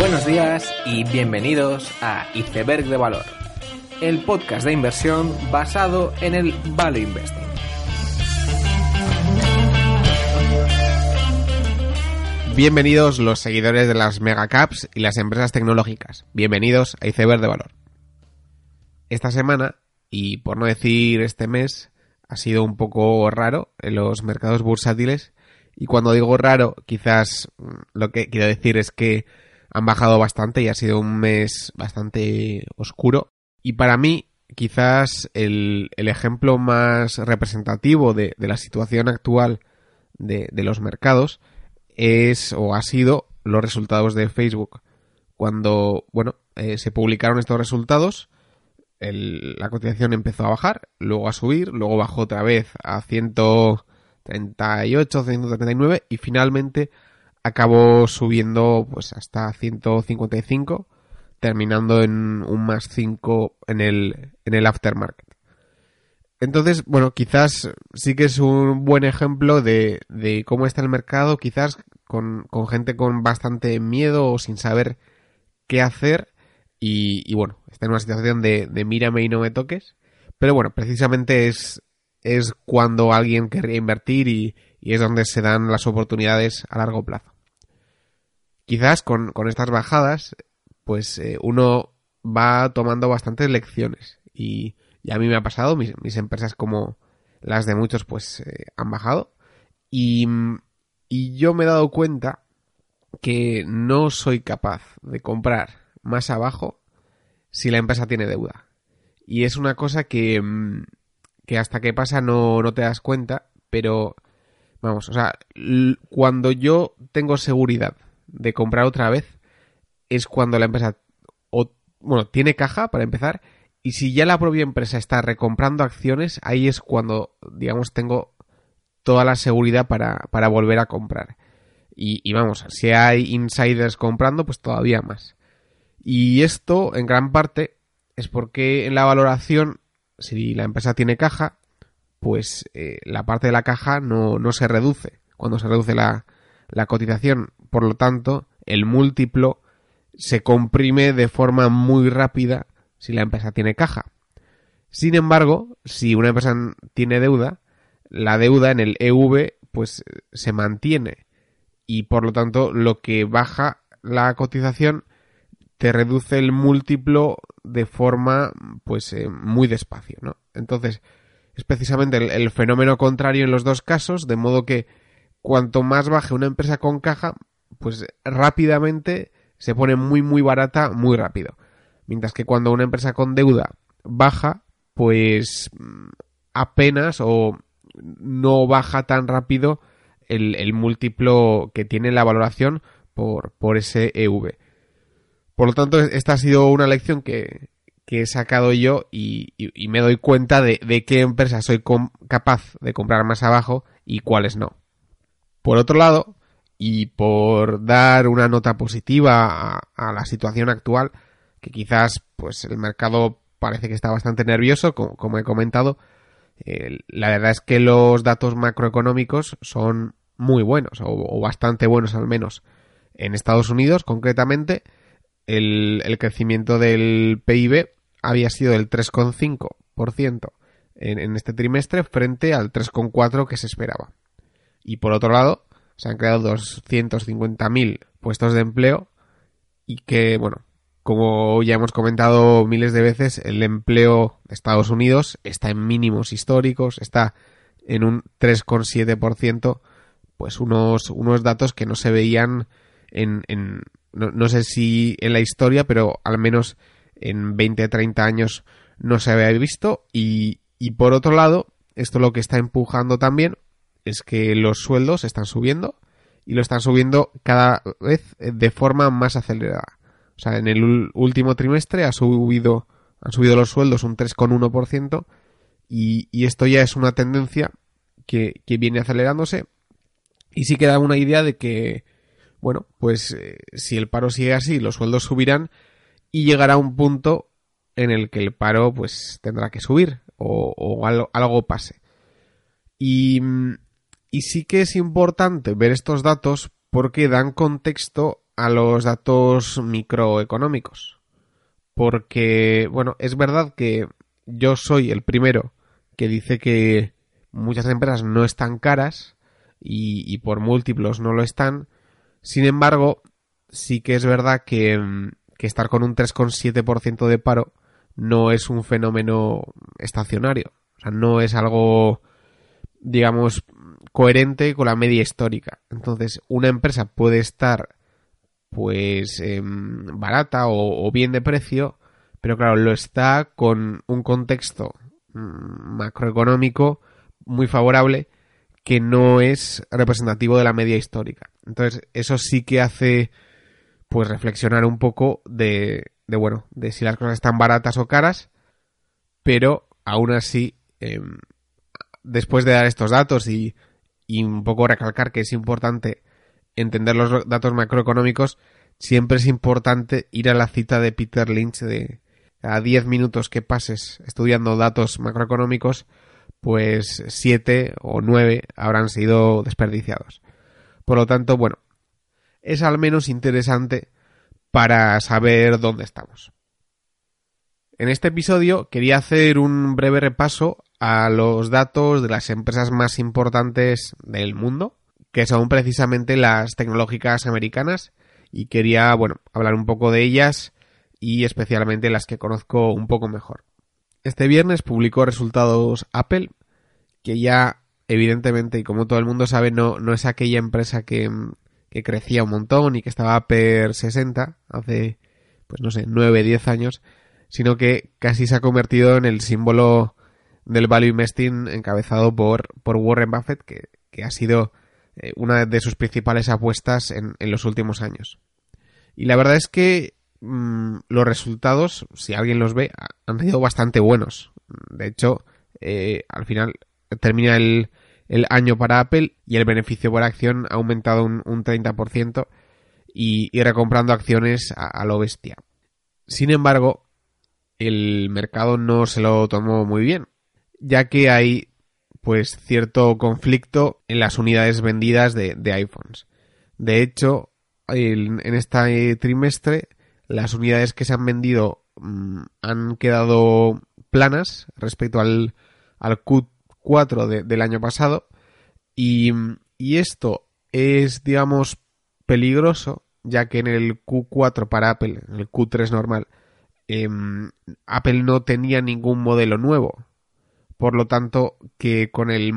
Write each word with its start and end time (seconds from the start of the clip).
Buenos 0.00 0.24
días 0.24 0.74
y 0.86 1.04
bienvenidos 1.04 1.92
a 2.00 2.26
Iceberg 2.34 2.86
de 2.86 2.96
Valor, 2.96 3.26
el 4.00 4.24
podcast 4.24 4.64
de 4.64 4.72
inversión 4.72 5.30
basado 5.52 6.14
en 6.22 6.34
el 6.34 6.54
Value 6.74 7.00
Investing. 7.00 7.44
Bienvenidos 12.56 13.18
los 13.18 13.40
seguidores 13.40 13.88
de 13.88 13.94
las 13.94 14.22
megacaps 14.22 14.88
y 14.94 15.00
las 15.00 15.18
empresas 15.18 15.52
tecnológicas. 15.52 16.24
Bienvenidos 16.32 16.96
a 17.02 17.06
Iceberg 17.06 17.42
de 17.42 17.48
Valor. 17.48 17.72
Esta 19.10 19.30
semana, 19.30 19.74
y 20.08 20.38
por 20.38 20.56
no 20.56 20.64
decir 20.64 21.20
este 21.20 21.46
mes, 21.46 21.90
ha 22.26 22.36
sido 22.36 22.64
un 22.64 22.78
poco 22.78 23.30
raro 23.30 23.74
en 23.82 23.96
los 23.96 24.22
mercados 24.22 24.62
bursátiles. 24.62 25.34
Y 25.76 25.84
cuando 25.84 26.12
digo 26.12 26.38
raro, 26.38 26.74
quizás 26.86 27.48
mm, 27.58 27.68
lo 27.92 28.12
que 28.12 28.30
quiero 28.30 28.46
decir 28.46 28.78
es 28.78 28.92
que 28.92 29.26
han 29.72 29.86
bajado 29.86 30.18
bastante 30.18 30.62
y 30.62 30.68
ha 30.68 30.74
sido 30.74 30.98
un 30.98 31.18
mes 31.18 31.72
bastante 31.76 32.66
oscuro. 32.76 33.32
Y 33.62 33.74
para 33.74 33.96
mí, 33.96 34.26
quizás 34.54 35.30
el, 35.34 35.90
ejemplo 35.96 36.58
más 36.58 37.18
representativo 37.18 38.14
de, 38.14 38.34
la 38.38 38.56
situación 38.56 39.08
actual 39.08 39.60
de, 40.18 40.48
los 40.52 40.80
mercados 40.80 41.40
es 41.96 42.52
o 42.52 42.74
ha 42.74 42.82
sido 42.82 43.28
los 43.44 43.62
resultados 43.62 44.14
de 44.14 44.28
Facebook. 44.28 44.80
Cuando, 45.36 46.04
bueno, 46.12 46.34
eh, 46.56 46.78
se 46.78 46.90
publicaron 46.90 47.38
estos 47.38 47.58
resultados, 47.58 48.28
la 48.98 49.70
cotización 49.70 50.12
empezó 50.12 50.44
a 50.44 50.50
bajar, 50.50 50.88
luego 50.98 51.28
a 51.28 51.32
subir, 51.32 51.68
luego 51.68 51.96
bajó 51.96 52.22
otra 52.22 52.42
vez 52.42 52.72
a 52.82 53.00
138, 53.00 55.24
139 55.24 56.02
y 56.10 56.16
finalmente 56.18 56.90
acabó 57.42 58.06
subiendo 58.06 58.86
pues 58.90 59.12
hasta 59.12 59.52
155, 59.52 60.86
terminando 61.40 62.02
en 62.02 62.42
un 62.42 62.66
más 62.66 62.88
5 62.90 63.56
en 63.66 63.80
el, 63.80 64.32
en 64.44 64.54
el 64.54 64.66
aftermarket. 64.66 65.30
Entonces, 66.40 66.84
bueno, 66.86 67.12
quizás 67.12 67.70
sí 67.92 68.14
que 68.14 68.24
es 68.24 68.38
un 68.38 68.86
buen 68.86 69.04
ejemplo 69.04 69.60
de, 69.60 70.00
de 70.08 70.44
cómo 70.44 70.66
está 70.66 70.80
el 70.80 70.88
mercado, 70.88 71.36
quizás 71.36 71.76
con, 72.06 72.44
con, 72.44 72.66
gente 72.66 72.96
con 72.96 73.22
bastante 73.22 73.78
miedo 73.78 74.32
o 74.32 74.38
sin 74.38 74.56
saber 74.56 74.98
qué 75.66 75.82
hacer. 75.82 76.28
Y, 76.80 77.22
y 77.30 77.34
bueno, 77.34 77.58
está 77.70 77.86
en 77.86 77.92
una 77.92 78.00
situación 78.00 78.40
de, 78.40 78.66
de, 78.66 78.84
mírame 78.86 79.22
y 79.22 79.28
no 79.28 79.40
me 79.40 79.50
toques. 79.50 79.96
Pero 80.38 80.54
bueno, 80.54 80.70
precisamente 80.74 81.48
es, 81.48 81.82
es 82.22 82.54
cuando 82.64 83.12
alguien 83.12 83.50
querría 83.50 83.76
invertir 83.76 84.26
y, 84.28 84.54
y 84.80 84.94
es 84.94 85.00
donde 85.00 85.26
se 85.26 85.42
dan 85.42 85.70
las 85.70 85.86
oportunidades 85.86 86.64
a 86.70 86.78
largo 86.78 87.04
plazo. 87.04 87.29
Quizás 88.70 89.02
con, 89.02 89.32
estas 89.48 89.68
bajadas, 89.68 90.36
pues 90.84 91.18
eh, 91.18 91.38
uno 91.42 91.92
va 92.24 92.72
tomando 92.72 93.08
bastantes 93.08 93.50
lecciones 93.50 94.20
y, 94.32 94.76
a 95.10 95.18
mí 95.18 95.26
me 95.26 95.34
ha 95.34 95.42
pasado, 95.42 95.74
mis, 95.74 96.16
empresas 96.16 96.54
como 96.54 96.96
las 97.40 97.66
de 97.66 97.74
muchos 97.74 98.04
pues 98.04 98.38
eh, 98.38 98.66
han 98.76 98.88
bajado 98.88 99.34
y, 99.90 100.24
yo 101.10 101.52
me 101.52 101.64
he 101.64 101.66
dado 101.66 101.90
cuenta 101.90 102.44
que 103.20 103.64
no 103.66 104.08
soy 104.10 104.38
capaz 104.38 104.82
de 105.02 105.18
comprar 105.18 105.70
más 106.02 106.30
abajo 106.30 106.80
si 107.50 107.72
la 107.72 107.78
empresa 107.78 108.06
tiene 108.06 108.26
deuda. 108.26 108.66
Y 109.26 109.42
es 109.42 109.56
una 109.56 109.74
cosa 109.74 110.04
que, 110.04 110.40
que 111.44 111.58
hasta 111.58 111.80
que 111.80 111.92
pasa 111.92 112.20
no, 112.20 112.62
no 112.62 112.72
te 112.72 112.82
das 112.82 113.00
cuenta, 113.00 113.50
pero 113.68 114.14
Vamos, 114.80 115.10
o 115.10 115.12
sea, 115.12 115.38
cuando 116.08 116.52
yo 116.52 116.94
tengo 117.12 117.36
seguridad 117.36 117.96
de 118.32 118.52
comprar 118.52 118.84
otra 118.84 119.10
vez, 119.10 119.38
es 120.08 120.26
cuando 120.26 120.58
la 120.58 120.66
empresa, 120.66 120.96
bueno, 122.00 122.26
tiene 122.28 122.56
caja 122.56 122.88
para 122.88 123.04
empezar, 123.04 123.42
y 123.82 123.92
si 123.92 124.12
ya 124.12 124.26
la 124.26 124.38
propia 124.38 124.62
empresa 124.62 124.98
está 124.98 125.22
recomprando 125.22 125.84
acciones, 125.84 126.40
ahí 126.42 126.68
es 126.68 126.80
cuando, 126.80 127.36
digamos, 127.52 127.92
tengo 127.92 128.34
toda 129.02 129.24
la 129.24 129.36
seguridad 129.36 129.88
para, 129.88 130.28
para 130.30 130.48
volver 130.48 130.78
a 130.78 130.86
comprar. 130.86 131.36
Y, 131.94 132.20
y, 132.22 132.32
vamos, 132.32 132.64
si 132.68 132.90
hay 132.90 133.34
insiders 133.34 133.96
comprando, 133.96 134.44
pues 134.44 134.60
todavía 134.60 135.02
más. 135.02 135.36
Y 136.02 136.42
esto, 136.42 136.94
en 136.94 137.06
gran 137.06 137.32
parte, 137.32 137.76
es 138.16 138.28
porque 138.28 138.86
en 138.86 138.94
la 138.94 139.04
valoración, 139.04 139.80
si 140.18 140.54
la 140.54 140.64
empresa 140.64 140.94
tiene 140.94 141.16
caja, 141.16 141.58
pues 142.20 142.64
eh, 142.74 142.98
la 143.04 143.24
parte 143.24 143.48
de 143.48 143.52
la 143.52 143.62
caja 143.62 144.00
no, 144.00 144.38
no 144.38 144.52
se 144.52 144.68
reduce 144.68 145.20
cuando 145.36 145.58
se 145.58 145.68
reduce 145.68 145.94
la, 145.94 146.26
la 146.68 146.86
cotización. 146.86 147.48
Por 147.70 147.84
lo 147.84 147.94
tanto, 147.94 148.46
el 148.66 148.84
múltiplo 148.84 149.60
se 150.14 150.42
comprime 150.42 151.12
de 151.12 151.28
forma 151.28 151.68
muy 151.68 152.10
rápida 152.10 152.66
si 152.98 153.12
la 153.12 153.22
empresa 153.22 153.52
tiene 153.52 153.74
caja. 153.74 154.06
Sin 154.90 155.14
embargo, 155.14 155.78
si 155.84 156.14
una 156.14 156.28
empresa 156.28 156.54
tiene 156.94 157.20
deuda, 157.20 157.60
la 158.08 158.38
deuda 158.38 158.70
en 158.70 158.80
el 158.80 158.96
EV 158.98 159.54
pues 159.70 160.04
se 160.32 160.52
mantiene 160.52 161.26
y 161.86 162.04
por 162.04 162.24
lo 162.24 162.32
tanto 162.32 162.72
lo 162.72 163.00
que 163.00 163.24
baja 163.24 163.82
la 164.02 164.34
cotización 164.34 165.04
te 165.78 165.92
reduce 165.92 166.38
el 166.38 166.52
múltiplo 166.52 167.38
de 167.62 167.86
forma 167.86 168.52
pues 168.84 169.12
eh, 169.12 169.28
muy 169.28 169.66
despacio, 169.68 170.18
¿no? 170.20 170.36
Entonces, 170.52 171.00
es 171.54 171.64
precisamente 171.64 172.16
el, 172.18 172.50
fenómeno 172.50 172.98
contrario 172.98 173.44
en 173.44 173.50
los 173.50 173.64
dos 173.64 173.82
casos, 173.82 174.26
de 174.26 174.36
modo 174.36 174.66
que 174.66 174.86
cuanto 175.40 175.82
más 175.82 176.08
baje 176.08 176.34
una 176.34 176.46
empresa 176.46 176.78
con 176.78 177.00
caja, 177.00 177.34
pues 177.80 178.06
rápidamente 178.24 179.32
se 179.58 179.74
pone 179.74 179.96
muy 179.96 180.22
muy 180.22 180.42
barata 180.42 180.90
muy 180.90 181.16
rápido. 181.16 181.56
Mientras 182.06 182.32
que 182.32 182.44
cuando 182.44 182.70
una 182.70 182.84
empresa 182.84 183.12
con 183.12 183.34
deuda 183.34 183.72
baja, 184.04 184.62
pues 184.94 185.70
apenas 186.54 187.20
o 187.20 187.58
no 187.94 188.66
baja 188.68 189.04
tan 189.04 189.26
rápido 189.26 189.80
el, 190.28 190.54
el 190.54 190.72
múltiplo 190.72 191.72
que 191.74 191.84
tiene 191.84 192.12
la 192.12 192.22
valoración 192.22 192.82
por, 193.14 193.52
por 193.58 193.76
ese 193.76 194.12
EV. 194.14 194.56
Por 195.56 195.68
lo 195.68 195.74
tanto, 195.74 196.00
esta 196.00 196.34
ha 196.34 196.38
sido 196.38 196.68
una 196.68 196.86
lección 196.86 197.22
que, 197.22 197.70
que 198.10 198.22
he 198.22 198.26
sacado 198.26 198.72
yo 198.72 199.06
y, 199.12 199.54
me 199.88 200.00
doy 200.00 200.16
cuenta 200.16 200.60
de, 200.62 201.04
qué 201.06 201.20
empresas 201.20 201.64
soy 201.64 201.80
capaz 202.26 202.74
de 202.80 202.92
comprar 202.92 203.24
más 203.24 203.44
abajo 203.44 203.84
y 204.04 204.18
cuáles 204.18 204.56
no. 204.56 204.76
Por 205.62 205.78
otro 205.78 205.96
lado, 205.96 206.34
y 206.82 207.08
por 207.08 207.84
dar 207.84 208.26
una 208.26 208.48
nota 208.48 208.78
positiva 208.78 209.78
a, 209.94 210.12
la 210.14 210.24
situación 210.24 210.70
actual, 210.70 211.12
que 211.60 211.70
quizás 211.70 212.22
pues 212.36 212.64
el 212.64 212.78
mercado 212.78 213.38
parece 213.58 213.88
que 213.88 213.94
está 213.94 214.10
bastante 214.10 214.46
nervioso, 214.46 214.94
como, 214.94 215.38
he 215.38 215.44
comentado, 215.44 215.98
la 216.64 217.28
verdad 217.28 217.50
es 217.50 217.60
que 217.60 217.80
los 217.80 218.24
datos 218.24 218.56
macroeconómicos 218.56 219.58
son 219.60 220.14
muy 220.38 220.62
buenos, 220.62 221.02
o, 221.02 221.38
bastante 221.38 221.86
buenos 221.86 222.14
al 222.14 222.26
menos. 222.26 222.62
En 223.12 223.34
Estados 223.34 223.68
Unidos, 223.68 224.02
concretamente, 224.02 224.82
el, 225.46 226.00
el 226.06 226.16
crecimiento 226.16 226.78
del 226.78 227.42
PIB 227.44 227.90
había 228.22 228.48
sido 228.48 228.72
del 228.72 228.88
3,5% 228.88 230.52
en, 230.94 231.18
en 231.18 231.36
este 231.36 231.52
trimestre 231.52 232.04
frente 232.04 232.54
al 232.54 232.72
3,4% 232.72 233.46
que 233.46 233.58
se 233.58 233.66
esperaba. 233.66 234.14
Y 234.82 234.96
por 234.96 235.12
otro 235.12 235.28
lado, 235.28 235.66
se 236.00 236.08
han 236.08 236.16
creado 236.16 236.54
250.000 236.54 238.00
puestos 238.20 238.54
de 238.54 238.60
empleo 238.60 239.10
y 239.84 239.96
que, 239.96 240.38
bueno, 240.38 240.64
como 241.02 241.62
ya 241.62 241.74
hemos 241.74 241.92
comentado 241.92 242.66
miles 242.66 242.94
de 242.94 243.02
veces, 243.02 243.36
el 243.44 243.62
empleo 243.62 244.40
de 244.44 244.54
Estados 244.54 244.88
Unidos 244.88 245.38
está 245.44 245.68
en 245.68 245.86
mínimos 245.86 246.32
históricos, 246.32 246.96
está 247.02 247.34
en 247.86 248.04
un 248.04 248.22
3,7%, 248.40 249.80
pues 250.38 250.58
unos, 250.58 251.10
unos 251.10 251.42
datos 251.42 251.74
que 251.74 251.84
no 251.84 251.94
se 251.94 252.10
veían 252.10 252.66
en, 253.10 253.42
en 253.46 253.82
no, 254.14 254.30
no, 254.30 254.48
sé 254.48 254.64
si 254.64 255.18
en 255.20 255.34
la 255.34 255.40
historia, 255.40 255.84
pero 255.84 256.20
al 256.24 256.38
menos 256.38 256.78
en 257.14 257.58
20, 257.58 257.88
30 257.88 258.24
años 258.24 258.64
no 258.96 259.18
se 259.18 259.32
había 259.32 259.50
visto 259.58 260.06
y, 260.14 260.60
y 260.78 260.92
por 260.92 261.12
otro 261.12 261.32
lado, 261.32 261.66
esto 261.94 262.18
lo 262.20 262.32
que 262.32 262.40
está 262.40 262.56
empujando 262.56 263.18
también 263.18 263.58
es 264.06 264.22
que 264.22 264.54
los 264.54 264.78
sueldos 264.78 265.24
están 265.24 265.44
subiendo 265.44 265.99
y 266.50 266.54
lo 266.54 266.62
están 266.62 266.80
subiendo 266.80 267.30
cada 267.44 267.80
vez 268.00 268.34
de 268.40 268.70
forma 268.72 269.08
más 269.08 269.36
acelerada. 269.36 270.00
O 270.36 270.40
sea, 270.40 270.58
en 270.58 270.66
el 270.66 271.08
último 271.14 271.54
trimestre 271.54 272.02
ha 272.02 272.10
subido, 272.10 272.88
han 273.20 273.30
subido 273.30 273.54
los 273.54 273.70
sueldos 273.70 274.02
un 274.02 274.16
3,1% 274.16 275.26
y, 275.88 276.28
y 276.32 276.46
esto 276.46 276.66
ya 276.66 276.82
es 276.82 276.96
una 276.96 277.12
tendencia 277.12 277.70
que, 278.26 278.62
viene 278.66 278.98
acelerándose 278.98 279.66
y 280.50 280.64
sí 280.64 280.74
que 280.74 280.86
da 280.86 280.98
una 280.98 281.16
idea 281.16 281.44
de 281.44 281.56
que, 281.56 282.02
bueno, 282.60 282.88
pues 282.98 283.30
eh, 283.30 283.58
si 283.74 283.96
el 283.96 284.08
paro 284.08 284.28
sigue 284.30 284.52
así, 284.52 284.80
los 284.80 284.96
sueldos 284.96 285.22
subirán 285.22 285.70
y 286.32 286.46
llegará 286.46 286.76
un 286.76 286.96
punto 286.96 287.48
en 287.94 288.10
el 288.10 288.28
que 288.28 288.40
el 288.40 288.54
paro 288.54 288.92
pues 288.92 289.38
tendrá 289.40 289.70
que 289.70 289.78
subir 289.78 290.22
o, 290.36 291.06
algo, 291.06 291.66
pase. 291.68 292.00
Y, 292.98 293.40
y 294.30 294.42
sí 294.42 294.64
que 294.64 294.82
es 294.82 294.96
importante 294.96 295.74
ver 295.74 295.92
estos 295.92 296.22
datos 296.22 296.70
porque 296.90 297.28
dan 297.28 297.52
contexto 297.52 298.42
a 298.56 298.68
los 298.68 299.04
datos 299.04 299.80
microeconómicos. 299.82 301.20
Porque, 301.94 302.88
bueno, 302.90 303.16
es 303.18 303.36
verdad 303.36 303.74
que 303.74 304.06
yo 304.46 304.76
soy 304.76 305.10
el 305.10 305.22
primero 305.22 305.72
que 306.16 306.28
dice 306.28 306.58
que 306.58 307.14
muchas 307.52 307.86
empresas 307.86 308.22
no 308.22 308.44
están 308.44 308.78
caras 308.78 309.36
y, 309.80 310.36
por 310.38 310.60
múltiplos 310.60 311.20
no 311.20 311.32
lo 311.32 311.42
están. 311.42 311.88
Sin 312.42 312.64
embargo, 312.64 313.22
sí 313.70 314.00
que 314.00 314.14
es 314.14 314.26
verdad 314.26 314.62
que, 314.64 315.30
que 315.56 315.66
estar 315.66 315.88
con 315.88 316.02
un 316.02 316.14
3,7% 316.14 317.26
de 317.26 317.38
paro 317.38 317.72
no 318.16 318.50
es 318.52 318.68
un 318.68 318.84
fenómeno 318.84 319.62
estacionario. 319.98 320.72
O 320.98 321.00
sea, 321.00 321.10
no 321.10 321.40
es 321.40 321.54
algo, 321.54 322.20
digamos, 323.00 323.64
coherente 324.20 324.74
con 324.74 324.84
la 324.84 324.96
media 324.96 325.22
histórica. 325.22 325.78
Entonces, 325.88 326.42
una 326.46 326.68
empresa 326.68 327.06
puede 327.06 327.38
estar, 327.38 327.96
pues, 328.68 329.40
em, 329.40 330.04
barata 330.20 330.64
o, 330.66 331.10
bien 331.10 331.32
de 331.32 331.40
precio, 331.40 331.98
pero 332.42 332.58
claro, 332.58 332.76
lo 332.76 332.92
está 332.92 333.48
con 333.56 334.02
un 334.06 334.22
contexto 334.22 334.92
mm, 335.32 335.96
macroeconómico 335.96 337.00
muy 337.46 337.66
favorable 337.66 338.28
que 338.84 339.00
no 339.00 339.40
es 339.40 339.86
representativo 339.90 340.58
de 340.58 340.64
la 340.64 340.74
media 340.74 340.98
histórica. 340.98 341.48
Entonces, 341.64 342.02
eso 342.12 342.36
sí 342.36 342.62
que 342.62 342.82
hace, 342.82 343.30
pues, 344.10 344.28
reflexionar 344.28 344.84
un 344.84 344.98
poco 344.98 345.40
de, 345.46 346.12
de 346.26 346.36
bueno, 346.36 346.66
de 346.72 346.92
si 346.92 347.06
las 347.06 347.16
cosas 347.16 347.32
están 347.32 347.56
baratas 347.56 347.96
o 347.96 348.06
caras, 348.06 348.50
pero 349.42 349.88
aún 350.04 350.30
así, 350.32 350.74
em, 351.00 351.38
después 352.22 352.66
de 352.66 352.72
dar 352.72 352.84
estos 352.84 353.12
datos 353.12 353.48
y, 353.48 353.74
y 354.30 354.44
un 354.44 354.62
poco 354.62 354.86
recalcar 354.86 355.32
que 355.32 355.40
es 355.40 355.52
importante 355.52 356.22
entender 356.76 357.16
los 357.16 357.48
datos 357.48 357.72
macroeconómicos, 357.72 358.58
siempre 358.96 359.38
es 359.38 359.46
importante 359.46 360.28
ir 360.30 360.48
a 360.48 360.54
la 360.54 360.68
cita 360.68 361.00
de 361.00 361.10
Peter 361.10 361.48
Lynch 361.48 361.80
de 361.80 362.20
a 362.62 362.80
10 362.80 363.06
minutos 363.06 363.48
que 363.48 363.62
pases 363.62 364.22
estudiando 364.26 364.76
datos 364.76 365.18
macroeconómicos, 365.18 366.06
pues 366.60 367.24
7 367.26 367.94
o 368.02 368.20
9 368.20 368.62
habrán 368.76 369.08
sido 369.08 369.64
desperdiciados. 369.64 370.42
Por 371.04 371.16
lo 371.16 371.26
tanto, 371.26 371.56
bueno, 371.56 371.78
es 372.62 372.82
al 372.82 372.98
menos 372.98 373.28
interesante 373.28 374.12
para 374.70 375.20
saber 375.20 375.80
dónde 375.80 376.04
estamos. 376.04 376.52
En 378.00 378.08
este 378.08 378.28
episodio 378.28 378.88
quería 378.88 379.18
hacer 379.18 379.58
un 379.58 379.94
breve 379.94 380.20
repaso 380.20 380.82
a 381.00 381.28
los 381.28 381.68
datos 381.68 382.22
de 382.22 382.30
las 382.30 382.48
empresas 382.48 382.90
más 382.90 383.18
importantes 383.18 384.16
del 384.22 384.54
mundo, 384.54 384.96
que 385.32 385.44
son 385.44 385.68
precisamente 385.68 386.38
las 386.38 386.76
tecnológicas 386.76 387.46
americanas, 387.46 388.14
y 388.50 388.68
quería, 388.68 389.14
bueno, 389.14 389.42
hablar 389.52 389.74
un 389.74 389.84
poco 389.84 390.10
de 390.10 390.22
ellas 390.22 390.72
y 391.18 391.44
especialmente 391.44 392.08
las 392.08 392.24
que 392.24 392.38
conozco 392.38 392.90
un 392.90 393.06
poco 393.06 393.28
mejor. 393.28 393.64
Este 394.24 394.48
viernes 394.48 394.80
publicó 394.80 395.26
resultados 395.26 396.06
Apple, 396.10 396.48
que 397.22 397.38
ya 397.38 397.82
evidentemente 398.08 398.78
y 398.78 398.82
como 398.82 399.08
todo 399.08 399.18
el 399.18 399.26
mundo 399.26 399.46
sabe 399.46 399.72
no, 399.72 399.98
no 399.98 400.14
es 400.14 400.24
aquella 400.24 400.58
empresa 400.58 401.02
que, 401.02 401.28
que 401.90 402.02
crecía 402.02 402.44
un 402.44 402.50
montón 402.50 402.96
y 402.96 403.02
que 403.02 403.10
estaba 403.10 403.46
per 403.46 403.92
60 403.92 404.56
hace, 404.70 405.18
pues 405.66 405.82
no 405.82 405.90
sé, 405.90 406.04
9, 406.06 406.42
10 406.42 406.66
años, 406.68 407.02
sino 407.50 407.76
que 407.76 408.12
casi 408.18 408.46
se 408.46 408.54
ha 408.54 408.60
convertido 408.60 409.16
en 409.16 409.26
el 409.26 409.42
símbolo 409.42 410.16
del 410.64 410.86
value 410.86 411.08
investing 411.08 411.68
encabezado 411.68 412.34
por, 412.34 412.68
por 412.82 412.96
Warren 412.96 413.30
Buffett, 413.30 413.62
que, 413.62 413.88
ha 414.24 414.30
sido 414.30 414.72
eh, 415.16 415.32
una 415.36 415.66
de 415.66 415.80
sus 415.80 415.96
principales 415.96 416.48
apuestas 416.48 417.10
en, 417.10 417.34
los 417.38 417.64
últimos 417.64 418.02
años. 418.02 418.38
Y 419.16 419.26
la 419.26 419.36
verdad 419.36 419.56
es 419.56 419.66
que 419.68 420.14
mm, 420.40 420.98
los 421.08 421.24
resultados, 421.24 422.06
si 422.14 422.34
alguien 422.34 422.58
los 422.58 422.74
ve, 422.74 422.90
han 423.26 423.38
sido 423.38 423.60
bastante 423.60 424.00
buenos. 424.00 424.52
De 424.90 425.06
hecho, 425.06 425.44
eh, 425.80 426.24
al 426.28 426.46
final 426.46 426.74
termina 427.20 427.56
el, 427.56 427.90
el 428.30 428.46
año 428.48 428.78
para 428.78 429.00
Apple 429.00 429.36
y 429.44 429.56
el 429.56 429.64
beneficio 429.64 430.12
por 430.12 430.22
acción 430.22 430.66
ha 430.70 430.76
aumentado 430.76 431.24
un, 431.24 431.42
30% 431.42 432.46
y, 433.12 433.50
recomprando 433.60 434.12
acciones 434.12 434.72
a, 434.76 435.04
lo 435.04 435.18
bestia. 435.18 435.56
Sin 436.28 436.50
embargo, 436.50 437.09
el 437.80 438.28
mercado 438.30 438.78
no 438.78 439.06
se 439.06 439.20
lo 439.20 439.48
tomó 439.48 439.84
muy 439.84 440.02
bien, 440.02 440.28
ya 440.78 441.08
que 441.08 441.30
hay 441.30 441.68
pues 442.20 442.56
cierto 442.60 443.18
conflicto 443.18 444.02
en 444.06 444.20
las 444.20 444.38
unidades 444.38 444.80
vendidas 444.82 445.34
de, 445.34 445.72
iPhones. 445.72 446.26
De 446.78 447.02
hecho, 447.02 447.50
en, 447.88 448.40
este 448.54 449.16
trimestre 449.16 449.88
las 450.28 450.54
unidades 450.54 450.92
que 450.92 451.04
se 451.04 451.14
han 451.14 451.26
vendido 451.26 451.82
mm, 451.96 452.42
han 452.62 452.96
quedado 452.96 453.80
planas 454.10 454.66
respecto 454.76 455.18
al, 455.18 455.54
al 455.98 456.22
Q 456.22 456.48
4 456.80 457.26
del 457.28 457.62
año 457.62 457.80
pasado. 457.80 458.26
Y, 458.94 459.32
esto 459.78 460.46
es, 460.72 461.24
digamos, 461.24 461.78
peligroso, 462.26 463.04
ya 463.22 463.46
que 463.46 463.60
en 463.60 463.66
el 463.68 464.04
Q4 464.04 464.68
para 464.68 464.90
Apple, 464.90 465.22
en 465.28 465.36
el 465.36 465.50
Q3 465.50 465.90
normal, 465.90 466.26
em, 466.94 467.50
Apple 467.86 468.22
no 468.22 468.42
tenía 468.42 468.80
ningún 468.80 469.22
modelo 469.22 469.58
nuevo. 469.58 470.04
Por 470.76 470.94
lo 470.94 471.06
tanto, 471.06 471.56
que 471.78 472.10
con, 472.10 472.30
el 472.30 472.52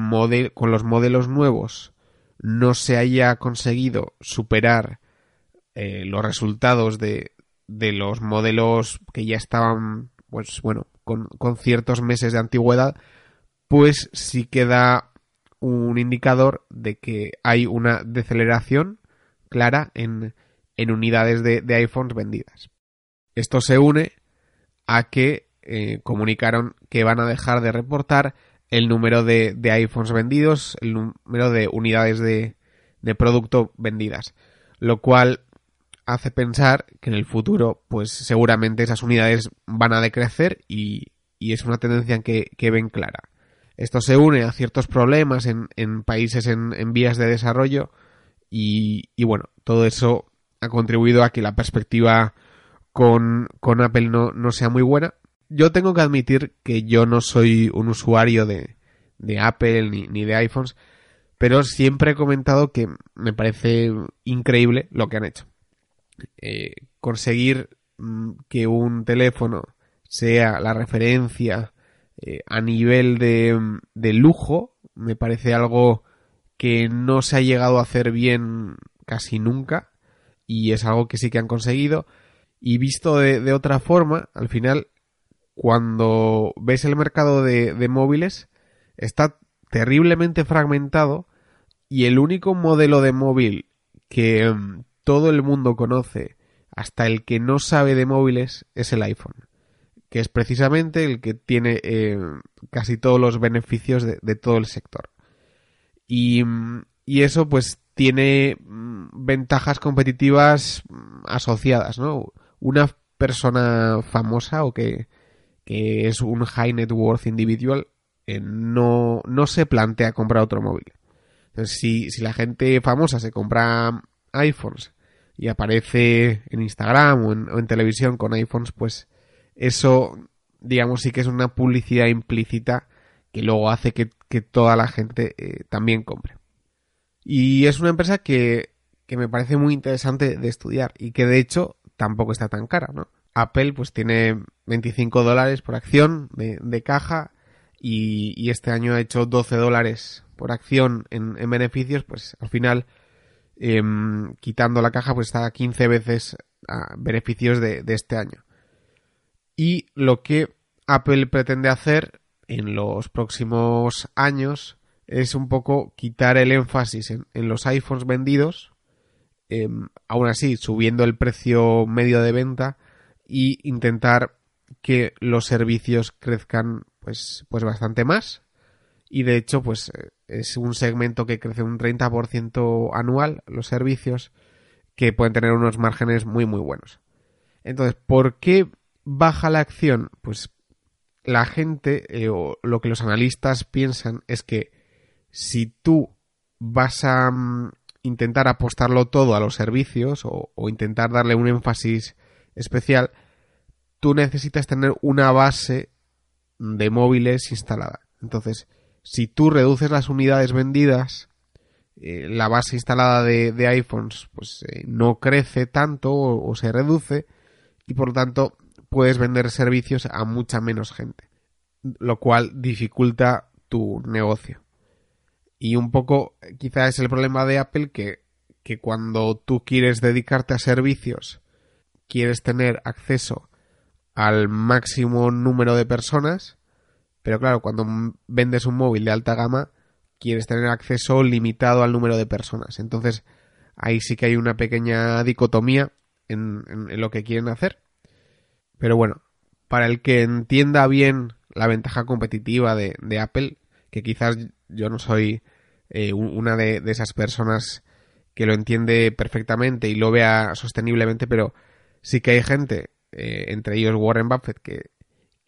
con 0.53 0.71
los 0.71 0.83
modelos 0.83 1.27
nuevos 1.27 1.93
no 2.39 2.73
se 2.73 2.97
haya 2.97 3.35
conseguido 3.35 4.13
superar 4.21 4.99
eh, 5.75 6.05
los 6.05 6.23
resultados 6.23 6.99
de, 6.99 7.31
los 7.67 8.21
modelos 8.21 8.99
que 9.13 9.25
ya 9.25 9.37
estaban, 9.37 10.11
pues 10.29 10.61
bueno, 10.61 10.87
con 11.03 11.57
ciertos 11.57 12.01
meses 12.01 12.31
de 12.33 12.39
antigüedad, 12.39 12.95
pues 13.67 14.09
sí 14.13 14.45
queda 14.45 15.13
un 15.63 15.97
indicador 15.97 16.65
de 16.69 16.97
que 16.97 17.31
hay 17.41 17.65
una 17.65 18.03
deceleración 18.03 18.99
clara 19.49 19.91
en, 19.93 20.33
unidades 20.77 21.41
de, 21.41 21.75
iPhones 21.75 22.13
vendidas. 22.13 22.69
Esto 23.33 23.61
se 23.61 23.77
une 23.77 24.11
a 24.87 25.09
que 25.09 25.49
eh, 25.61 25.99
comunicaron 26.03 26.75
que 26.89 27.03
van 27.03 27.19
a 27.19 27.25
dejar 27.25 27.61
de 27.61 27.71
reportar 27.71 28.35
el 28.69 28.87
número 28.87 29.23
de, 29.23 29.55
iPhones 29.71 30.11
vendidos, 30.11 30.77
el 30.81 30.93
número 30.93 31.51
de 31.51 31.67
unidades 31.71 32.19
de, 32.19 32.55
producto 33.15 33.71
vendidas, 33.77 34.33
lo 34.79 35.01
cual 35.01 35.41
hace 36.05 36.31
pensar 36.31 36.85
que 36.99 37.09
en 37.09 37.15
el 37.15 37.25
futuro, 37.25 37.83
pues 37.87 38.11
seguramente 38.11 38.83
esas 38.83 39.03
unidades 39.03 39.49
van 39.65 39.93
a 39.93 40.01
decrecer 40.01 40.59
y, 40.67 41.07
es 41.39 41.65
una 41.65 41.77
tendencia 41.77 42.19
que, 42.19 42.51
que 42.57 42.71
ven 42.71 42.87
clara. 42.87 43.19
Esto 43.75 44.01
se 44.01 44.17
une 44.17 44.43
a 44.43 44.51
ciertos 44.51 44.87
problemas 44.87 45.45
en, 45.45 46.03
países 46.03 46.47
en, 46.47 46.93
vías 46.93 47.17
de 47.17 47.25
desarrollo 47.25 47.91
y, 48.49 49.23
bueno, 49.23 49.45
todo 49.63 49.85
eso 49.85 50.25
ha 50.61 50.69
contribuido 50.69 51.23
a 51.23 51.31
que 51.31 51.41
la 51.41 51.55
perspectiva 51.55 52.33
con, 52.93 53.49
Apple 53.81 54.09
no, 54.09 54.51
sea 54.51 54.69
muy 54.69 54.83
buena. 54.83 55.15
Yo 55.49 55.71
tengo 55.71 55.93
que 55.93 56.01
admitir 56.01 56.55
que 56.63 56.83
yo 56.83 57.05
no 57.05 57.21
soy 57.21 57.69
un 57.73 57.89
usuario 57.89 58.45
de, 58.45 58.77
Apple 59.39 59.89
ni, 59.89 60.25
de 60.25 60.35
iPhones, 60.35 60.75
pero 61.37 61.63
siempre 61.63 62.11
he 62.11 62.15
comentado 62.15 62.71
que 62.71 62.87
me 63.15 63.33
parece 63.33 63.91
increíble 64.23 64.87
lo 64.91 65.09
que 65.09 65.17
han 65.17 65.25
hecho. 65.25 65.45
Eh, 66.37 66.75
conseguir 66.99 67.69
mm, 67.97 68.31
que 68.47 68.67
un 68.67 69.03
teléfono 69.03 69.63
sea 70.07 70.59
la 70.59 70.73
referencia 70.73 71.73
eh, 72.21 72.41
a 72.45 72.61
nivel 72.61 73.17
de, 73.17 73.59
de 73.95 74.13
lujo, 74.13 74.77
me 74.93 75.15
parece 75.15 75.53
algo 75.53 76.03
que 76.57 76.87
no 76.87 77.23
se 77.23 77.37
ha 77.37 77.41
llegado 77.41 77.79
a 77.79 77.81
hacer 77.81 78.11
bien 78.11 78.75
casi 79.05 79.39
nunca 79.39 79.89
y 80.45 80.71
es 80.71 80.85
algo 80.85 81.07
que 81.07 81.17
sí 81.17 81.31
que 81.31 81.39
han 81.39 81.47
conseguido 81.47 82.05
y 82.65 82.77
visto 82.77 83.17
de, 83.17 83.51
otra 83.51 83.79
forma, 83.79 84.29
al 84.33 84.47
final 84.47 84.87
cuando 85.53 86.53
ves 86.55 86.85
el 86.85 86.95
mercado 86.95 87.43
de, 87.43 87.73
de, 87.73 87.89
móviles 87.89 88.47
está 88.95 89.37
terriblemente 89.69 90.45
fragmentado 90.45 91.27
y 91.89 92.05
el 92.05 92.17
único 92.17 92.55
modelo 92.55 93.01
de 93.01 93.11
móvil 93.11 93.65
que 94.07 94.49
mm, 94.49 94.85
todo 95.03 95.29
el 95.29 95.43
mundo 95.43 95.75
conoce, 95.75 96.37
hasta 96.75 97.05
el 97.05 97.25
que 97.25 97.39
no 97.39 97.59
sabe 97.59 97.95
de 97.95 98.05
móviles, 98.05 98.65
es 98.75 98.93
el 98.93 99.03
iPhone 99.03 99.47
que 100.13 100.19
es 100.19 100.29
precisamente 100.29 101.05
el 101.05 101.21
que 101.21 101.33
tiene 101.33 101.79
eh, 101.81 102.19
casi 102.69 102.97
todos 102.97 103.19
los 103.19 103.39
beneficios 103.39 104.03
de, 104.03 104.35
todo 104.35 104.57
el 104.57 104.67
sector. 104.67 105.09
Y, 106.07 106.43
eso 107.07 107.49
pues 107.49 107.79
tiene 107.95 108.55
mm, 108.59 109.25
ventajas 109.25 109.79
competitivas 109.79 110.83
mm, 110.87 111.23
asociadas, 111.25 111.97
¿no? 111.97 112.31
Una 112.63 112.87
persona 113.17 114.01
famosa 114.01 114.63
o 114.63 114.73
que, 114.73 115.07
es 115.65 116.21
un 116.21 116.45
high 116.45 116.71
net 116.71 116.91
worth 116.91 117.27
individual 117.27 117.87
eh, 118.25 118.39
no, 118.41 119.21
no 119.25 119.47
se 119.47 119.65
plantea 119.65 120.13
comprar 120.13 120.43
otro 120.43 120.61
móvil. 120.61 120.93
Entonces, 121.47 121.77
si, 121.77 122.09
si 122.09 122.21
la 122.21 122.31
gente 122.31 122.79
famosa 122.79 123.19
se 123.19 123.31
compra 123.31 124.03
iPhones 124.31 124.93
y 125.37 125.49
aparece 125.49 126.43
en 126.49 126.61
Instagram 126.61 127.25
o 127.25 127.59
en, 127.59 127.67
televisión 127.67 128.15
con 128.15 128.33
iPhones, 128.33 128.71
pues 128.71 129.09
eso, 129.55 130.17
digamos, 130.61 131.01
sí 131.01 131.11
que 131.11 131.19
es 131.19 131.27
una 131.27 131.53
publicidad 131.53 132.07
implícita 132.07 132.87
que 133.33 133.41
luego 133.41 133.69
hace 133.69 133.91
que, 133.93 134.09
toda 134.41 134.77
la 134.77 134.87
gente 134.87 135.35
eh, 135.37 135.65
también 135.67 136.03
compre. 136.03 136.37
Y 137.25 137.65
es 137.65 137.81
una 137.81 137.89
empresa 137.89 138.19
que, 138.19 138.69
que 139.05 139.17
me 139.17 139.27
parece 139.27 139.57
muy 139.57 139.73
interesante 139.73 140.37
de 140.37 140.47
estudiar 140.47 140.93
y 140.97 141.11
que 141.11 141.25
de 141.25 141.39
hecho 141.39 141.75
tampoco 142.03 142.33
está 142.33 142.49
tan 142.49 142.67
cara, 142.67 142.89
¿no? 142.93 143.07
Apple 143.33 143.71
pues 143.71 143.93
tiene 143.93 144.43
25 144.65 145.23
dólares 145.23 145.61
por 145.61 145.75
acción 145.75 146.29
de, 146.33 146.83
caja 146.83 147.31
y, 147.79 148.49
este 148.49 148.71
año 148.71 148.93
ha 148.93 148.99
hecho 148.99 149.25
12 149.25 149.55
dólares 149.55 150.25
por 150.35 150.51
acción 150.51 151.05
en, 151.11 151.49
beneficios, 151.49 152.03
pues 152.03 152.35
al 152.41 152.49
final, 152.49 152.85
em, 153.55 154.35
quitando 154.41 154.81
la 154.81 154.91
caja, 154.91 155.15
pues 155.15 155.27
está 155.27 155.49
15 155.49 155.87
veces 155.87 156.35
a 156.67 156.93
beneficios 156.97 157.61
de, 157.61 157.81
este 157.87 158.17
año. 158.17 158.43
Y 159.55 159.85
lo 159.95 160.23
que 160.23 160.53
Apple 160.87 161.27
pretende 161.27 161.69
hacer 161.69 162.19
en 162.49 162.75
los 162.75 163.07
próximos 163.07 164.09
años 164.13 164.77
es 165.07 165.35
un 165.35 165.47
poco 165.47 165.93
quitar 165.95 166.35
el 166.35 166.51
énfasis 166.51 167.11
en, 167.11 167.47
los 167.47 167.65
iPhones 167.65 168.05
vendidos, 168.05 168.72
em, 169.61 169.87
aún 170.07 170.27
así 170.27 170.57
subiendo 170.57 171.03
el 171.03 171.17
precio 171.17 171.85
medio 171.85 172.21
de 172.21 172.31
venta 172.31 172.77
y 173.27 173.59
intentar 173.67 174.35
que 174.81 175.13
los 175.19 175.45
servicios 175.45 176.11
crezcan 176.11 176.83
pues, 176.99 177.45
pues 177.49 177.63
bastante 177.63 178.05
más. 178.05 178.43
Y 179.09 179.23
de 179.23 179.37
hecho, 179.37 179.61
pues 179.61 179.91
es 180.27 180.57
un 180.57 180.73
segmento 180.73 181.25
que 181.25 181.39
crece 181.39 181.61
un 181.61 181.77
30% 181.77 182.89
anual, 182.93 183.43
los 183.45 183.67
servicios, 183.67 184.31
que 184.95 185.13
pueden 185.13 185.33
tener 185.33 185.51
unos 185.51 185.77
márgenes 185.77 186.25
muy 186.25 186.45
muy 186.45 186.59
buenos. 186.59 186.99
Entonces, 187.63 187.95
¿por 187.95 188.39
qué 188.39 188.69
baja 189.03 189.49
la 189.49 189.59
acción? 189.59 190.09
Pues 190.21 190.49
la 191.23 191.45
gente 191.45 192.05
eh, 192.09 192.29
o 192.29 192.57
lo 192.63 192.81
que 192.81 192.89
los 192.89 193.01
analistas 193.01 193.63
piensan 193.63 194.23
es 194.27 194.43
que 194.43 194.71
si 195.31 195.67
tú 195.67 196.15
vas 196.59 197.03
a 197.03 197.31
mm, 197.31 197.71
intentar 198.03 198.47
apostarlo 198.47 199.07
todo 199.07 199.35
a 199.35 199.39
los 199.39 199.55
servicios 199.55 200.25
o, 200.25 200.51
o 200.55 200.69
intentar 200.69 201.11
darle 201.11 201.35
un 201.35 201.47
énfasis 201.47 202.15
especial, 202.55 203.11
tú 203.99 204.13
necesitas 204.13 204.67
tener 204.67 204.93
una 205.01 205.31
base 205.31 205.89
de 206.59 206.89
móviles 206.89 207.51
instalada. 207.51 208.01
Entonces, 208.21 208.67
si 209.03 209.27
tú 209.27 209.49
reduces 209.49 209.91
las 209.91 210.09
unidades 210.09 210.53
vendidas, 210.53 211.29
eh, 212.01 212.27
la 212.27 212.47
base 212.47 212.75
instalada 212.75 213.23
de, 213.23 213.67
iPhones 213.67 214.27
pues 214.33 214.65
eh, 214.67 214.83
no 214.87 215.19
crece 215.19 215.67
tanto 215.67 216.11
o, 216.13 216.55
se 216.55 216.71
reduce 216.71 217.27
y 217.85 217.93
por 217.93 218.09
lo 218.09 218.13
tanto 218.13 218.57
puedes 218.89 219.17
vender 219.17 219.51
servicios 219.51 220.07
a 220.07 220.25
mucha 220.25 220.59
menos 220.59 220.91
gente, 220.91 221.29
lo 221.83 222.19
cual 222.19 222.61
dificulta 222.61 223.49
tu 223.69 224.01
negocio. 224.05 224.62
Y 225.63 225.77
un 225.77 225.91
poco 225.91 226.35
quizá 226.59 226.89
es 226.89 226.99
el 226.99 227.07
problema 227.07 227.45
de 227.45 227.57
Apple 227.57 227.91
que, 227.91 228.19
que 228.63 228.81
cuando 228.81 229.37
tú 229.37 229.63
quieres 229.63 230.01
dedicarte 230.01 230.53
a 230.53 230.59
servicios 230.59 231.39
quieres 232.09 232.43
tener 232.43 232.81
acceso 232.83 233.49
al 234.13 234.49
máximo 234.49 235.31
número 235.31 235.73
de 235.77 235.85
personas, 235.85 236.57
pero 237.21 237.39
claro, 237.39 237.61
cuando 237.61 237.87
vendes 238.27 238.65
un 238.65 238.75
móvil 238.75 239.05
de 239.05 239.11
alta 239.11 239.35
gama, 239.35 239.71
quieres 240.19 240.47
tener 240.47 240.65
acceso 240.65 241.23
limitado 241.23 241.81
al 241.81 241.93
número 241.93 242.17
de 242.17 242.25
personas. 242.25 242.79
Entonces, 242.79 243.23
ahí 243.77 244.01
sí 244.01 244.17
que 244.17 244.25
hay 244.25 244.35
una 244.35 244.57
pequeña 244.57 245.23
dicotomía 245.23 245.93
en, 246.27 246.65
lo 246.99 247.09
que 247.09 247.23
quieren 247.23 247.47
hacer. 247.47 247.79
Pero 248.77 248.97
bueno, 248.97 249.21
para 249.69 249.85
el 249.85 250.01
que 250.01 250.23
entienda 250.23 250.85
bien 250.87 251.31
la 251.55 251.67
ventaja 251.67 252.03
competitiva 252.03 252.75
de, 252.75 253.19
Apple, 253.21 253.59
que 253.91 254.03
quizás 254.03 254.37
yo 254.67 254.89
no 254.89 254.99
soy 254.99 255.41
eh, 255.93 256.11
una 256.11 256.57
de, 256.57 256.81
esas 256.87 257.13
personas 257.13 257.83
que 258.33 258.45
lo 258.45 258.53
entiende 258.53 259.11
perfectamente 259.11 259.87
y 259.87 259.95
lo 259.95 260.11
vea 260.11 260.55
sosteniblemente, 260.55 261.27
pero 261.27 261.53
Sí 262.03 262.19
que 262.19 262.31
hay 262.31 262.43
gente, 262.43 262.89
eh, 263.13 263.45
entre 263.47 263.77
ellos 263.77 263.95
Warren 263.95 264.27
Buffett, 264.27 264.59
que, 264.59 264.91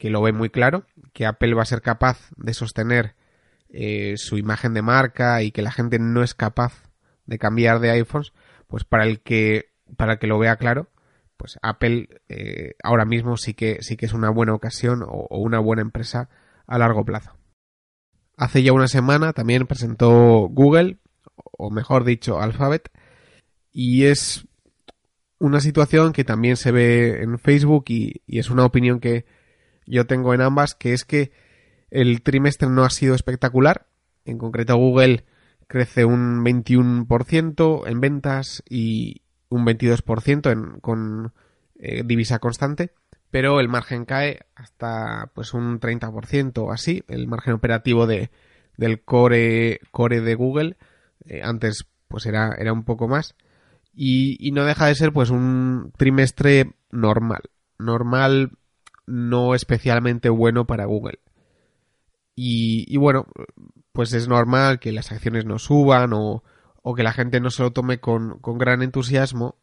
lo 0.09 0.21
ve 0.21 0.31
muy 0.31 0.49
claro, 0.49 0.85
que 1.13 1.25
Apple 1.25 1.53
va 1.55 1.63
a 1.63 1.65
ser 1.65 1.81
capaz 1.81 2.29
de 2.37 2.53
sostener 2.53 3.15
eh, 3.69 4.13
su 4.17 4.37
imagen 4.37 4.73
de 4.73 4.83
marca 4.83 5.41
y 5.41 5.51
que 5.51 5.63
la 5.63 5.71
gente 5.71 5.99
no 5.99 6.23
es 6.23 6.33
capaz 6.35 6.83
de 7.25 7.39
cambiar 7.39 7.79
de 7.79 7.89
iPhones, 7.89 8.31
pues 8.67 8.85
para 8.85 9.03
el 9.03 9.19
que, 9.19 9.73
para 9.97 10.17
que 10.17 10.27
lo 10.27 10.39
vea 10.39 10.55
claro, 10.57 10.89
pues 11.37 11.57
Apple 11.61 12.07
ahora 12.83 13.03
mismo 13.03 13.35
sí 13.35 13.53
que, 13.55 13.79
sí 13.81 13.97
que 13.97 14.05
es 14.05 14.13
una 14.13 14.29
buena 14.29 14.53
ocasión 14.53 15.03
o, 15.05 15.27
una 15.39 15.59
buena 15.59 15.81
empresa 15.81 16.29
a 16.67 16.77
largo 16.77 17.03
plazo. 17.03 17.34
Hace 18.37 18.63
ya 18.63 18.73
una 18.73 18.87
semana 18.87 19.33
también 19.33 19.67
presentó 19.67 20.47
Google, 20.49 20.97
o 21.35 21.69
mejor 21.71 22.03
dicho, 22.03 22.41
Alphabet, 22.41 22.91
y 23.71 24.05
es 24.05 24.45
una 25.39 25.59
situación 25.59 26.13
que 26.13 26.23
también 26.23 26.57
se 26.57 26.71
ve 26.71 27.21
en 27.21 27.39
Facebook 27.39 27.85
y, 27.87 28.21
es 28.27 28.49
una 28.49 28.65
opinión 28.65 28.99
que 28.99 29.25
yo 29.85 30.05
tengo 30.05 30.33
en 30.33 30.41
ambas, 30.41 30.75
que 30.75 30.93
es 30.93 31.05
que 31.05 31.31
el 31.91 32.21
trimestre 32.21 32.69
no 32.69 32.83
ha 32.83 32.89
sido 32.89 33.15
espectacular. 33.15 33.87
En 34.25 34.37
concreto, 34.37 34.75
Google 34.75 35.25
crece 35.67 36.05
un 36.05 36.43
21% 36.43 37.87
en 37.87 38.01
ventas 38.01 38.63
y 38.69 39.21
un 39.49 39.65
22% 39.65 40.51
en, 40.51 40.79
con 40.79 41.33
eh, 41.79 42.03
divisa 42.05 42.39
constante, 42.39 42.91
pero 43.35 43.59
el 43.59 43.67
margen 43.67 44.05
cae 44.05 44.45
hasta 44.55 45.29
pues 45.35 45.53
un 45.53 45.81
30% 45.81 46.57
o 46.59 46.71
así, 46.71 47.03
el 47.09 47.27
margen 47.27 47.51
operativo 47.51 48.07
de, 48.07 48.31
del 48.77 49.03
core, 49.03 49.81
core 49.91 50.21
de 50.21 50.35
Google. 50.35 50.77
Eh, 51.25 51.41
antes 51.43 51.85
pues 52.07 52.27
era, 52.27 52.55
era 52.57 52.71
un 52.71 52.85
poco 52.85 53.09
más 53.09 53.35
y, 53.93 54.51
no 54.53 54.63
deja 54.63 54.85
de 54.85 54.95
ser 54.95 55.11
pues 55.11 55.31
un 55.31 55.91
trimestre 55.97 56.75
normal. 56.91 57.41
Normal, 57.77 58.51
no 59.05 59.53
especialmente 59.53 60.29
bueno 60.29 60.65
para 60.65 60.85
Google. 60.85 61.19
Y, 62.37 62.95
bueno, 62.95 63.27
pues 63.91 64.13
es 64.13 64.29
normal 64.29 64.79
que 64.79 64.93
las 64.93 65.11
acciones 65.11 65.43
no 65.43 65.59
suban 65.59 66.11
o, 66.13 66.41
que 66.95 67.03
la 67.03 67.11
gente 67.11 67.41
no 67.41 67.49
se 67.49 67.63
lo 67.63 67.71
tome 67.71 67.99
con, 67.99 68.39
con, 68.39 68.57
gran 68.57 68.81
entusiasmo. 68.81 69.57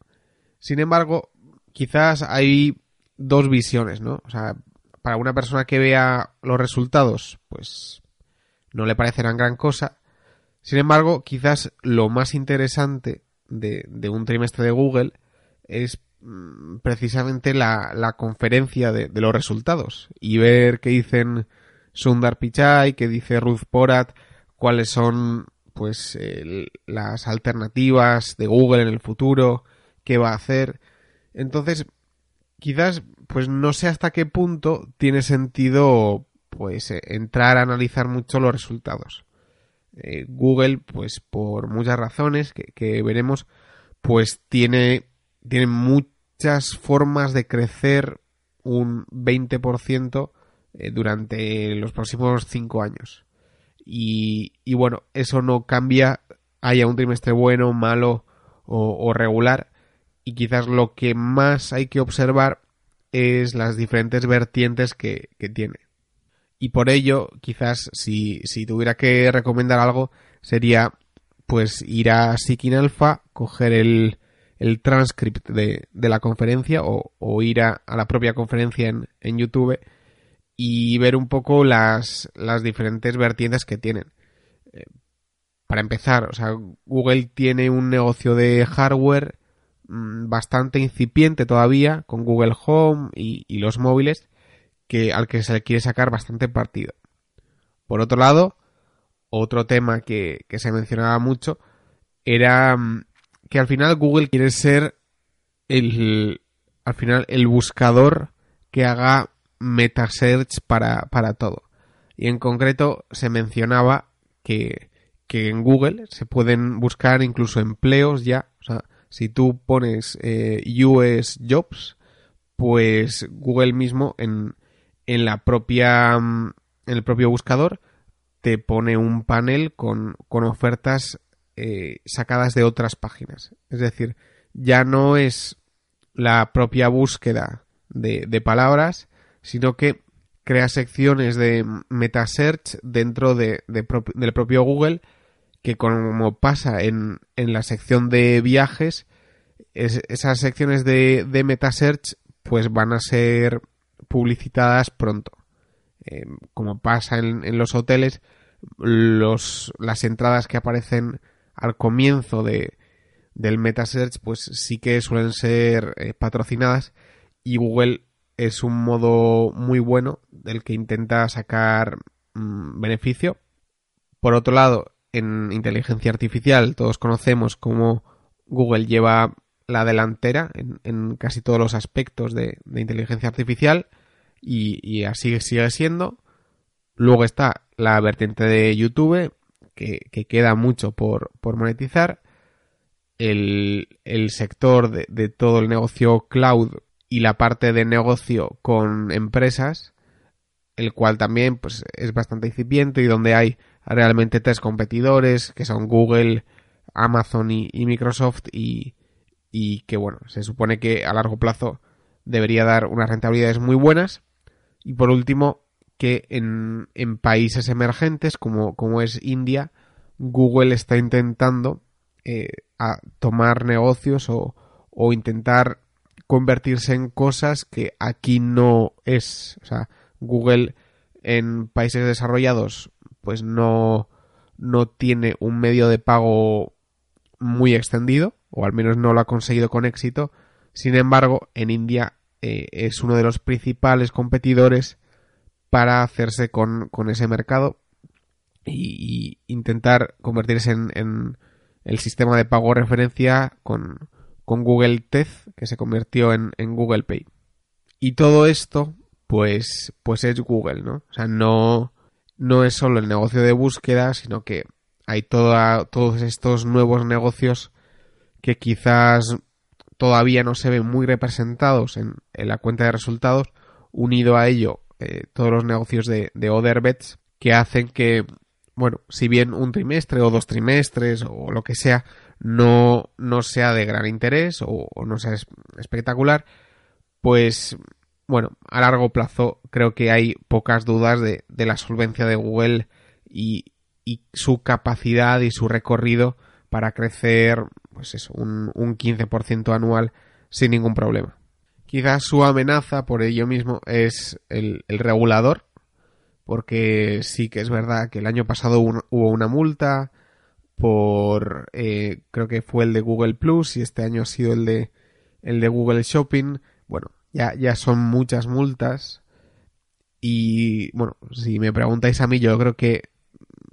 Sin 0.59 0.77
embargo, 0.77 1.31
quizás 1.73 2.21
hay 2.21 2.82
dos 3.17 3.49
visiones, 3.49 4.01
¿no? 4.01 4.21
O 4.25 4.29
sea, 4.29 4.55
para 5.01 5.17
una 5.17 5.33
persona 5.33 5.65
que 5.65 5.79
vea 5.79 6.31
los 6.41 6.57
resultados, 6.57 7.39
pues 7.49 8.01
no 8.71 8.85
le 8.85 8.95
parecerán 8.95 9.37
gran 9.37 9.55
cosa. 9.55 9.97
Sin 10.61 10.79
embargo, 10.79 11.23
quizás 11.23 11.73
lo 11.81 12.09
más 12.09 12.33
interesante 12.33 13.21
de, 13.49 13.85
un 14.09 14.25
trimestre 14.25 14.63
de 14.63 14.71
Google 14.71 15.11
es 15.67 15.99
mm, 16.21 16.77
precisamente 16.77 17.53
la, 17.53 18.15
conferencia 18.17 18.91
de, 18.91 19.09
los 19.13 19.33
resultados 19.33 20.07
y 20.19 20.37
ver 20.37 20.79
qué 20.79 20.89
dicen 20.89 21.47
Sundar 21.91 22.39
Pichai, 22.39 22.93
qué 22.93 23.07
dice 23.07 23.39
Ruth 23.39 23.63
Porat, 23.69 24.15
cuáles 24.55 24.89
son 24.89 25.47
pues 25.73 26.17
las 26.85 27.27
alternativas 27.27 28.37
de 28.37 28.47
Google 28.47 28.83
en 28.83 28.87
el 28.87 28.99
futuro, 28.99 29.63
qué 30.03 30.17
va 30.17 30.29
a 30.29 30.35
hacer. 30.35 30.79
Entonces, 31.33 31.87
quizás 32.63 33.03
pues 33.27 33.49
no 33.49 33.73
sé 33.73 33.89
hasta 33.89 34.11
qué 34.11 34.25
punto 34.25 34.87
tiene 34.97 35.21
sentido 35.21 36.25
pues 36.49 36.91
entrar 36.91 37.57
a 37.57 37.63
analizar 37.63 38.07
mucho 38.07 38.39
los 38.39 38.53
resultados. 38.53 39.25
Eh, 39.97 40.23
Google, 40.29 40.77
pues 40.77 41.19
por 41.19 41.67
muchas 41.67 41.99
razones 41.99 42.53
que, 42.53 43.03
veremos, 43.03 43.47
pues 44.01 44.39
tiene, 44.47 45.03
tiene 45.45 45.67
muchas 45.67 46.77
formas 46.77 47.33
de 47.33 47.47
crecer 47.47 48.21
un 48.63 49.07
20% 49.07 50.31
eh, 50.75 50.91
durante 50.91 51.75
los 51.75 51.91
próximos 51.91 52.45
5 52.47 52.81
años. 52.81 53.25
Y, 53.85 54.53
bueno, 54.73 55.03
eso 55.13 55.41
no 55.41 55.65
cambia, 55.65 56.21
haya 56.61 56.87
un 56.87 56.95
trimestre 56.95 57.33
bueno, 57.33 57.73
malo 57.73 58.23
o, 58.65 59.11
regular. 59.11 59.72
Y 60.23 60.35
quizás 60.35 60.67
lo 60.67 60.93
que 60.93 61.15
más 61.15 61.73
hay 61.73 61.87
que 61.87 61.99
observar 61.99 62.61
es 63.11 63.55
las 63.55 63.77
diferentes 63.77 64.25
vertientes 64.25 64.93
que 64.93 65.29
tiene. 65.53 65.83
Y 66.63 66.69
por 66.69 66.89
ello, 66.89 67.27
quizás 67.41 67.89
si, 67.91 68.41
tuviera 68.65 68.95
que 68.95 69.29
recomendar 69.33 69.79
algo, 69.79 70.11
sería 70.41 70.93
pues 71.45 71.81
ir 71.85 72.09
a 72.09 72.37
Seeking 72.37 72.73
Alpha, 72.75 73.21
coger 73.33 73.73
el, 73.73 74.17
el 74.59 74.79
transcript 74.81 75.49
de, 75.49 75.89
la 75.91 76.21
conferencia 76.21 76.79
o, 76.81 77.41
ir 77.41 77.59
a, 77.59 77.81
la 77.85 78.07
propia 78.07 78.33
conferencia 78.33 78.87
en, 78.87 79.09
en, 79.19 79.37
YouTube 79.37 79.77
y 80.55 80.97
ver 80.99 81.17
un 81.17 81.27
poco 81.27 81.65
las, 81.65 82.31
las 82.33 82.63
diferentes 82.63 83.17
vertientes 83.17 83.65
que 83.65 83.77
tienen. 83.77 84.13
Eh, 84.71 84.85
para 85.67 85.81
empezar, 85.81 86.29
o 86.29 86.33
sea, 86.33 86.55
Google 86.85 87.29
tiene 87.33 87.69
un 87.69 87.89
negocio 87.89 88.35
de 88.35 88.65
hardware 88.65 89.35
bastante 89.93 90.79
incipiente 90.79 91.45
todavía 91.45 92.03
con 92.07 92.23
Google 92.23 92.53
Home 92.65 93.09
y, 93.13 93.59
los 93.59 93.77
móviles 93.77 94.27
que, 94.87 95.13
al 95.13 95.27
que 95.27 95.43
se 95.43 95.61
quiere 95.61 95.81
sacar 95.81 96.09
bastante 96.09 96.49
partido. 96.49 96.93
Por 97.85 98.01
otro 98.01 98.17
lado, 98.17 98.55
otro 99.29 99.65
tema 99.65 100.01
que, 100.01 100.45
se 100.49 100.71
mencionaba 100.71 101.19
mucho 101.19 101.59
era 102.25 102.75
mm, 102.75 103.05
que 103.49 103.59
al 103.59 103.67
final 103.67 103.95
Google 103.95 104.29
quiere 104.29 104.49
ser 104.49 104.97
el, 105.67 106.41
al 106.85 106.95
final 106.95 107.25
el 107.27 107.47
buscador 107.47 108.33
que 108.71 108.85
haga 108.85 109.29
meta 109.59 110.07
search 110.09 110.61
para, 110.65 111.03
para 111.11 111.35
todo. 111.35 111.63
Y 112.17 112.27
en 112.27 112.39
concreto 112.39 113.05
se 113.11 113.29
mencionaba 113.29 114.09
que, 114.43 114.89
que 115.27 115.49
en 115.49 115.63
Google 115.63 116.05
se 116.09 116.25
pueden 116.25 116.79
buscar 116.79 117.21
incluso 117.21 117.59
empleos 117.59 118.23
ya. 118.25 118.49
Si 119.13 119.29
tú 119.29 119.59
pones 119.63 120.17
eh, 120.23 120.63
US 120.83 121.37
Jobs, 121.47 121.97
pues 122.55 123.27
Google 123.29 123.71
mismo 123.71 124.15
en, 124.17 124.55
en 125.05 125.23
la 125.23 125.43
propia 125.43 126.17
mm, 126.17 126.53
en 126.87 126.93
el 126.97 127.03
propio 127.03 127.29
buscador 127.29 127.79
te 128.41 128.57
pone 128.57 128.97
un 128.97 129.23
panel 129.23 129.75
con, 129.75 130.15
con 130.29 130.45
ofertas 130.45 131.19
eh, 131.55 131.97
sacadas 132.05 132.55
de 132.55 132.63
otras 132.63 132.95
páginas. 132.95 133.53
Es 133.69 133.79
decir, 133.79 134.15
ya 134.53 134.83
no 134.83 135.15
es 135.15 135.57
la 136.15 136.51
propia 136.51 136.87
búsqueda 136.87 137.65
de, 137.89 138.25
de 138.27 138.41
palabras, 138.41 139.09
sino 139.43 139.77
que 139.77 140.01
crea 140.43 140.69
secciones 140.69 141.35
de 141.35 141.63
meta 141.87 142.25
search 142.25 142.79
dentro 142.81 143.35
de, 143.35 143.63
del 143.67 144.33
propio 144.33 144.63
Google 144.63 145.01
que 145.63 145.75
como 145.75 146.37
pasa 146.39 146.83
en, 146.83 147.19
en 147.35 147.53
la 147.53 147.63
sección 147.63 148.09
de 148.09 148.41
viajes 148.41 149.07
esas 149.73 150.39
secciones 150.39 150.85
de, 150.85 151.25
de 151.27 151.43
meta 151.43 151.71
search 151.71 152.15
pues 152.43 152.71
van 152.71 152.93
a 152.93 152.99
ser 152.99 153.61
publicitadas 154.07 154.91
pronto 154.91 155.31
eh, 156.05 156.25
como 156.53 156.79
pasa 156.79 157.17
en, 157.17 157.43
en, 157.43 157.57
los 157.57 157.73
hoteles 157.73 158.21
los 158.77 159.73
las 159.79 160.03
entradas 160.03 160.47
que 160.47 160.57
aparecen 160.57 161.21
al 161.55 161.77
comienzo 161.77 162.43
de, 162.43 162.77
del 163.33 163.57
meta 163.57 163.85
search 163.85 164.19
pues 164.21 164.41
sí 164.53 164.77
que 164.77 165.01
suelen 165.01 165.33
ser 165.33 165.93
eh, 165.97 166.13
patrocinadas 166.13 166.93
y 167.43 167.57
Google 167.57 168.03
es 168.37 168.63
un 168.63 168.83
modo 168.83 169.51
muy 169.51 169.79
bueno 169.79 170.19
del 170.31 170.63
que 170.63 170.73
intenta 170.73 171.27
sacar 171.29 171.97
mmm, 172.33 172.79
beneficio. 172.81 173.37
Por 174.19 174.33
otro 174.33 174.53
lado, 174.53 174.92
en 175.13 175.51
inteligencia 175.51 176.11
artificial 176.11 176.75
todos 176.75 176.97
conocemos 176.97 177.55
cómo 177.55 178.03
Google 178.45 178.85
lleva 178.85 179.33
la 179.67 179.85
delantera 179.85 180.51
en, 180.83 181.15
casi 181.15 181.41
todos 181.41 181.59
los 181.59 181.73
aspectos 181.73 182.33
de, 182.33 182.57
inteligencia 182.75 183.29
artificial 183.29 183.87
y, 184.41 184.79
y, 184.83 185.05
así 185.05 185.39
sigue 185.39 185.69
siendo. 185.71 186.17
Luego 186.95 187.23
está 187.23 187.63
la 187.77 187.99
vertiente 188.01 188.43
de 188.43 188.75
YouTube, 188.75 189.33
que, 189.73 190.01
que 190.11 190.25
queda 190.25 190.55
mucho 190.55 190.91
por, 190.91 191.31
por 191.39 191.55
monetizar. 191.55 192.21
El, 193.17 193.99
el 194.03 194.31
sector 194.31 194.89
de, 194.89 195.05
de 195.07 195.29
todo 195.29 195.59
el 195.59 195.69
negocio 195.69 196.27
cloud 196.29 196.71
y 197.07 197.21
la 197.21 197.35
parte 197.35 197.71
de 197.71 197.85
negocio 197.85 198.57
con 198.61 199.11
empresas, 199.11 199.93
el 200.75 200.93
cual 200.93 201.17
también 201.17 201.57
pues, 201.57 201.85
es 201.93 202.13
bastante 202.13 202.47
incipiente 202.47 203.01
y 203.01 203.05
donde 203.05 203.35
hay 203.35 203.57
realmente 203.85 204.39
tres 204.39 204.59
competidores, 204.59 205.53
que 205.53 205.65
son 205.65 205.87
Google, 205.87 206.43
Amazon 206.93 207.51
y, 207.51 207.69
Microsoft, 207.85 208.43
y, 208.51 208.95
y, 209.51 209.81
que 209.81 209.97
bueno, 209.97 210.19
se 210.27 210.43
supone 210.43 210.79
que 210.79 211.05
a 211.05 211.13
largo 211.13 211.37
plazo 211.37 211.81
debería 212.25 212.65
dar 212.65 212.85
unas 212.85 213.09
rentabilidades 213.09 213.59
muy 213.59 213.75
buenas. 213.75 214.21
Y 214.83 214.93
por 214.93 215.09
último, 215.09 215.61
que 215.97 216.25
en, 216.29 216.89
en 216.93 217.17
países 217.17 217.69
emergentes 217.69 218.37
como, 218.37 218.75
como 218.75 219.01
es 219.01 219.21
India, 219.21 219.71
Google 220.17 220.73
está 220.73 220.97
intentando 220.97 221.81
eh, 222.25 222.49
a 222.79 222.99
tomar 223.19 223.65
negocios 223.65 224.29
o, 224.29 224.55
o 224.89 225.13
intentar 225.13 225.79
convertirse 226.27 226.93
en 226.93 227.09
cosas 227.09 227.65
que 227.65 227.93
aquí 227.99 228.39
no 228.39 228.93
es. 229.05 229.59
O 229.61 229.65
sea, 229.65 229.89
Google 230.19 230.75
en 231.23 231.67
países 231.67 232.05
desarrollados 232.05 232.91
pues 233.23 233.41
no, 233.41 234.09
no 234.57 234.87
tiene 234.87 235.35
un 235.39 235.59
medio 235.59 235.87
de 235.87 235.97
pago 235.97 236.73
muy 237.39 237.73
extendido, 237.73 238.35
o 238.49 238.65
al 238.65 238.73
menos 238.73 238.97
no 238.97 239.13
lo 239.13 239.21
ha 239.21 239.25
conseguido 239.25 239.69
con 239.69 239.85
éxito. 239.85 240.31
Sin 240.73 240.95
embargo, 240.95 241.49
en 241.55 241.69
India 241.69 242.13
eh, 242.41 242.67
es 242.71 243.01
uno 243.01 243.15
de 243.15 243.23
los 243.23 243.39
principales 243.39 244.11
competidores 244.11 244.97
para 245.69 246.03
hacerse 246.03 246.49
con, 246.49 246.89
con 246.89 247.09
ese 247.09 247.27
mercado 247.27 247.79
y, 248.65 249.39
intentar 249.47 250.15
convertirse 250.21 250.71
en, 250.71 250.91
en 250.93 251.37
el 251.85 251.99
sistema 251.99 252.35
de 252.35 252.45
pago 252.45 252.73
referencia 252.73 253.53
con, 253.63 254.09
con 254.45 254.63
Google 254.63 254.99
Tez, 255.09 255.49
que 255.55 255.65
se 255.65 255.77
convirtió 255.77 256.33
en, 256.33 256.51
en, 256.57 256.75
Google 256.75 257.03
Pay. 257.03 257.25
Y 257.99 258.13
todo 258.13 258.45
esto, 258.45 258.93
pues, 259.27 259.93
pues 260.03 260.23
es 260.25 260.39
Google, 260.41 260.81
¿no? 260.81 260.95
O 260.95 261.13
sea, 261.13 261.27
no, 261.27 261.92
no 262.37 262.63
es 262.63 262.73
solo 262.73 262.99
el 262.99 263.07
negocio 263.07 263.41
de 263.41 263.51
búsqueda, 263.51 264.13
sino 264.13 264.43
que 264.43 264.63
hay 265.05 265.21
todos 265.23 266.21
estos 266.21 266.65
nuevos 266.65 267.05
negocios 267.05 267.71
que 268.41 268.57
quizás 268.57 269.37
todavía 269.97 270.43
no 270.43 270.55
se 270.55 270.69
ven 270.69 270.85
muy 270.85 271.05
representados 271.05 271.97
en, 271.97 272.15
la 272.33 272.57
cuenta 272.57 272.85
de 272.85 272.91
resultados, 272.91 273.47
unido 273.91 274.37
a 274.37 274.47
ello 274.47 274.81
eh, 274.99 275.23
todos 275.33 275.51
los 275.51 275.65
negocios 275.65 276.05
de, 276.05 276.31
de 276.33 276.49
Other 276.49 276.81
Bets 276.81 277.19
que 277.39 277.53
hacen 277.53 277.89
que, 277.89 278.25
bueno, 278.75 279.01
si 279.09 279.27
bien 279.27 279.53
un 279.53 279.71
trimestre 279.71 280.21
o 280.21 280.29
dos 280.29 280.47
trimestres 280.47 281.23
o 281.27 281.51
lo 281.51 281.63
que 281.63 281.75
sea, 281.75 282.05
no, 282.39 283.11
no 283.17 283.41
sea 283.41 283.73
de 283.73 283.85
gran 283.85 284.05
interés 284.05 284.61
o 284.61 284.89
no 285.05 285.17
sea 285.17 285.35
espectacular, 285.77 286.45
pues 287.21 287.77
bueno, 288.27 288.51
a 288.69 288.81
largo 288.81 289.09
plazo 289.09 289.59
creo 289.69 289.93
que 289.93 290.11
hay 290.11 290.35
pocas 290.47 290.85
dudas 290.85 291.21
de, 291.21 291.43
la 291.49 291.77
solvencia 291.77 292.25
de 292.25 292.35
Google 292.35 292.87
y, 293.29 293.65
su 294.33 294.61
capacidad 294.61 295.39
y 295.39 295.51
su 295.51 295.69
recorrido 295.69 296.35
para 296.69 296.91
crecer, 296.91 297.63
pues 297.93 298.15
eso, 298.15 298.33
un, 298.33 298.71
un 298.73 298.97
15% 298.97 299.73
anual 299.73 300.11
sin 300.49 300.71
ningún 300.71 300.93
problema. 300.93 301.37
Quizás 301.85 302.23
su 302.23 302.43
amenaza 302.43 303.05
por 303.05 303.21
ello 303.21 303.47
mismo 303.47 303.79
es 303.85 304.39
el, 304.49 304.83
el 304.87 304.99
regulador, 304.99 305.65
porque 306.43 307.21
sí 307.23 307.47
que 307.47 307.61
es 307.61 307.69
verdad 307.69 308.09
que 308.09 308.19
el 308.19 308.27
año 308.27 308.45
pasado 308.45 308.79
hubo, 308.79 309.05
hubo 309.09 309.29
una 309.29 309.47
multa, 309.47 310.11
por 310.75 311.69
eh, 311.73 312.23
creo 312.31 312.47
que 312.47 312.61
fue 312.61 312.83
el 312.83 312.93
de 312.93 313.01
Google 313.01 313.35
Plus 313.35 313.77
y 313.77 313.81
este 313.81 314.03
año 314.03 314.23
ha 314.23 314.25
sido 314.25 314.53
el 314.53 314.65
de 314.65 314.91
el 315.41 315.59
de 315.59 315.67
Google 315.67 316.03
Shopping. 316.03 316.59
Bueno, 316.87 317.11
ya, 317.33 317.53
ya 317.55 317.75
son 317.75 317.99
muchas 317.99 318.47
multas. 318.47 319.21
Y 320.21 320.95
bueno, 320.95 321.17
si 321.31 321.59
me 321.59 321.73
preguntáis 321.73 322.21
a 322.21 322.27
mí, 322.27 322.39
yo 322.39 322.57
creo 322.57 322.75
que 322.75 323.01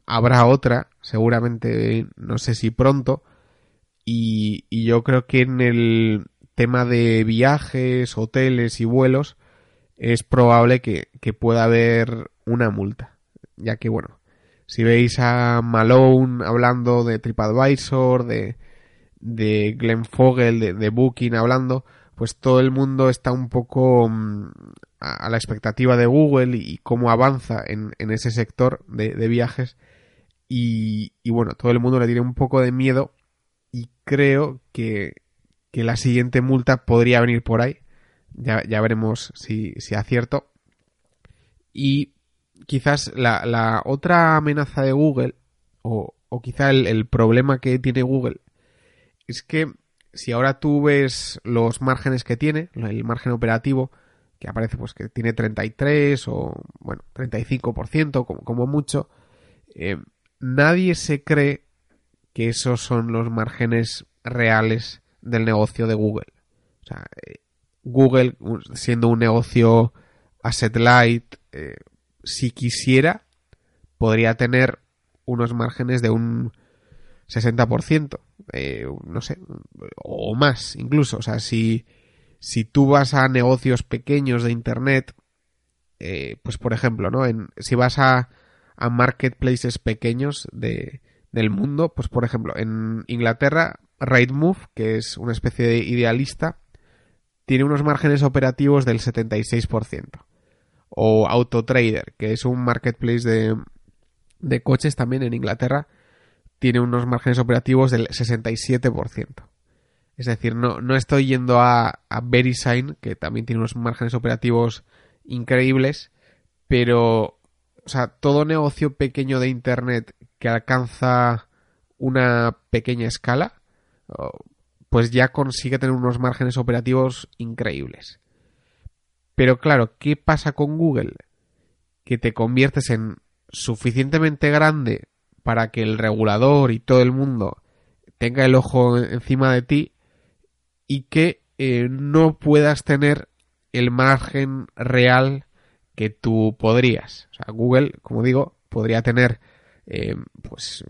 habrá 0.07 0.47
otra, 0.47 0.89
seguramente, 1.03 2.07
no 2.17 2.39
sé 2.39 2.55
si 2.55 2.71
pronto. 2.71 3.23
Y, 4.05 4.65
y 4.71 4.85
yo 4.85 5.05
creo 5.05 5.27
que 5.27 5.43
en 5.43 5.61
el 5.61 6.27
tema 6.57 6.85
de 6.85 7.23
viajes, 7.25 8.19
hoteles 8.19 8.81
y 8.81 8.85
vuelos, 8.87 9.37
es 9.97 10.23
probable 10.23 10.81
que, 10.81 11.09
que 11.21 11.33
pueda 11.33 11.65
haber 11.65 12.31
una 12.47 12.71
multa. 12.71 13.19
Ya 13.57 13.77
que 13.77 13.91
bueno, 13.91 14.19
si 14.67 14.83
veis 14.83 15.19
a 15.19 15.61
Malone 15.63 16.45
hablando 16.45 17.05
de 17.05 17.19
TripAdvisor, 17.19 18.25
de, 18.25 18.57
de 19.21 19.77
Glenn 19.79 20.05
Fogel, 20.07 20.59
de, 20.59 20.73
de 20.73 20.89
Booking 20.89 21.35
hablando, 21.35 21.85
pues 22.21 22.37
todo 22.37 22.61
el 22.61 22.71
mundo 22.71 23.09
está 23.09 23.33
un 23.33 23.49
poco 23.49 24.05
um, 24.05 24.51
a, 24.99 25.31
la 25.31 25.39
expectativa 25.39 25.97
de 25.97 26.05
Google 26.05 26.55
y, 26.55 26.77
cómo 26.77 27.11
avanza 27.11 27.65
en, 27.67 27.95
ese 27.97 28.31
sector 28.31 28.85
de, 28.89 29.27
viajes. 29.27 29.79
Y, 30.47 31.13
bueno, 31.25 31.53
todo 31.53 31.73
el 31.73 31.81
mundo 31.81 31.99
le 31.99 32.05
tiene 32.05 32.21
un 32.21 32.35
poco 32.35 32.61
de 32.61 32.73
miedo 32.73 33.15
y 33.73 33.89
creo 34.05 34.61
que, 34.73 35.15
que 35.71 35.83
la 35.83 35.97
siguiente 35.97 36.43
multa 36.43 36.85
podría 36.85 37.23
venir 37.23 37.43
por 37.43 37.63
ahí. 37.63 37.79
Ya, 38.35 38.63
ya 38.69 38.83
veremos 38.83 39.33
si, 39.35 39.73
si 39.79 39.95
acierto. 39.95 40.53
Y 41.73 42.13
quizás 42.67 43.15
la, 43.17 43.81
otra 43.87 44.37
amenaza 44.37 44.83
de 44.83 44.93
Google, 44.93 45.37
o, 45.81 46.13
o 46.29 46.43
quizá 46.43 46.69
el, 46.69 47.07
problema 47.07 47.61
que 47.61 47.79
tiene 47.79 48.03
Google, 48.03 48.43
es 49.27 49.43
que 49.43 49.73
si 50.13 50.33
ahora 50.33 50.61
tú 50.61 50.83
ves 50.83 51.41
los 51.45 51.81
márgenes 51.81 52.25
que 52.25 52.37
tiene, 52.37 52.71
el 52.75 53.05
margen 53.05 53.33
operativo, 53.33 53.91
que 54.39 54.49
aparece 54.49 54.77
pues 54.77 54.95
que 54.95 55.09
tiene 55.09 55.33
33 55.33 56.27
o, 56.29 56.55
bueno, 56.81 57.03
35% 57.15 58.25
como, 58.27 58.41
como 58.41 58.67
mucho, 58.67 59.09
eh, 59.75 59.99
nadie 60.41 60.95
se 60.95 61.23
cree 61.23 61.65
que 62.33 62.49
esos 62.49 62.81
son 62.81 63.13
los 63.13 63.31
márgenes 63.31 64.07
reales 64.25 65.03
del 65.21 65.45
negocio 65.45 65.87
de 65.87 65.95
Google. 65.95 66.33
O 66.83 66.87
sea, 66.87 67.05
eh, 67.27 67.41
Google, 67.83 68.37
siendo 68.75 69.09
un 69.09 69.19
negocio 69.19 69.93
asset 70.43 70.77
light, 70.77 71.37
eh, 71.53 71.77
si 72.25 72.51
quisiera, 72.51 73.25
podría 73.99 74.37
tener 74.37 74.79
unos 75.25 75.55
márgenes 75.55 76.03
de 76.03 76.11
un 76.11 76.53
60%, 77.31 78.21
eh, 78.53 78.87
no 79.05 79.21
sé, 79.21 79.39
o 79.97 80.35
más 80.35 80.77
incluso. 80.77 81.19
O 81.19 81.23
sea, 81.23 81.39
si, 81.39 81.87
si 82.39 82.65
tú 82.65 82.89
vas 82.89 83.15
a 83.15 83.29
negocios 83.29 83.83
pequeños 83.83 84.43
de 84.43 84.53
Internet, 84.53 85.15
eh, 86.01 86.37
pues 86.43 86.59
por 86.59 86.73
ejemplo, 86.73 87.11
¿no? 87.11 87.27
En, 87.27 87.49
si 87.59 87.75
vas 87.75 87.99
a, 87.99 88.31
a 88.77 88.91
marketplaces 88.91 89.79
pequeños 89.79 90.49
de, 90.53 91.03
del 91.31 91.51
mundo, 91.51 91.93
pues 91.95 92.09
por 92.09 92.25
ejemplo, 92.25 92.57
en 92.57 93.05
Inglaterra, 93.07 93.81
Rightmove, 94.01 94.67
que 94.75 94.97
es 94.97 95.17
una 95.17 95.33
especie 95.33 95.67
de 95.67 95.79
idealista, 95.79 96.59
tiene 97.45 97.65
unos 97.65 97.83
márgenes 97.83 98.23
operativos 98.23 98.85
del 98.85 98.99
76%. 99.01 100.25
O 100.89 101.29
Autotrader, 101.29 102.15
que 102.19 102.33
es 102.33 102.45
un 102.45 102.65
marketplace 102.65 103.29
de, 103.29 103.57
de 104.41 104.63
coches 104.63 104.97
también 104.97 105.23
en 105.23 105.35
Inglaterra, 105.35 105.87
tiene 106.61 106.79
unos 106.79 107.07
márgenes 107.07 107.41
operativos 107.41 107.91
del 107.91 108.07
67%. 108.09 109.27
Es 110.17 110.27
decir, 110.27 110.55
no, 110.55 110.81
no 110.81 110.95
estoy 110.95 111.27
yendo 111.27 111.61
a, 111.61 112.01
a 112.09 112.21
VeriSign, 112.21 112.97
que 113.01 113.17
también 113.17 113.47
tiene 113.47 113.61
unos 113.61 113.75
márgenes 113.75 114.15
operativos 114.15 114.85
increíbles, 115.25 116.13
pero, 116.69 117.39
o 117.85 117.89
sea, 117.89 118.09
todo 118.09 118.45
negocio 118.45 118.95
pequeño 118.95 119.41
de 119.41 119.49
Internet 119.49 120.15
que 120.39 120.49
alcanza 120.49 121.49
una 121.97 122.59
pequeña 122.71 123.09
escala, 123.09 123.55
pues 124.91 125.11
ya 125.11 125.33
consigue 125.33 125.79
tener 125.79 125.95
unos 125.95 126.19
márgenes 126.19 126.59
operativos 126.59 127.29
increíbles. 127.39 128.21
Pero 129.35 129.59
claro, 129.59 129.97
¿qué 129.99 130.17
pasa 130.17 130.53
con 130.53 130.77
Google? 130.77 131.15
Que 132.05 132.19
te 132.19 132.35
conviertes 132.35 132.91
en 132.91 133.17
suficientemente 133.49 134.51
grande 134.51 135.10
para 135.43 135.71
que 135.71 135.83
el 135.83 135.99
regulador 135.99 136.71
y 136.71 136.81
todo 136.81 137.03
el 137.03 137.13
mundo 137.13 137.63
tenga 138.19 138.45
el 138.45 138.55
ojo 138.55 138.99
encima 138.99 139.53
de 139.55 139.63
ti 139.63 139.93
y 140.87 141.03
que 141.05 141.43
eh, 141.59 141.89
no 141.91 142.39
puedas 142.39 142.85
tener 142.85 143.29
el 143.73 143.91
margen 143.91 144.67
real 144.77 145.47
que 145.95 146.11
tú 146.11 146.57
podrías. 146.59 147.29
O 147.31 147.35
sea, 147.35 147.47
Google, 147.53 147.93
como 148.03 148.23
digo, 148.23 148.57
podría 148.69 149.03
tener 149.03 149.41
eh, 149.87 150.17
pues 150.43 150.85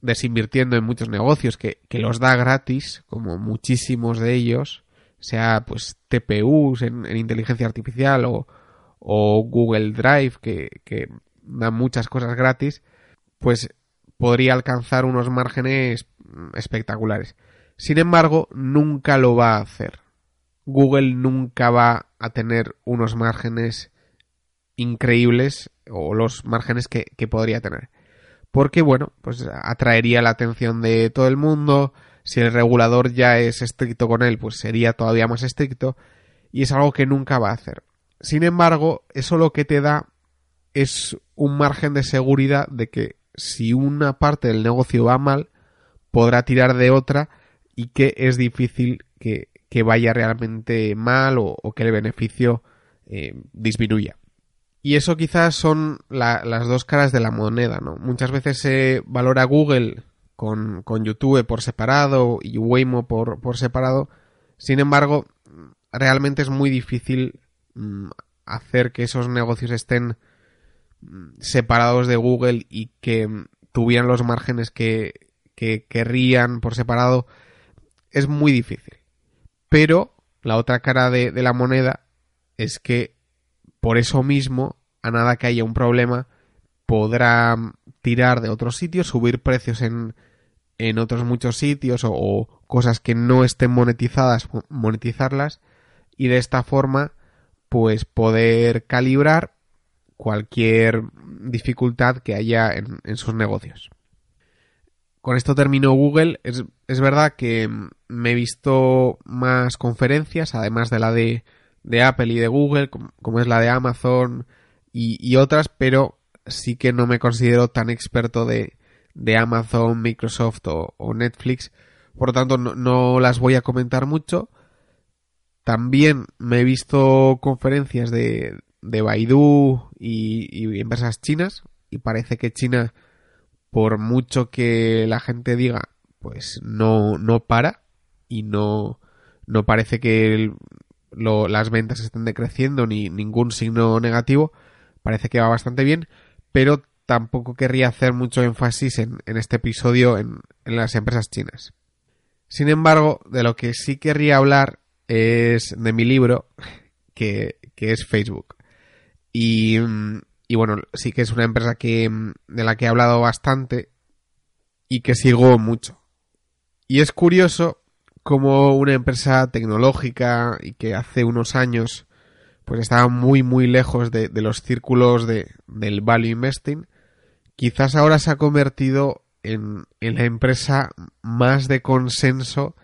desinvirtiendo 0.00 0.76
en 0.76 0.84
muchos 0.84 1.08
negocios 1.08 1.56
que, 1.56 1.78
los 1.90 2.20
da 2.20 2.36
gratis, 2.36 3.02
como 3.06 3.38
muchísimos 3.38 4.18
de 4.18 4.34
ellos, 4.34 4.84
sea 5.18 5.64
pues 5.66 5.96
TPUs 6.08 6.82
en, 6.82 7.04
inteligencia 7.16 7.66
artificial 7.66 8.24
o, 8.26 8.46
Google 9.00 9.92
Drive, 9.92 10.34
que, 10.40 10.68
que 10.84 11.08
da 11.42 11.70
muchas 11.70 12.08
cosas 12.08 12.34
gratis, 12.36 12.82
pues 13.38 13.68
podría 14.18 14.54
alcanzar 14.54 15.04
unos 15.04 15.30
márgenes 15.30 16.06
espectaculares. 16.54 17.36
Sin 17.76 17.98
embargo, 17.98 18.48
nunca 18.52 19.18
lo 19.18 19.36
va 19.36 19.56
a 19.56 19.60
hacer. 19.60 20.00
Google 20.64 21.14
nunca 21.14 21.70
va 21.70 22.06
a 22.18 22.30
tener 22.30 22.76
unos 22.84 23.14
márgenes 23.14 23.92
increíbles 24.76 25.70
o 25.88 26.14
los 26.14 26.44
márgenes 26.44 26.88
que, 26.88 27.06
podría 27.28 27.60
tener 27.60 27.90
porque 28.50 28.80
bueno, 28.80 29.12
pues 29.20 29.46
atraería 29.62 30.22
la 30.22 30.30
atención 30.30 30.80
de 30.80 31.10
todo 31.10 31.28
el 31.28 31.36
mundo, 31.36 31.92
si 32.24 32.40
el 32.40 32.54
regulador 32.54 33.12
ya 33.12 33.38
es 33.38 33.60
estricto 33.60 34.08
con 34.08 34.22
él, 34.22 34.38
pues 34.38 34.56
sería 34.56 34.94
todavía 34.94 35.28
más 35.28 35.42
estricto, 35.42 35.94
y 36.52 36.62
es 36.62 36.72
algo 36.72 36.90
que 36.90 37.04
nunca 37.04 37.38
va 37.38 37.50
a 37.50 37.54
hacer. 37.54 37.82
Sin 38.18 38.44
embargo, 38.44 39.04
eso 39.12 39.36
lo 39.36 39.52
que 39.52 39.66
te 39.66 39.82
da 39.82 40.08
es 40.72 41.18
un 41.34 41.58
margen 41.58 41.92
de 41.92 42.02
seguridad 42.02 42.66
de 42.68 42.88
que 42.88 43.16
si 43.36 43.72
una 43.72 44.18
parte 44.18 44.48
del 44.48 44.62
negocio 44.62 45.04
va 45.04 45.18
mal, 45.18 45.50
podrá 46.10 46.44
tirar 46.44 46.74
de 46.74 46.90
otra 46.90 47.28
y 47.74 47.88
que 47.88 48.14
es 48.16 48.36
difícil 48.36 49.04
que, 49.18 49.48
vaya 49.84 50.14
realmente 50.14 50.94
mal 50.94 51.36
o, 51.38 51.72
que 51.76 51.82
el 51.82 51.92
beneficio 51.92 52.62
eh, 53.04 53.34
disminuya. 53.52 54.16
Y 54.80 54.94
eso 54.94 55.18
quizás 55.18 55.54
son 55.54 55.98
las 56.08 56.66
dos 56.66 56.86
caras 56.86 57.12
de 57.12 57.20
la 57.20 57.30
moneda, 57.30 57.80
¿no? 57.82 57.96
Muchas 57.96 58.30
veces 58.30 58.58
se 58.58 59.02
valora 59.04 59.44
Google 59.44 60.02
con, 60.36 60.84
YouTube 61.04 61.44
por 61.44 61.60
separado 61.60 62.38
y 62.40 62.56
Waymo 62.56 63.06
por, 63.06 63.40
por 63.40 63.56
separado. 63.56 64.08
Sin 64.58 64.80
embargo, 64.80 65.26
realmente 65.92 66.42
es 66.42 66.50
muy 66.50 66.70
difícil 66.70 67.40
mm, 67.74 68.10
hacer 68.44 68.92
que 68.92 69.02
esos 69.02 69.28
negocios 69.28 69.70
estén 69.70 70.16
separados 71.38 72.06
de 72.06 72.16
Google 72.16 72.66
y 72.68 72.90
que 73.00 73.28
tuvieran 73.72 74.08
los 74.08 74.24
márgenes 74.24 74.70
que, 74.70 75.14
que 75.54 75.86
querrían 75.86 76.60
por 76.60 76.74
separado. 76.74 77.26
Es 78.10 78.28
muy 78.28 78.52
difícil. 78.52 78.98
Pero 79.68 80.14
la 80.42 80.56
otra 80.56 80.80
cara 80.80 81.10
de, 81.10 81.32
de 81.32 81.42
la 81.42 81.52
moneda 81.52 82.06
es 82.56 82.78
que 82.78 83.14
por 83.80 83.98
eso 83.98 84.22
mismo, 84.22 84.76
a 85.02 85.10
nada 85.10 85.36
que 85.36 85.46
haya 85.46 85.64
un 85.64 85.74
problema, 85.74 86.28
podrá 86.86 87.56
tirar 88.00 88.40
de 88.40 88.48
otros 88.48 88.76
sitios, 88.76 89.08
subir 89.08 89.42
precios 89.42 89.82
en, 89.82 90.14
en 90.78 90.98
otros 90.98 91.24
muchos 91.24 91.56
sitios 91.56 92.02
o, 92.04 92.48
cosas 92.66 93.00
que 93.00 93.14
no 93.14 93.44
estén 93.44 93.70
monetizadas, 93.70 94.48
monetizarlas 94.68 95.60
y 96.16 96.28
de 96.28 96.38
esta 96.38 96.62
forma 96.64 97.12
pues 97.68 98.04
poder 98.04 98.86
calibrar 98.86 99.54
cualquier 100.16 101.02
dificultad 101.40 102.18
que 102.18 102.34
haya 102.34 102.72
en, 102.72 103.16
sus 103.16 103.34
negocios. 103.34 103.90
Con 105.20 105.36
esto 105.36 105.54
terminó 105.54 105.92
Google. 105.92 106.40
Es, 106.44 106.64
es, 106.86 107.00
verdad 107.00 107.34
que 107.36 107.68
me 108.08 108.30
he 108.30 108.34
visto 108.34 109.18
más 109.24 109.76
conferencias, 109.76 110.54
además 110.54 110.90
de 110.90 110.98
la 110.98 111.12
de 111.12 111.44
de 111.86 112.02
Apple 112.02 112.26
y 112.32 112.38
de 112.38 112.48
Google, 112.48 112.90
como, 112.90 113.40
es 113.40 113.46
la 113.46 113.60
de 113.60 113.68
Amazon 113.68 114.46
y, 114.92 115.36
otras, 115.36 115.68
pero 115.68 116.18
sí 116.46 116.76
que 116.76 116.92
no 116.92 117.06
me 117.06 117.18
considero 117.18 117.68
tan 117.68 117.90
experto 117.90 118.44
de, 118.44 118.76
de 119.14 119.38
Amazon, 119.38 120.02
Microsoft 120.02 120.62
o, 120.64 121.14
Netflix, 121.14 121.70
por 122.18 122.30
lo 122.30 122.32
tanto 122.32 122.58
no, 122.58 123.20
las 123.20 123.38
voy 123.38 123.54
a 123.54 123.62
comentar 123.62 124.06
mucho. 124.06 124.50
También 125.64 126.26
me 126.38 126.60
he 126.60 126.64
visto 126.64 127.38
conferencias 127.40 128.10
de, 128.10 128.58
de 128.82 129.02
Baidu 129.02 129.90
y, 129.98 130.48
y 130.50 130.80
empresas 130.80 131.20
chinas 131.20 131.62
y 131.90 131.98
parece 131.98 132.36
que 132.36 132.52
China, 132.52 132.94
por 133.70 133.98
mucho 133.98 134.50
que 134.50 135.06
la 135.08 135.20
gente 135.20 135.56
diga, 135.56 135.90
pues 136.18 136.60
no, 136.62 137.18
no 137.18 137.40
para 137.40 137.82
y 138.28 138.42
no, 138.42 139.00
no 139.46 139.64
parece 139.64 140.00
que 140.00 140.52
las 141.12 141.70
ventas 141.70 142.00
estén 142.00 142.24
decreciendo 142.24 142.86
ni 142.86 143.08
ningún 143.08 143.50
signo 143.52 144.00
negativo. 144.00 144.52
Parece 145.02 145.28
que 145.28 145.40
va 145.40 145.48
bastante 145.48 145.84
bien, 145.84 146.08
pero 146.52 146.82
tampoco 147.06 147.54
querría 147.54 147.88
hacer 147.88 148.12
mucho 148.12 148.42
énfasis 148.42 148.98
en, 148.98 149.18
este 149.26 149.56
episodio 149.56 150.18
en, 150.18 150.40
las 150.64 150.94
empresas 150.94 151.30
chinas. 151.30 151.72
Sin 152.48 152.68
embargo, 152.68 153.20
de 153.30 153.42
lo 153.42 153.56
que 153.56 153.72
sí 153.72 153.96
querría 153.96 154.36
hablar 154.36 154.80
es 155.08 155.74
de 155.78 155.92
mi 155.92 156.04
libro, 156.04 156.48
que, 157.14 157.58
es 157.76 158.04
Facebook. 158.04 158.55
Y, 159.38 159.76
y, 160.48 160.54
bueno, 160.54 160.76
sí 160.94 161.12
que 161.12 161.20
es 161.20 161.30
una 161.30 161.44
empresa 161.44 161.74
que, 161.74 162.08
de 162.48 162.64
la 162.64 162.76
que 162.76 162.86
he 162.86 162.88
hablado 162.88 163.20
bastante 163.20 163.90
y 164.88 165.00
que 165.00 165.14
sigo 165.14 165.58
mucho. 165.58 166.00
Y 166.88 167.00
es 167.00 167.12
curioso 167.12 167.82
como 168.22 168.74
una 168.78 168.94
empresa 168.94 169.50
tecnológica 169.50 170.56
y 170.62 170.72
que 170.72 170.94
hace 170.94 171.24
unos 171.24 171.54
años 171.54 172.06
pues 172.64 172.80
estaba 172.80 173.08
muy 173.08 173.42
muy 173.42 173.66
lejos 173.66 174.10
de, 174.10 174.30
los 174.32 174.62
círculos 174.62 175.26
de, 175.26 175.50
del 175.66 176.00
value 176.00 176.30
investing, 176.30 176.86
quizás 177.56 177.94
ahora 177.94 178.18
se 178.18 178.30
ha 178.30 178.36
convertido 178.36 179.22
en, 179.42 179.84
en, 180.00 180.14
la 180.14 180.24
empresa 180.24 180.88
más 181.20 181.68
de 181.68 181.82
consenso 181.82 182.74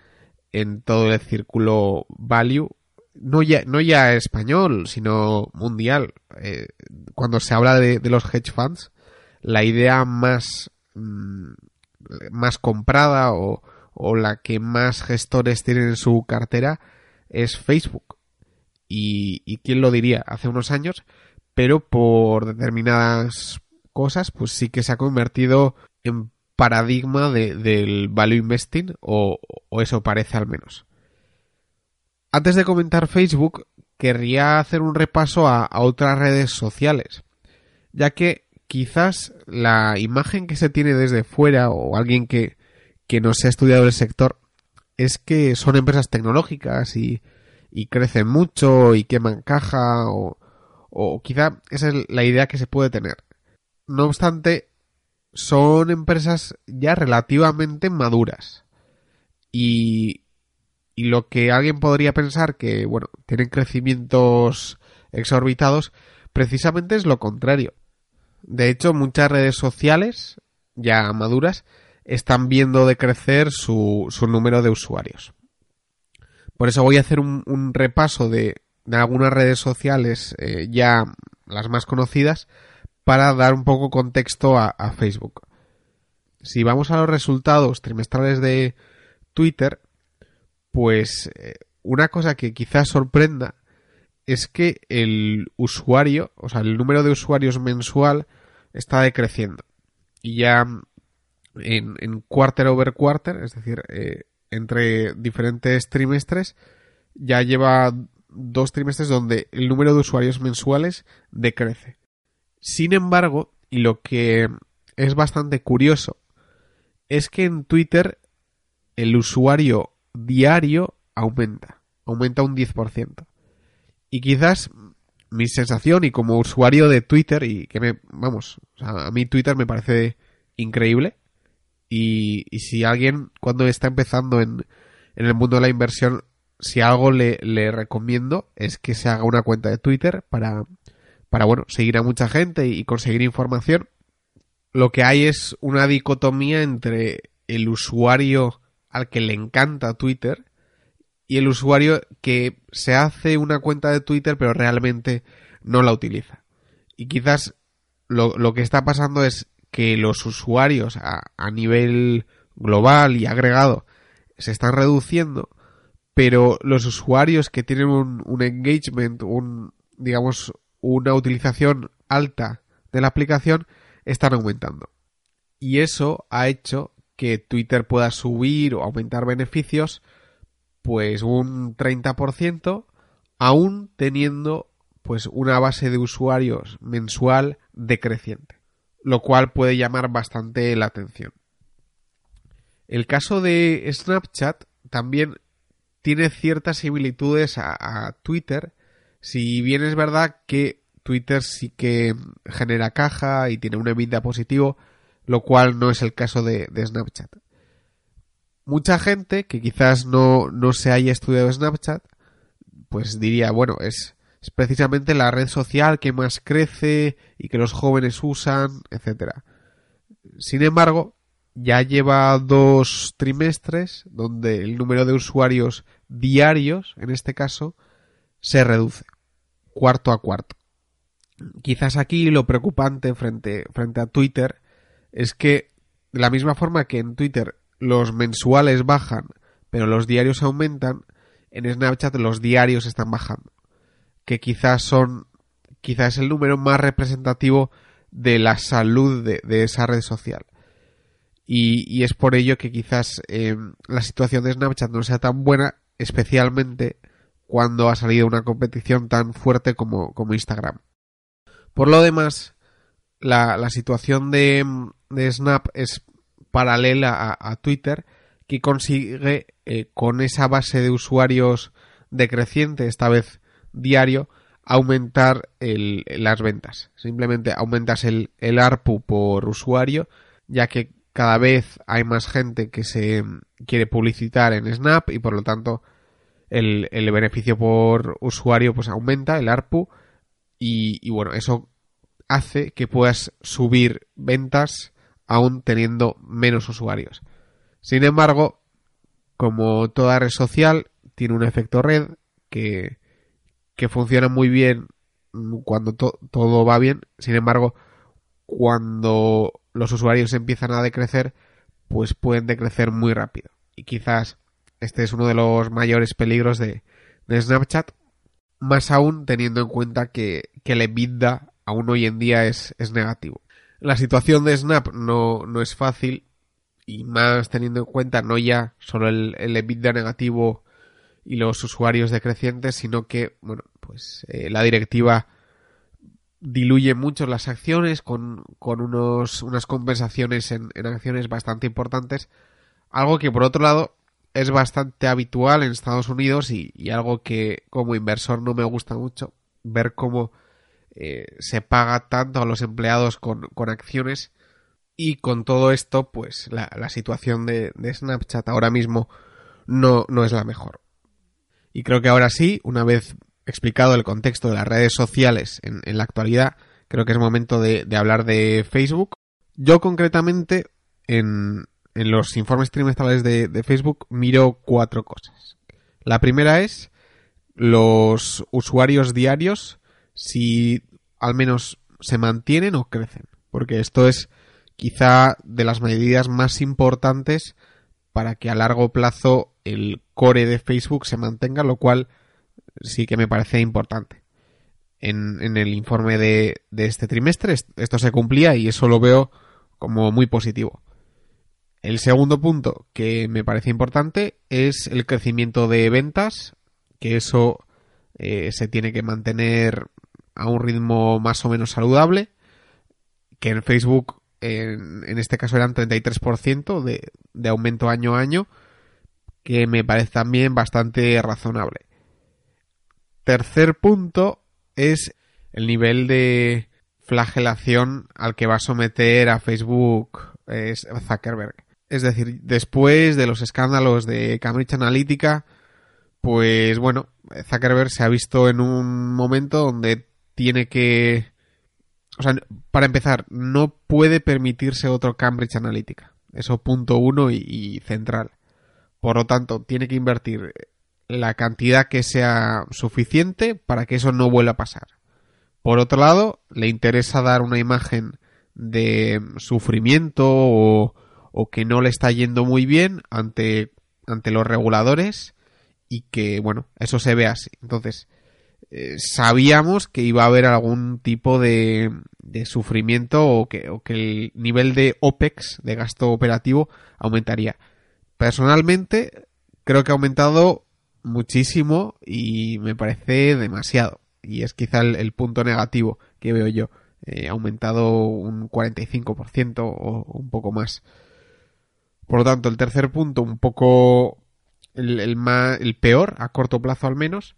en 0.53 0.83
todo 0.83 1.11
el 1.11 1.19
círculo 1.19 2.05
value, 2.11 2.69
no 3.15 3.43
ya, 3.43 3.65
no 3.67 3.81
ya 3.81 4.15
español, 4.15 4.87
sino 4.87 5.51
mundial. 5.55 6.15
Eh, 6.41 6.69
cuando 7.15 7.41
se 7.41 7.55
habla 7.55 7.79
de, 7.79 7.99
de, 7.99 8.11
los 8.11 8.25
hedge 8.33 8.53
funds, 8.53 8.93
la 9.41 9.65
idea 9.65 10.05
más, 10.05 10.71
mm, 10.95 11.53
más 12.31 12.59
comprada 12.59 13.33
o, 13.33 13.63
o 13.95 14.17
la 14.17 14.37
que 14.37 14.59
más 14.59 15.03
gestores 15.03 15.63
tienen 15.63 15.89
en 15.89 15.97
su 15.97 16.25
cartera 16.27 16.81
es 17.29 17.59
Facebook. 17.59 18.17
Y, 18.89 19.59
quién 19.65 19.81
lo 19.81 19.91
diría 19.91 20.23
hace 20.27 20.49
unos 20.49 20.71
años, 20.71 21.03
pero 21.55 21.81
por 21.81 22.45
determinadas 22.45 23.61
cosas, 23.93 24.31
pues 24.31 24.53
sí 24.53 24.69
que 24.69 24.83
se 24.83 24.93
ha 24.93 24.97
convertido 24.99 25.75
en 26.05 26.31
paradigma 26.57 27.31
del 27.31 28.09
value 28.09 28.37
investing, 28.37 28.95
o, 29.01 29.39
eso 29.81 30.03
parece 30.03 30.37
al 30.37 30.47
menos. 30.47 30.85
Antes 32.33 32.55
de 32.55 32.65
comentar 32.65 33.09
Facebook, 33.09 33.67
querría 33.99 34.59
hacer 34.59 34.81
un 34.81 34.95
repaso 34.95 35.47
a, 35.47 35.69
otras 35.81 36.19
redes 36.19 36.51
sociales, 36.51 37.25
ya 37.93 38.11
que 38.11 38.47
quizás 38.67 39.35
la 39.47 39.99
imagen 39.99 40.47
que 40.47 40.57
se 40.57 40.71
tiene 40.71 40.95
desde 40.95 41.25
fuera 41.25 41.71
o 41.71 41.95
alguien 41.95 42.27
que, 42.27 42.57
que 43.07 43.21
no 43.21 43.35
se 43.35 43.47
ha 43.47 43.51
estudiado 43.51 43.85
el 43.85 43.93
sector 43.93 44.41
es 44.97 45.19
que 45.19 45.55
son 45.57 45.77
empresas 45.77 46.09
tecnológicas 46.09 46.97
y, 46.97 47.21
y 47.71 47.87
crecen 47.87 48.27
mucho 48.27 48.95
y 48.95 49.05
queman 49.05 49.43
caja 49.43 50.07
o, 50.11 50.39
o 50.91 51.23
quizá 51.23 51.61
esa 51.71 51.89
es 51.89 51.95
la 52.09 52.25
idea 52.25 52.47
que 52.47 52.59
se 52.59 52.67
puede 52.67 52.89
tener. 52.89 53.19
No 53.87 54.07
obstante, 54.07 54.69
son 55.35 55.91
empresas 55.91 56.55
ya 56.67 56.95
relativamente 56.95 57.91
maduras. 57.91 58.65
Y, 59.51 60.22
y 61.03 61.07
lo 61.07 61.27
que 61.27 61.51
alguien 61.51 61.81
podría 61.81 62.15
pensar 62.15 62.57
que, 62.57 62.87
bueno, 62.87 63.09
tienen 63.27 63.49
crecimientos 63.49 64.79
exorbitados, 65.11 65.93
precisamente 66.33 66.95
es 66.95 67.07
lo 67.07 67.19
contrario. 67.19 67.75
De 68.43 68.69
hecho, 68.69 68.95
muchas 68.95 69.29
redes 69.29 69.57
sociales, 69.57 70.41
ya 70.77 71.13
maduras, 71.13 71.65
están 72.05 72.49
viendo 72.49 72.87
decrecer 72.87 73.51
su, 73.51 74.07
su 74.11 74.29
número 74.29 74.63
de 74.63 74.71
usuarios. 74.71 75.35
Por 76.57 76.69
eso 76.69 76.85
voy 76.85 76.99
a 76.99 77.01
hacer 77.01 77.19
un, 77.19 77.43
un 77.47 77.75
repaso 77.75 78.29
de, 78.29 78.63
de 78.85 78.97
algunas 78.97 79.33
redes 79.33 79.59
sociales 79.59 80.37
eh, 80.39 80.69
ya 80.71 81.05
las 81.47 81.69
más 81.69 81.85
conocidas 81.85 82.47
para 83.03 83.35
dar 83.35 83.55
un 83.55 83.65
poco 83.65 83.91
contexto 83.91 84.57
a, 84.57 84.93
Facebook. 84.93 85.41
Si 86.43 86.63
vamos 86.63 86.93
a 86.93 86.97
los 86.97 87.11
resultados 87.11 87.83
trimestrales 87.83 88.41
de 88.41 88.77
Twitter, 89.35 89.81
pues 90.73 91.31
eh, 91.37 91.55
una 91.83 92.09
cosa 92.09 92.35
que 92.35 92.53
quizás 92.53 92.89
sorprenda 92.89 93.55
es 94.27 94.49
que 94.49 94.81
el 94.89 95.53
usuario, 95.57 96.33
o 96.37 96.49
sea, 96.49 96.63
el 96.63 96.77
número 96.77 97.03
de 97.03 97.11
usuarios 97.11 97.61
mensual 97.61 98.27
está 98.73 99.03
decreciendo. 99.03 99.65
Y 100.23 100.37
ya 100.37 100.65
en, 101.57 101.95
en 101.99 102.21
quarter 102.29 102.67
over 102.69 102.93
quarter, 102.95 103.43
es 103.43 103.55
decir, 103.55 103.83
eh, 103.89 104.23
entre 104.51 105.15
diferentes 105.15 105.89
trimestres, 105.89 106.57
ya 107.15 107.43
lleva 107.43 107.93
dos 108.29 108.73
trimestres 108.73 109.09
donde 109.09 109.49
el 109.53 109.69
número 109.69 109.93
de 109.95 110.01
usuarios 110.01 110.41
mensuales 110.41 111.05
decrece. 111.31 111.99
Sin 112.61 112.93
embargo, 112.93 113.53
y 113.71 113.79
lo 113.79 114.01
que 114.01 114.49
es 114.97 115.15
bastante 115.15 115.63
curioso, 115.63 116.19
es 117.09 117.29
que 117.29 117.45
en 117.45 117.65
Twitter 117.65 118.19
el 118.97 119.17
usuario 119.17 119.92
diario 120.15 120.95
aumenta, 121.15 121.83
aumenta 122.05 122.43
un 122.43 122.57
10%. 122.57 123.27
Y 124.11 124.21
quizás 124.21 124.71
mi 125.31 125.49
sensación 125.49 126.05
y 126.05 126.11
como 126.11 126.39
usuario 126.39 126.89
de 126.89 127.01
Twitter 127.01 127.43
y 127.45 127.67
que 127.67 127.81
me, 127.81 128.01
vamos, 128.11 128.61
a 128.81 129.11
mí 129.11 129.25
Twitter 129.27 129.57
me 129.57 129.67
parece 129.67 130.17
increíble 130.57 131.17
y, 131.89 132.45
y 132.51 132.61
si 132.61 132.85
alguien 132.85 133.31
cuando 133.41 133.67
está 133.67 133.87
empezando 133.87 134.43
en, 134.43 134.67
en 135.17 135.27
el 135.27 135.35
mundo 135.35 135.57
de 135.57 135.63
la 135.63 135.69
inversión 135.69 136.23
si 136.63 136.81
algo 136.81 137.11
le, 137.11 137.39
recomiendo 137.73 138.49
es 138.55 138.79
que 138.79 138.95
se 138.95 139.09
haga 139.09 139.25
una 139.25 139.43
cuenta 139.43 139.69
de 139.69 139.79
Twitter 139.79 140.25
para, 140.31 140.65
para, 141.29 141.45
bueno, 141.45 141.65
seguir 141.67 141.99
a 141.99 142.03
mucha 142.03 142.29
gente 142.29 142.69
y 142.69 142.85
conseguir 142.85 143.21
información. 143.21 143.89
Lo 144.73 144.93
que 144.93 145.03
hay 145.03 145.25
es 145.25 145.57
una 145.61 145.87
dicotomía 145.89 146.63
entre 146.63 147.31
el 147.49 147.69
usuario 147.69 148.61
al 148.93 149.09
que 149.09 149.21
le 149.21 149.33
encanta 149.33 149.95
Twitter 149.95 150.45
y 151.27 151.39
el 151.39 151.49
usuario 151.49 152.03
que 152.21 152.63
se 152.71 152.95
hace 152.95 153.39
una 153.39 153.59
cuenta 153.59 153.91
de 153.91 154.01
Twitter 154.01 154.39
pero 154.39 154.53
realmente 154.53 155.25
no 155.63 155.83
la 155.83 155.93
utiliza. 155.93 156.45
Y 156.97 157.09
quizás 157.09 157.55
lo, 158.07 158.37
lo 158.39 158.55
que 158.55 158.63
está 158.63 158.85
pasando 158.85 159.25
es 159.25 159.49
que 159.71 159.97
los 159.97 160.25
usuarios 160.27 160.97
a, 160.97 161.23
a 161.37 161.51
nivel 161.51 162.27
global 162.55 163.17
y 163.17 163.27
agregado 163.27 163.87
se 164.39 164.53
están 164.53 164.75
reduciendo 164.75 165.49
pero 166.15 166.59
los 166.63 166.85
usuarios 166.85 167.51
que 167.51 167.63
tienen 167.63 167.89
un, 167.89 168.43
engagement, 168.43 169.23
un, 169.23 169.73
digamos, 169.97 170.53
una 170.81 171.15
utilización 171.15 171.91
alta 172.09 172.63
de 172.93 173.01
la 173.01 173.09
aplicación 173.09 173.67
están 174.05 174.35
aumentando. 174.35 174.91
Y 175.59 175.79
eso 175.79 176.27
ha 176.29 176.49
hecho 176.49 176.92
que 177.17 177.39
Twitter 177.39 177.87
pueda 177.87 178.11
subir 178.11 178.75
o 178.75 178.83
aumentar 178.83 179.25
beneficios 179.27 180.03
pues 180.83 181.23
un 181.23 181.77
30% 181.77 182.87
aún 183.39 183.91
teniendo 183.97 184.71
pues 185.03 185.27
una 185.27 185.59
base 185.59 185.91
de 185.91 185.99
usuarios 185.99 186.79
mensual 186.81 187.59
decreciente, 187.73 188.61
lo 189.03 189.21
cual 189.21 189.53
puede 189.53 189.77
llamar 189.77 190.11
bastante 190.11 190.75
la 190.77 190.87
atención. 190.87 191.33
El 192.87 193.07
caso 193.07 193.41
de 193.41 193.89
Snapchat 193.93 194.65
también 194.91 195.37
tiene 196.03 196.31
ciertas 196.31 196.79
similitudes 196.79 197.59
a, 197.59 198.17
Twitter, 198.23 198.75
si 199.21 199.63
bien 199.63 199.83
es 199.83 199.95
verdad 199.95 200.37
que 200.47 200.83
Twitter 201.03 201.43
sí 201.43 201.71
que 201.71 202.15
genera 202.45 202.91
caja 202.91 203.51
y 203.51 203.59
tiene 203.59 203.77
una 203.77 203.95
vida 203.95 204.21
positivo, 204.21 204.77
lo 205.27 205.41
cual 205.41 205.79
no 205.79 205.91
es 205.91 206.03
el 206.03 206.15
caso 206.15 206.43
de, 206.43 206.69
Snapchat. 206.75 207.31
Mucha 208.65 208.99
gente 208.99 209.45
que 209.45 209.61
quizás 209.61 210.07
no, 210.07 210.51
no, 210.51 210.73
se 210.73 210.93
haya 210.93 211.13
estudiado 211.13 211.53
Snapchat, 211.53 212.05
pues 212.89 213.19
diría, 213.19 213.51
bueno, 213.51 213.77
es, 213.81 214.15
es, 214.41 214.51
precisamente 214.51 215.15
la 215.15 215.31
red 215.31 215.49
social 215.49 215.99
que 215.99 216.13
más 216.13 216.41
crece 216.43 217.17
y 217.39 217.49
que 217.49 217.59
los 217.59 217.73
jóvenes 217.73 218.23
usan, 218.23 218.83
etcétera. 218.91 219.45
Sin 220.39 220.63
embargo, 220.63 221.17
ya 221.55 221.83
lleva 221.83 222.39
dos 222.39 223.15
trimestres 223.17 224.05
donde 224.11 224.63
el 224.63 224.77
número 224.77 225.05
de 225.05 225.13
usuarios 225.13 225.85
diarios, 226.09 226.95
en 226.97 227.11
este 227.11 227.35
caso, 227.35 227.75
se 228.41 228.65
reduce, 228.65 229.05
cuarto 229.73 230.13
a 230.13 230.21
cuarto. 230.21 230.57
Quizás 231.63 231.97
aquí 231.97 232.31
lo 232.31 232.47
preocupante 232.47 233.15
frente, 233.15 233.65
frente 233.73 234.01
a 234.01 234.07
Twitter 234.07 234.62
es 235.13 235.35
que 235.35 235.71
de 236.13 236.21
la 236.21 236.31
misma 236.31 236.55
forma 236.55 236.85
que 236.85 236.99
en 236.99 237.15
Twitter 237.15 237.57
los 237.79 238.13
mensuales 238.13 238.85
bajan, 238.85 239.27
pero 239.71 239.87
los 239.87 240.07
diarios 240.07 240.43
aumentan, 240.43 241.05
en 241.51 241.73
Snapchat 241.73 242.15
los 242.17 242.41
diarios 242.41 242.87
están 242.87 243.11
bajando. 243.11 243.53
Que 244.25 244.41
quizás 244.41 244.83
son, 244.83 245.27
quizás 245.81 246.15
es 246.15 246.19
el 246.19 246.29
número 246.29 246.57
más 246.57 246.81
representativo 246.81 247.71
de 248.11 248.39
la 248.39 248.59
salud 248.59 249.25
de 249.25 249.63
esa 249.63 249.87
red 249.87 250.01
social. 250.01 250.45
Y, 251.55 252.03
es 252.03 252.15
por 252.15 252.35
ello 252.35 252.57
que 252.57 252.71
quizás 252.71 253.21
eh, 253.29 253.57
la 253.89 254.03
situación 254.03 254.45
de 254.45 254.53
Snapchat 254.53 254.91
no 254.91 255.03
sea 255.03 255.19
tan 255.19 255.45
buena, 255.45 255.75
especialmente 255.99 256.97
cuando 257.47 257.89
ha 257.89 257.97
salido 257.97 258.27
una 258.27 258.43
competición 258.43 259.09
tan 259.09 259.35
fuerte 259.35 259.75
como, 259.75 260.15
como 260.15 260.33
Instagram. 260.33 260.79
Por 261.75 261.89
lo 261.89 262.01
demás, 262.01 262.55
la, 263.21 263.57
la 263.57 263.71
situación 263.71 264.31
de, 264.31 264.65
de, 265.15 265.31
Snap 265.31 265.69
es 265.75 266.03
paralela 266.51 267.37
a, 267.39 267.57
Twitter, 267.57 268.05
que 268.47 268.61
consigue 268.61 269.47
eh, 269.65 269.87
con 269.95 270.21
esa 270.21 270.49
base 270.49 270.81
de 270.81 270.91
usuarios 270.91 271.73
decreciente, 272.11 272.87
esta 272.87 273.09
vez 273.09 273.41
diario, 273.73 274.29
aumentar 274.65 275.49
el, 275.61 276.05
las 276.09 276.43
ventas. 276.43 276.91
Simplemente 276.95 277.53
aumentas 277.57 278.05
el, 278.05 278.31
el 278.39 278.59
ARPU 278.59 279.01
por 279.01 279.49
usuario, 279.49 280.09
ya 280.47 280.67
que 280.67 280.91
cada 281.13 281.39
vez 281.39 281.79
hay 281.87 282.05
más 282.05 282.27
gente 282.27 282.71
que 282.71 282.85
se 282.85 283.25
quiere 283.67 283.87
publicitar 283.87 284.53
en 284.53 284.73
Snap 284.73 285.11
y 285.11 285.19
por 285.19 285.35
lo 285.35 285.43
tanto 285.43 285.83
el, 286.53 287.11
beneficio 287.13 287.57
por 287.57 288.17
usuario 288.21 288.75
pues 288.75 288.89
aumenta, 288.89 289.39
el 289.39 289.49
ARPU, 289.49 289.89
y, 290.59 291.11
bueno, 291.11 291.33
eso 291.33 291.69
hace 292.29 292.71
que 292.71 292.87
puedas 292.87 293.33
subir 293.41 294.07
ventas 294.15 294.92
aún 295.33 295.63
teniendo 295.63 296.17
menos 296.21 296.69
usuarios. 296.69 297.23
Sin 297.81 298.05
embargo, 298.05 298.61
como 299.39 299.89
toda 299.91 300.19
red 300.19 300.29
social, 300.29 300.89
tiene 301.15 301.35
un 301.35 301.43
efecto 301.43 301.81
red 301.81 302.11
que, 302.51 302.99
funciona 303.89 304.29
muy 304.29 304.49
bien 304.49 304.87
cuando 305.65 305.95
todo 305.95 306.65
va 306.65 306.79
bien. 306.79 307.01
Sin 307.19 307.35
embargo, 307.35 307.75
cuando 308.47 309.61
los 309.73 309.91
usuarios 309.91 310.35
empiezan 310.35 310.71
a 310.73 310.83
decrecer, 310.83 311.35
pues 311.89 312.15
pueden 312.15 312.47
decrecer 312.47 312.93
muy 312.93 313.15
rápido. 313.15 313.51
Y 313.75 313.85
quizás 313.85 314.39
este 314.81 315.03
es 315.03 315.13
uno 315.13 315.27
de 315.27 315.35
los 315.35 315.71
mayores 315.71 316.15
peligros 316.15 316.59
de, 316.59 316.83
Snapchat, 317.29 317.91
más 318.61 318.91
aún 318.91 319.25
teniendo 319.25 319.63
en 319.63 319.69
cuenta 319.69 320.09
que, 320.09 320.51
que 320.63 320.75
el 320.75 320.83
EBITDA 320.83 321.53
aún 321.65 321.91
hoy 321.91 322.07
en 322.07 322.19
día 322.19 322.45
es, 322.45 322.75
es 322.79 322.93
negativo. 322.93 323.42
La 323.83 323.97
situación 323.97 324.45
de 324.45 324.57
Snap 324.57 324.93
no, 324.95 325.45
no, 325.45 325.61
es 325.61 325.75
fácil 325.75 326.25
y 326.87 327.03
más 327.03 327.49
teniendo 327.49 327.81
en 327.81 327.87
cuenta 327.87 328.23
no 328.23 328.39
ya 328.39 328.75
solo 328.79 329.09
el, 329.09 329.35
el 329.39 329.57
EBITDA 329.57 329.93
negativo 329.93 330.63
y 331.25 331.35
los 331.35 331.65
usuarios 331.65 332.13
decrecientes, 332.13 332.77
sino 332.77 333.09
que, 333.09 333.37
bueno, 333.41 333.65
pues 333.81 334.25
eh, 334.29 334.51
la 334.51 334.63
directiva 334.63 335.27
diluye 336.39 336.95
mucho 336.95 337.27
las 337.27 337.49
acciones 337.49 338.03
con, 338.03 338.45
con 338.61 338.81
unos, 338.81 339.43
unas 339.43 339.67
compensaciones 339.67 340.53
en, 340.53 340.71
en 340.75 340.87
acciones 340.87 341.29
bastante 341.29 341.67
importantes, 341.67 342.29
algo 342.89 343.19
que 343.19 343.33
por 343.33 343.43
otro 343.43 343.63
lado 343.63 343.97
es 344.33 344.51
bastante 344.53 345.09
habitual 345.09 345.65
en 345.65 345.73
Estados 345.73 346.09
Unidos 346.09 346.53
y, 346.53 346.73
y 346.77 346.91
algo 346.91 347.23
que 347.23 347.65
como 347.69 347.97
inversor 347.97 348.43
no 348.43 348.55
me 348.55 348.65
gusta 348.65 348.95
mucho, 348.95 349.33
ver 349.65 349.95
cómo 349.95 350.31
eh, 350.95 351.25
se 351.39 351.61
paga 351.61 352.09
tanto 352.09 352.43
a 352.43 352.47
los 352.47 352.63
empleados 352.63 353.17
con, 353.19 353.43
con 353.55 353.71
acciones 353.71 354.33
y 354.97 355.17
con 355.17 355.45
todo 355.45 355.73
esto 355.73 356.11
pues 356.11 356.49
la, 356.53 356.89
situación 356.89 357.47
de, 357.47 357.73
Snapchat 357.93 358.49
ahora 358.49 358.71
mismo 358.71 359.09
no, 359.67 360.05
no 360.09 360.25
es 360.25 360.33
la 360.33 360.45
mejor. 360.45 360.81
Y 361.73 361.83
creo 361.83 362.03
que 362.03 362.09
ahora 362.09 362.29
sí, 362.29 362.61
una 362.63 362.85
vez 362.85 363.17
explicado 363.47 363.95
el 363.95 364.05
contexto 364.05 364.49
de 364.49 364.55
las 364.55 364.69
redes 364.69 364.93
sociales 364.93 365.61
en, 365.63 365.81
la 365.97 366.05
actualidad, 366.05 366.57
creo 366.89 367.05
que 367.05 367.13
es 367.13 367.19
momento 367.19 367.61
de, 367.61 367.85
de, 367.85 367.97
hablar 367.97 368.25
de 368.25 368.67
Facebook. 368.69 369.15
Yo 369.57 369.81
concretamente, 369.81 370.67
en, 371.07 371.65
en 371.95 372.11
los 372.11 372.37
informes 372.37 372.71
trimestrales 372.71 373.23
de, 373.23 373.49
de, 373.49 373.63
Facebook, 373.63 374.07
miro 374.11 374.61
cuatro 374.63 375.05
cosas. 375.05 375.57
La 376.05 376.21
primera 376.21 376.61
es 376.61 376.91
los 377.55 378.45
usuarios 378.51 379.15
diarios, 379.15 379.81
si 380.23 380.85
al 381.19 381.35
menos 381.35 381.81
se 381.99 382.17
mantienen 382.17 382.77
o 382.77 382.85
crecen. 382.85 383.25
Porque 383.51 383.81
esto 383.81 384.07
es 384.07 384.29
quizá 384.77 385.37
de 385.43 385.65
las 385.65 385.81
medidas 385.83 386.29
más 386.29 386.61
importantes 386.61 387.57
para 388.13 388.37
que 388.37 388.49
a 388.49 388.55
largo 388.55 388.93
plazo 388.93 389.53
el 389.65 390.01
core 390.15 390.47
de 390.47 390.61
Facebook 390.61 391.07
se 391.07 391.17
mantenga, 391.17 391.65
lo 391.65 391.75
cual 391.77 392.07
sí 392.83 393.05
que 393.05 393.17
me 393.17 393.27
parece 393.27 393.59
importante. 393.59 394.23
En, 395.01 395.43
en 395.43 395.57
el 395.57 395.69
informe 395.75 396.19
de, 396.19 396.63
de, 396.71 396.87
este 396.87 397.09
trimestre 397.09 397.57
esto 397.75 397.99
se 397.99 398.13
cumplía 398.13 398.55
y 398.55 398.69
eso 398.69 398.87
lo 398.87 399.01
veo 399.01 399.33
como 399.81 400.13
muy 400.13 400.27
positivo. 400.27 400.83
El 401.83 401.99
segundo 401.99 402.41
punto 402.41 402.87
que 402.93 403.27
me 403.27 403.43
parece 403.43 403.71
importante 403.71 404.39
es 404.51 404.87
el 404.87 405.05
crecimiento 405.05 405.67
de 405.67 405.91
ventas, 405.91 406.55
que 407.01 407.17
eso 407.17 407.67
eh, 408.17 408.53
se 408.53 408.69
tiene 408.69 408.93
que 408.93 409.03
mantener 409.03 409.89
a 410.35 410.49
un 410.49 410.61
ritmo 410.61 411.21
más 411.21 411.45
o 411.45 411.49
menos 411.49 411.71
saludable, 411.71 412.31
que 413.39 413.51
en 413.51 413.63
Facebook 413.63 414.23
en, 414.41 415.05
en 415.07 415.19
este 415.19 415.39
caso 415.39 415.57
eran 415.57 415.75
33% 415.75 416.83
de, 416.83 417.13
de 417.33 417.49
aumento 417.49 417.89
año 417.89 418.17
a 418.17 418.21
año, 418.21 418.49
que 419.43 419.67
me 419.67 419.85
parece 419.85 420.11
también 420.11 420.55
bastante 420.55 421.21
razonable. 421.23 421.87
Tercer 423.25 423.77
punto 423.77 424.43
es 424.77 425.15
el 425.53 425.67
nivel 425.67 426.07
de 426.07 426.69
flagelación 427.01 428.09
al 428.15 428.35
que 428.35 428.47
va 428.47 428.57
a 428.57 428.61
someter 428.61 429.29
a 429.29 429.41
Facebook 429.41 430.33
es 430.47 430.87
Zuckerberg. 431.07 431.55
Es 431.89 432.03
decir, 432.03 432.41
después 432.43 433.17
de 433.17 433.27
los 433.27 433.43
escándalos 433.43 434.07
de 434.07 434.39
Cambridge 434.41 434.73
Analytica, 434.75 435.45
pues 436.21 436.79
bueno, 436.79 437.09
Zuckerberg 437.45 437.91
se 437.91 438.03
ha 438.03 438.09
visto 438.09 438.49
en 438.49 438.61
un 438.61 439.15
momento 439.15 439.59
donde 439.59 440.09
tiene 440.35 440.69
que... 440.69 441.33
O 442.19 442.23
sea, 442.23 442.35
para 442.71 442.87
empezar, 442.87 443.25
no 443.31 443.75
puede 443.87 444.21
permitirse 444.21 444.89
otro 444.89 445.17
Cambridge 445.17 445.57
Analytica. 445.57 446.13
Eso 446.33 446.59
punto 446.59 446.97
uno 446.99 447.31
y, 447.31 447.81
central. 447.85 448.33
Por 449.01 449.17
lo 449.17 449.27
tanto, 449.27 449.63
tiene 449.63 449.89
que 449.89 449.97
invertir 449.97 450.53
la 451.09 451.35
cantidad 451.35 451.89
que 451.89 452.03
sea 452.03 452.67
suficiente 452.71 453.55
para 453.55 453.87
que 453.87 453.97
eso 453.97 454.13
no 454.13 454.31
vuelva 454.31 454.53
a 454.53 454.57
pasar. 454.57 454.89
Por 455.63 455.79
otro 455.79 455.99
lado, 455.99 456.41
le 456.51 456.69
interesa 456.69 457.23
dar 457.23 457.43
una 457.43 457.59
imagen 457.59 458.19
de 458.55 459.21
sufrimiento 459.39 460.27
o, 460.27 460.95
o 461.33 461.51
que 461.51 461.65
no 461.65 461.81
le 461.81 461.89
está 461.89 462.11
yendo 462.11 462.45
muy 462.45 462.67
bien 462.67 463.03
ante, 463.11 463.73
ante 464.07 464.31
los 464.31 464.47
reguladores 464.47 465.35
y 465.89 466.03
que, 466.11 466.41
bueno, 466.41 466.67
eso 466.79 466.99
se 466.99 467.15
ve 467.15 467.27
así. 467.27 467.51
Entonces, 467.61 468.09
eh, 468.75 468.95
sabíamos 468.97 469.87
que 469.87 470.01
iba 470.01 470.23
a 470.23 470.27
haber 470.29 470.47
algún 470.47 470.99
tipo 470.99 471.39
de, 471.39 471.93
sufrimiento 472.47 473.29
o 473.29 473.47
que, 473.47 473.69
el 473.89 474.33
nivel 474.35 474.75
de 474.75 474.97
OPEX, 475.01 475.61
de 475.63 475.75
gasto 475.75 476.11
operativo, 476.11 476.71
aumentaría. 476.97 477.57
Personalmente, 478.17 479.29
creo 479.65 479.85
que 479.85 479.93
ha 479.93 479.95
aumentado 479.95 480.65
muchísimo 481.03 481.97
y 482.01 482.59
me 482.61 482.75
parece 482.75 483.37
demasiado. 483.37 484.01
Y 484.23 484.43
es 484.43 484.55
quizá 484.55 484.81
el, 484.81 485.13
punto 485.13 485.45
negativo 485.45 485.99
que 486.19 486.33
veo 486.33 486.49
yo. 486.49 486.71
Eh, 487.05 487.29
ha 487.29 487.33
aumentado 487.33 487.99
un 488.07 488.49
45% 488.49 489.59
o 489.59 490.05
un 490.07 490.31
poco 490.31 490.51
más. 490.51 490.83
Por 492.07 492.21
lo 492.21 492.25
tanto, 492.25 492.49
el 492.49 492.57
tercer 492.57 492.91
punto, 492.91 493.21
un 493.21 493.37
poco 493.37 494.17
el, 494.73 495.15
más, 495.17 495.61
el 495.61 495.77
peor, 495.77 496.15
a 496.17 496.31
corto 496.31 496.63
plazo 496.63 496.87
al 496.87 496.97
menos. 496.97 497.37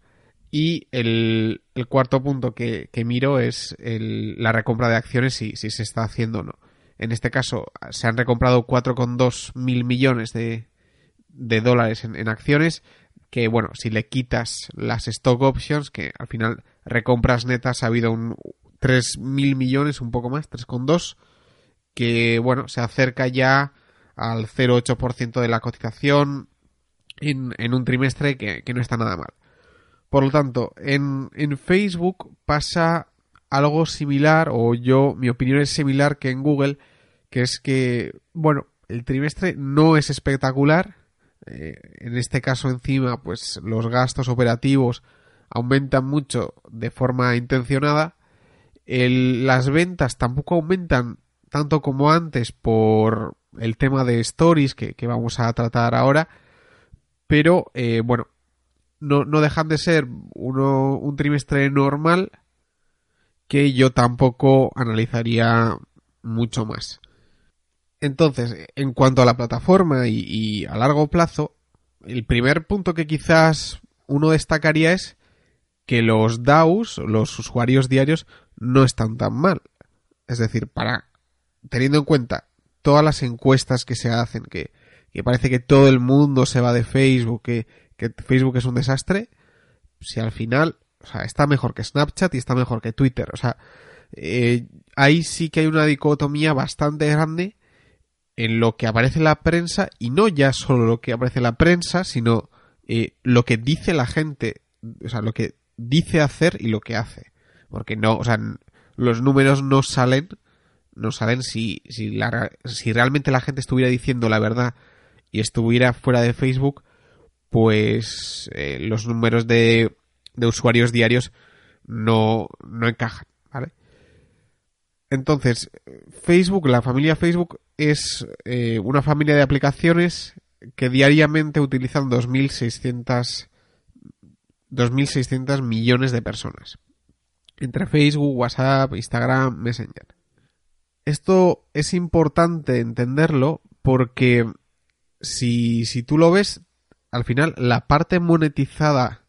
Y 0.51 0.87
el, 0.91 1.61
cuarto 1.89 2.23
punto 2.23 2.53
que, 2.53 2.89
miro 3.05 3.39
es 3.39 3.75
el, 3.79 4.35
la 4.41 4.51
recompra 4.51 4.87
de 4.89 4.95
acciones, 4.95 5.33
si, 5.33 5.55
si 5.55 5.69
se 5.69 5.83
está 5.83 6.03
haciendo 6.03 6.39
o 6.39 6.43
no. 6.43 6.53
En 6.97 7.11
este 7.11 7.29
caso, 7.29 7.65
se 7.89 8.07
han 8.07 8.15
recomprado 8.15 8.65
4,2 8.65 9.51
mil 9.55 9.83
millones 9.83 10.31
de, 10.31 10.67
de 11.35 11.61
dólares 11.61 12.03
en, 12.05 12.27
acciones 12.29 12.83
que 13.29 13.47
bueno, 13.49 13.69
si 13.73 13.89
le 13.89 14.07
quitas 14.07 14.69
las 14.75 15.07
stock 15.07 15.41
options, 15.41 15.91
que 15.91 16.13
al 16.17 16.27
final 16.27 16.63
recompras 16.85 17.45
netas 17.45 17.83
ha 17.83 17.87
habido 17.87 18.11
un 18.11 18.35
3 18.79 19.17
mil 19.19 19.55
millones, 19.57 19.99
un 19.99 20.11
poco 20.11 20.29
más, 20.29 20.49
3,2, 20.49 21.17
que 21.93 22.39
bueno, 22.39 22.69
se 22.69 22.79
acerca 22.79 23.27
ya 23.27 23.73
al 24.15 24.47
0,8% 24.47 25.41
de 25.41 25.47
la 25.49 25.59
cotización 25.59 26.47
en, 27.19 27.53
en 27.57 27.73
un 27.73 27.83
trimestre 27.83 28.37
que, 28.37 28.63
no 28.73 28.79
está 28.79 28.95
nada 28.95 29.17
mal. 29.17 29.33
Por 30.09 30.23
lo 30.23 30.31
tanto, 30.31 30.73
en, 30.77 31.29
en 31.33 31.57
Facebook 31.57 32.35
pasa 32.45 33.07
algo 33.49 33.85
similar, 33.85 34.49
o 34.51 34.73
yo, 34.73 35.15
mi 35.15 35.29
opinión 35.29 35.59
es 35.59 35.69
similar 35.69 36.17
que 36.17 36.29
en 36.29 36.43
Google, 36.43 36.77
que 37.29 37.41
es 37.41 37.59
que, 37.59 38.13
bueno, 38.33 38.67
el 38.87 39.03
trimestre 39.03 39.55
no 39.57 39.97
es 39.97 40.09
espectacular, 40.09 40.95
eh, 41.45 41.79
en 41.99 42.17
este 42.17 42.41
caso 42.41 42.69
encima 42.69 43.21
pues 43.21 43.59
los 43.63 43.87
gastos 43.87 44.29
operativos 44.29 45.03
aumentan 45.49 46.05
mucho 46.05 46.55
de 46.71 46.89
forma 46.89 47.35
intencionada. 47.35 48.15
El, 48.85 49.45
las 49.45 49.69
ventas 49.69 50.17
tampoco 50.17 50.55
aumentan 50.55 51.19
tanto 51.49 51.81
como 51.81 52.11
antes 52.11 52.51
por 52.51 53.37
el 53.59 53.77
tema 53.77 54.03
de 54.03 54.19
stories 54.21 54.75
que, 54.75 54.93
que 54.93 55.07
vamos 55.07 55.39
a 55.39 55.51
tratar 55.53 55.95
ahora. 55.95 56.27
Pero 57.27 57.71
eh, 57.73 58.01
bueno 58.03 58.27
no, 58.99 59.25
no, 59.25 59.41
dejan 59.41 59.67
de 59.67 59.77
ser 59.77 60.07
uno, 60.33 60.97
un 60.97 61.15
trimestre 61.15 61.69
normal 61.69 62.31
que 63.47 63.73
yo 63.73 63.91
tampoco 63.91 64.71
analizaría 64.75 65.77
mucho 66.21 66.65
más 66.65 66.99
entonces, 68.05 68.67
en 68.75 68.93
cuanto 68.93 69.21
a 69.21 69.25
la 69.25 69.37
plataforma 69.37 70.07
y, 70.07 70.65
a 70.65 70.77
largo 70.77 71.07
plazo, 71.07 71.55
el 72.05 72.25
primer 72.25 72.67
punto 72.67 72.93
que 72.93 73.07
quizás 73.07 73.81
uno 74.07 74.29
destacaría 74.29 74.93
es 74.93 75.17
que 75.85 76.01
los 76.01 76.43
DAOs, 76.43 76.99
los 76.99 77.37
usuarios 77.39 77.89
diarios, 77.89 78.27
no 78.57 78.83
están 78.83 79.17
tan 79.17 79.33
mal. 79.33 79.61
Es 80.27 80.37
decir, 80.37 80.67
para 80.67 81.05
teniendo 81.69 81.97
en 81.97 82.05
cuenta 82.05 82.47
todas 82.83 83.03
las 83.03 83.23
encuestas 83.23 83.85
que 83.85 83.95
se 83.95 84.11
hacen, 84.11 84.43
que, 84.43 84.71
que 85.11 85.23
parece 85.23 85.49
que 85.49 85.59
todo 85.59 85.87
el 85.87 85.99
mundo 85.99 86.45
se 86.45 86.61
va 86.61 86.73
de 86.73 86.83
Facebook, 86.83 87.41
que, 87.41 87.67
que 87.97 88.09
Facebook 88.09 88.57
es 88.57 88.65
un 88.65 88.75
desastre, 88.75 89.29
si 89.99 90.19
al 90.19 90.31
final, 90.31 90.77
o 91.01 91.07
sea, 91.07 91.21
está 91.21 91.47
mejor 91.47 91.73
que 91.73 91.83
Snapchat 91.83 92.33
y 92.35 92.37
está 92.37 92.55
mejor 92.55 92.81
que 92.81 92.93
Twitter. 92.93 93.29
O 93.33 93.37
sea, 93.37 93.57
eh, 94.11 94.67
ahí 94.95 95.23
sí 95.23 95.49
que 95.49 95.61
hay 95.61 95.67
una 95.67 95.85
dicotomía 95.85 96.53
bastante 96.53 97.09
grande 97.09 97.55
en 98.35 98.59
lo 98.59 98.75
que 98.75 98.87
aparece 98.87 99.19
la 99.19 99.35
prensa 99.35 99.89
y 99.97 100.09
no 100.09 100.27
ya 100.27 100.53
solo 100.53 100.85
lo 100.85 101.01
que 101.01 101.13
aparece 101.13 101.41
la 101.41 101.57
prensa, 101.57 102.03
sino 102.03 102.49
eh, 102.87 103.13
lo 103.23 103.45
que 103.45 103.57
dice 103.57 103.93
la 103.93 104.05
gente, 104.05 104.61
o 105.03 105.09
sea, 105.09 105.21
lo 105.21 105.33
que 105.33 105.55
dice 105.77 106.21
hacer 106.21 106.57
y 106.59 106.67
lo 106.67 106.81
que 106.81 106.95
hace. 106.95 107.31
Porque 107.69 107.95
no, 107.95 108.17
o 108.17 108.23
sea, 108.23 108.39
los 108.95 109.21
números 109.21 109.63
no 109.63 109.83
salen, 109.83 110.29
no 110.93 111.11
salen 111.11 111.43
si, 111.43 111.81
si, 111.89 112.11
la, 112.11 112.51
si 112.65 112.93
realmente 112.93 113.31
la 113.31 113.41
gente 113.41 113.61
estuviera 113.61 113.89
diciendo 113.89 114.29
la 114.29 114.39
verdad 114.39 114.75
y 115.31 115.39
estuviera 115.39 115.93
fuera 115.93 116.21
de 116.21 116.33
Facebook, 116.33 116.83
pues 117.55 118.49
eh, 118.53 118.79
los 118.81 119.07
números 119.07 119.47
de, 119.47 119.95
de 120.33 120.45
usuarios 120.45 120.91
diarios 120.91 121.31
no, 121.87 122.49
no 122.67 122.89
encajan, 122.89 123.27
¿vale? 123.49 123.71
Entonces, 125.09 125.71
Facebook, 126.21 126.67
la 126.67 126.81
familia 126.81 127.15
Facebook 127.15 127.61
es 127.77 128.27
eh, 128.43 128.79
una 128.79 129.01
familia 129.01 129.35
de 129.35 129.41
aplicaciones 129.41 130.33
que 130.75 130.89
diariamente 130.89 131.61
utilizan 131.61 132.09
2.600 132.09 133.47
2.600 134.69 135.61
millones 135.61 136.11
de 136.11 136.21
personas. 136.21 136.77
Entre 137.55 137.85
Facebook, 137.85 138.35
WhatsApp, 138.35 138.93
Instagram, 138.95 139.55
Messenger. 139.55 140.07
Esto 141.05 141.69
es 141.73 141.93
importante 141.93 142.81
entenderlo 142.81 143.61
porque 143.81 144.45
si, 145.21 145.85
si 145.85 146.03
tú 146.03 146.17
lo 146.17 146.31
ves, 146.31 146.65
al 147.15 147.23
final 147.23 147.55
la 147.57 147.87
parte 147.87 148.19
monetizada 148.19 149.23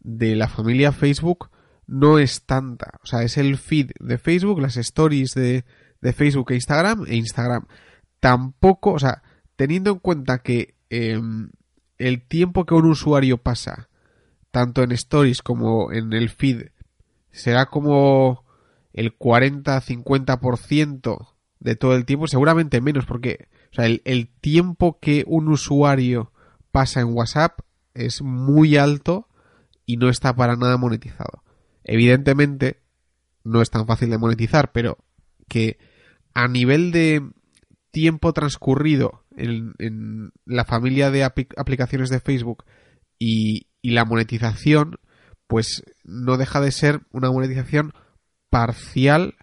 de 0.00 0.36
la 0.36 0.48
familia 0.48 0.92
Facebook 0.92 1.48
no 1.86 2.18
es 2.18 2.44
tanta. 2.44 3.00
O 3.02 3.06
sea, 3.06 3.22
es 3.22 3.38
el 3.38 3.56
feed 3.56 3.92
de 4.00 4.18
Facebook, 4.18 4.60
las 4.60 4.76
stories 4.76 5.32
de, 5.32 5.64
de 6.02 6.12
Facebook 6.12 6.50
e 6.50 6.56
Instagram 6.56 7.06
e 7.08 7.16
Instagram. 7.16 7.64
Tampoco, 8.20 8.92
o 8.92 8.98
sea, 8.98 9.22
teniendo 9.56 9.92
en 9.92 9.98
cuenta 9.98 10.42
que 10.42 10.74
em, 10.90 11.48
el 11.96 12.20
tiempo 12.20 12.66
que 12.66 12.74
un 12.74 12.84
usuario 12.84 13.38
pasa, 13.38 13.88
tanto 14.50 14.82
en 14.82 14.92
stories 14.92 15.40
como 15.40 15.90
en 15.90 16.12
el 16.12 16.28
feed, 16.28 16.66
será 17.30 17.64
como 17.64 18.44
el 18.92 19.18
40-50% 19.18 21.28
de 21.60 21.76
todo 21.76 21.96
el 21.96 22.04
tiempo, 22.04 22.26
seguramente 22.26 22.82
menos, 22.82 23.06
porque 23.06 23.48
o 23.70 23.74
sea, 23.74 23.86
el, 23.86 24.02
el 24.04 24.28
tiempo 24.28 24.98
que 25.00 25.24
un 25.26 25.48
usuario 25.48 26.30
pasa 26.72 27.00
en 27.00 27.14
WhatsApp 27.14 27.60
es 27.94 28.22
muy 28.22 28.76
alto 28.76 29.28
y 29.86 29.96
no 29.96 30.08
está 30.08 30.34
para 30.34 30.56
nada 30.56 30.76
monetizado. 30.76 31.42
Evidentemente, 31.84 32.80
no 33.44 33.60
es 33.60 33.70
tan 33.70 33.86
fácil 33.86 34.10
de 34.10 34.18
monetizar, 34.18 34.72
pero 34.72 34.98
que 35.48 35.78
a 36.34 36.48
nivel 36.48 36.92
de 36.92 37.22
tiempo 37.90 38.32
transcurrido 38.32 39.24
en, 39.36 40.32
la 40.46 40.64
familia 40.64 41.10
de 41.10 41.24
aplicaciones 41.24 42.08
de 42.10 42.20
Facebook 42.20 42.64
y, 43.18 43.68
la 43.82 44.04
monetización, 44.04 44.98
pues 45.48 45.82
no 46.04 46.36
deja 46.36 46.60
de 46.60 46.70
ser 46.70 47.00
una 47.10 47.30
monetización 47.30 47.92
parcial 48.48 49.34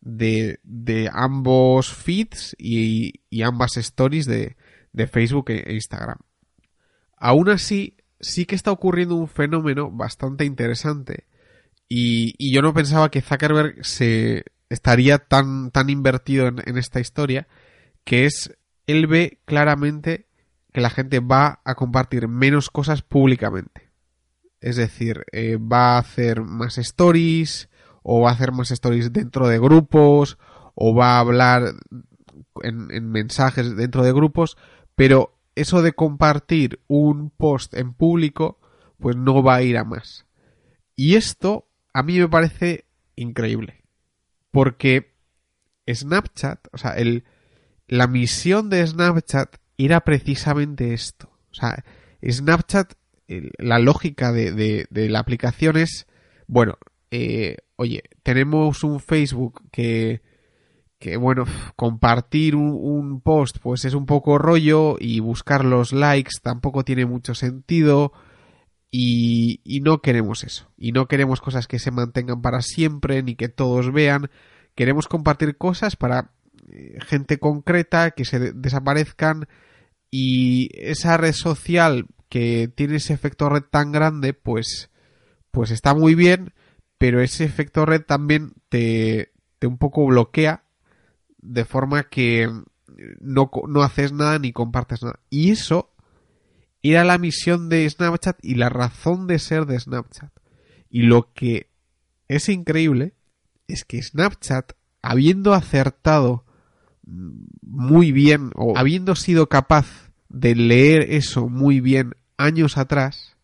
de, 0.00 0.58
ambos 1.12 1.92
feeds 1.92 2.56
y, 2.58 3.42
ambas 3.42 3.76
stories 3.76 4.26
de, 4.26 4.56
Facebook 5.06 5.50
e 5.50 5.74
Instagram. 5.74 6.18
Aún 7.24 7.48
así, 7.50 7.96
sí 8.18 8.46
que 8.46 8.56
está 8.56 8.72
ocurriendo 8.72 9.14
un 9.14 9.28
fenómeno 9.28 9.92
bastante 9.92 10.44
interesante 10.44 11.28
y, 11.88 12.52
yo 12.52 12.62
no 12.62 12.74
pensaba 12.74 13.12
que 13.12 13.22
Zuckerberg 13.22 13.84
se 13.86 14.44
estaría 14.70 15.18
tan, 15.18 15.70
tan 15.70 15.88
invertido 15.88 16.48
en, 16.48 16.78
esta 16.78 16.98
historia, 16.98 17.46
que 18.02 18.24
es, 18.26 18.58
él 18.88 19.06
ve 19.06 19.38
claramente 19.44 20.26
que 20.72 20.80
la 20.80 20.90
gente 20.90 21.20
va 21.20 21.60
a 21.64 21.76
compartir 21.76 22.26
menos 22.26 22.70
cosas 22.70 23.02
públicamente. 23.02 23.92
Es 24.60 24.74
decir, 24.74 25.24
eh, 25.30 25.58
va 25.58 25.94
a 25.94 25.98
hacer 25.98 26.40
más 26.40 26.76
stories, 26.76 27.68
o 28.02 28.22
va 28.22 28.30
a 28.30 28.32
hacer 28.32 28.50
más 28.50 28.72
stories 28.72 29.12
dentro 29.12 29.46
de 29.46 29.60
grupos, 29.60 30.38
o 30.74 30.92
va 30.92 31.18
a 31.18 31.20
hablar 31.20 31.72
en 32.64 33.10
mensajes 33.12 33.76
dentro 33.76 34.02
de 34.02 34.12
grupos, 34.12 34.56
pero 34.96 35.38
eso 35.54 35.82
de 35.82 35.92
compartir 35.92 36.80
un 36.88 37.30
post 37.30 37.74
en 37.74 37.92
público, 37.94 38.58
pues 38.98 39.16
no 39.16 39.42
va 39.42 39.56
a 39.56 39.62
ir 39.62 39.76
a 39.76 39.84
más. 39.84 40.26
Y 40.96 41.16
esto 41.16 41.68
a 41.92 42.02
mí 42.02 42.18
me 42.18 42.28
parece 42.28 42.86
increíble. 43.16 43.84
Porque 44.50 45.12
Snapchat, 45.90 46.68
o 46.72 46.78
sea, 46.78 46.92
el, 46.92 47.24
la 47.86 48.06
misión 48.06 48.70
de 48.70 48.86
Snapchat 48.86 49.56
era 49.78 50.00
precisamente 50.00 50.94
esto. 50.94 51.30
O 51.50 51.54
sea, 51.54 51.84
Snapchat, 52.26 52.94
la 53.58 53.78
lógica 53.78 54.32
de, 54.32 54.52
de, 54.88 55.08
la 55.08 55.18
aplicación 55.18 55.76
es, 55.76 56.06
bueno, 56.46 56.78
eh, 57.10 57.56
oye, 57.76 58.02
tenemos 58.22 58.84
un 58.84 59.00
Facebook 59.00 59.62
que, 59.70 60.22
que 61.02 61.16
bueno, 61.16 61.46
compartir 61.74 62.54
un, 62.54 63.20
post 63.22 63.58
pues 63.60 63.84
es 63.84 63.94
un 63.94 64.06
poco 64.06 64.38
rollo 64.38 64.98
y 65.00 65.18
buscar 65.18 65.64
los 65.64 65.92
likes 65.92 66.38
tampoco 66.40 66.84
tiene 66.84 67.06
mucho 67.06 67.34
sentido 67.34 68.12
y, 68.92 69.60
no 69.82 70.00
queremos 70.00 70.44
eso. 70.44 70.68
Y 70.76 70.92
no 70.92 71.08
queremos 71.08 71.40
cosas 71.40 71.66
que 71.66 71.80
se 71.80 71.90
mantengan 71.90 72.40
para 72.40 72.60
siempre, 72.60 73.22
ni 73.24 73.34
que 73.34 73.48
todos 73.48 73.92
vean. 73.92 74.30
Queremos 74.76 75.08
compartir 75.08 75.56
cosas 75.56 75.96
para 75.96 76.30
eh, 76.70 76.98
gente 77.00 77.38
concreta 77.38 78.12
que 78.12 78.24
se 78.24 78.52
desaparezcan 78.52 79.48
y 80.08 80.68
esa 80.74 81.16
red 81.16 81.32
social 81.32 82.06
que 82.28 82.70
tiene 82.72 82.96
ese 82.96 83.12
efecto 83.12 83.48
red 83.48 83.64
tan 83.64 83.90
grande, 83.90 84.34
pues, 84.34 84.90
pues 85.50 85.72
está 85.72 85.94
muy 85.94 86.14
bien, 86.14 86.52
pero 86.96 87.20
ese 87.20 87.44
efecto 87.44 87.86
red 87.86 88.02
también 88.02 88.52
te, 88.68 89.32
te 89.58 89.66
un 89.66 89.78
poco 89.78 90.06
bloquea 90.06 90.62
de 91.42 91.64
forma 91.64 92.04
que 92.04 92.48
no, 93.20 93.50
no 93.68 93.82
haces 93.82 94.12
nada 94.12 94.38
ni 94.38 94.52
compartes 94.52 95.02
nada. 95.02 95.20
Y 95.28 95.50
eso 95.50 95.92
era 96.82 97.04
la 97.04 97.18
misión 97.18 97.68
de 97.68 97.88
Snapchat 97.88 98.38
y 98.42 98.54
la 98.54 98.68
razón 98.68 99.26
de 99.26 99.38
ser 99.38 99.66
de 99.66 99.78
Snapchat. 99.78 100.32
Y 100.88 101.02
lo 101.02 101.32
que 101.32 101.70
es 102.28 102.48
increíble 102.48 103.14
es 103.68 103.84
que 103.84 104.02
Snapchat, 104.02 104.72
habiendo 105.00 105.54
acertado 105.54 106.44
muy 107.62 108.12
bien 108.12 108.50
o 108.54 108.76
habiendo 108.76 109.16
sido 109.16 109.48
capaz 109.48 110.12
de 110.28 110.54
leer 110.54 111.12
eso 111.12 111.48
muy 111.48 111.80
bien 111.80 112.14
años 112.36 112.78
atrás, 112.78 113.36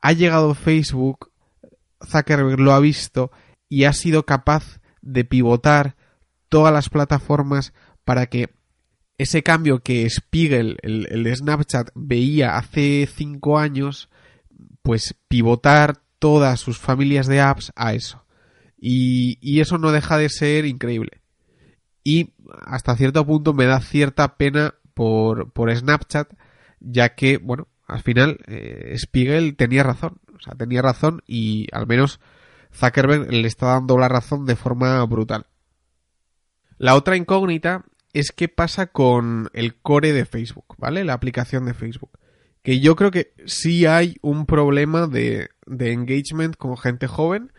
ha 0.00 0.12
llegado 0.12 0.54
Facebook, 0.54 1.30
Zuckerberg 2.04 2.60
lo 2.60 2.72
ha 2.72 2.80
visto 2.80 3.30
y 3.68 3.84
ha 3.84 3.92
sido 3.92 4.26
capaz 4.26 4.80
de 5.02 5.24
pivotar 5.24 5.96
todas 6.48 6.72
las 6.72 6.88
plataformas 6.88 7.72
para 8.04 8.26
que 8.26 8.50
ese 9.18 9.42
cambio 9.42 9.80
que 9.80 10.08
Spiegel, 10.08 10.78
el, 10.82 11.24
de 11.24 11.36
Snapchat, 11.36 11.90
veía 11.94 12.56
hace 12.56 13.08
cinco 13.12 13.58
años, 13.58 14.08
pues 14.82 15.14
pivotar 15.28 15.98
todas 16.18 16.60
sus 16.60 16.78
familias 16.78 17.26
de 17.26 17.40
apps 17.40 17.72
a 17.76 17.94
eso. 17.94 18.24
Y, 18.78 19.38
y, 19.40 19.60
eso 19.60 19.78
no 19.78 19.92
deja 19.92 20.18
de 20.18 20.28
ser 20.28 20.66
increíble. 20.66 21.22
Y 22.02 22.32
hasta 22.66 22.96
cierto 22.96 23.24
punto 23.24 23.54
me 23.54 23.64
da 23.64 23.80
cierta 23.80 24.36
pena 24.36 24.74
por, 24.92 25.52
por 25.52 25.74
Snapchat, 25.74 26.32
ya 26.80 27.14
que, 27.14 27.38
bueno, 27.38 27.68
al 27.86 28.02
final 28.02 28.38
eh, 28.46 28.94
Spiegel 28.98 29.56
tenía 29.56 29.82
razón. 29.82 30.20
O 30.34 30.40
sea, 30.40 30.54
tenía 30.54 30.82
razón 30.82 31.22
y 31.26 31.68
al 31.72 31.86
menos 31.86 32.20
Zuckerberg 32.72 33.32
le 33.32 33.46
está 33.46 33.66
dando 33.66 33.96
la 33.98 34.08
razón 34.08 34.46
de 34.46 34.56
forma 34.56 35.04
brutal. 35.06 35.46
La 36.84 36.96
otra 36.96 37.16
incógnita 37.16 37.86
es 38.12 38.30
qué 38.30 38.46
pasa 38.46 38.88
con 38.88 39.48
el 39.54 39.74
core 39.74 40.12
de 40.12 40.26
Facebook, 40.26 40.76
¿vale? 40.76 41.02
La 41.02 41.14
aplicación 41.14 41.64
de 41.64 41.72
Facebook. 41.72 42.10
Que 42.62 42.78
yo 42.80 42.94
creo 42.94 43.10
que 43.10 43.32
sí 43.46 43.86
hay 43.86 44.18
un 44.20 44.44
problema 44.44 45.06
de, 45.06 45.48
de 45.64 45.92
engagement 45.92 46.56
con 46.56 46.76
gente 46.76 47.06
joven 47.06 47.54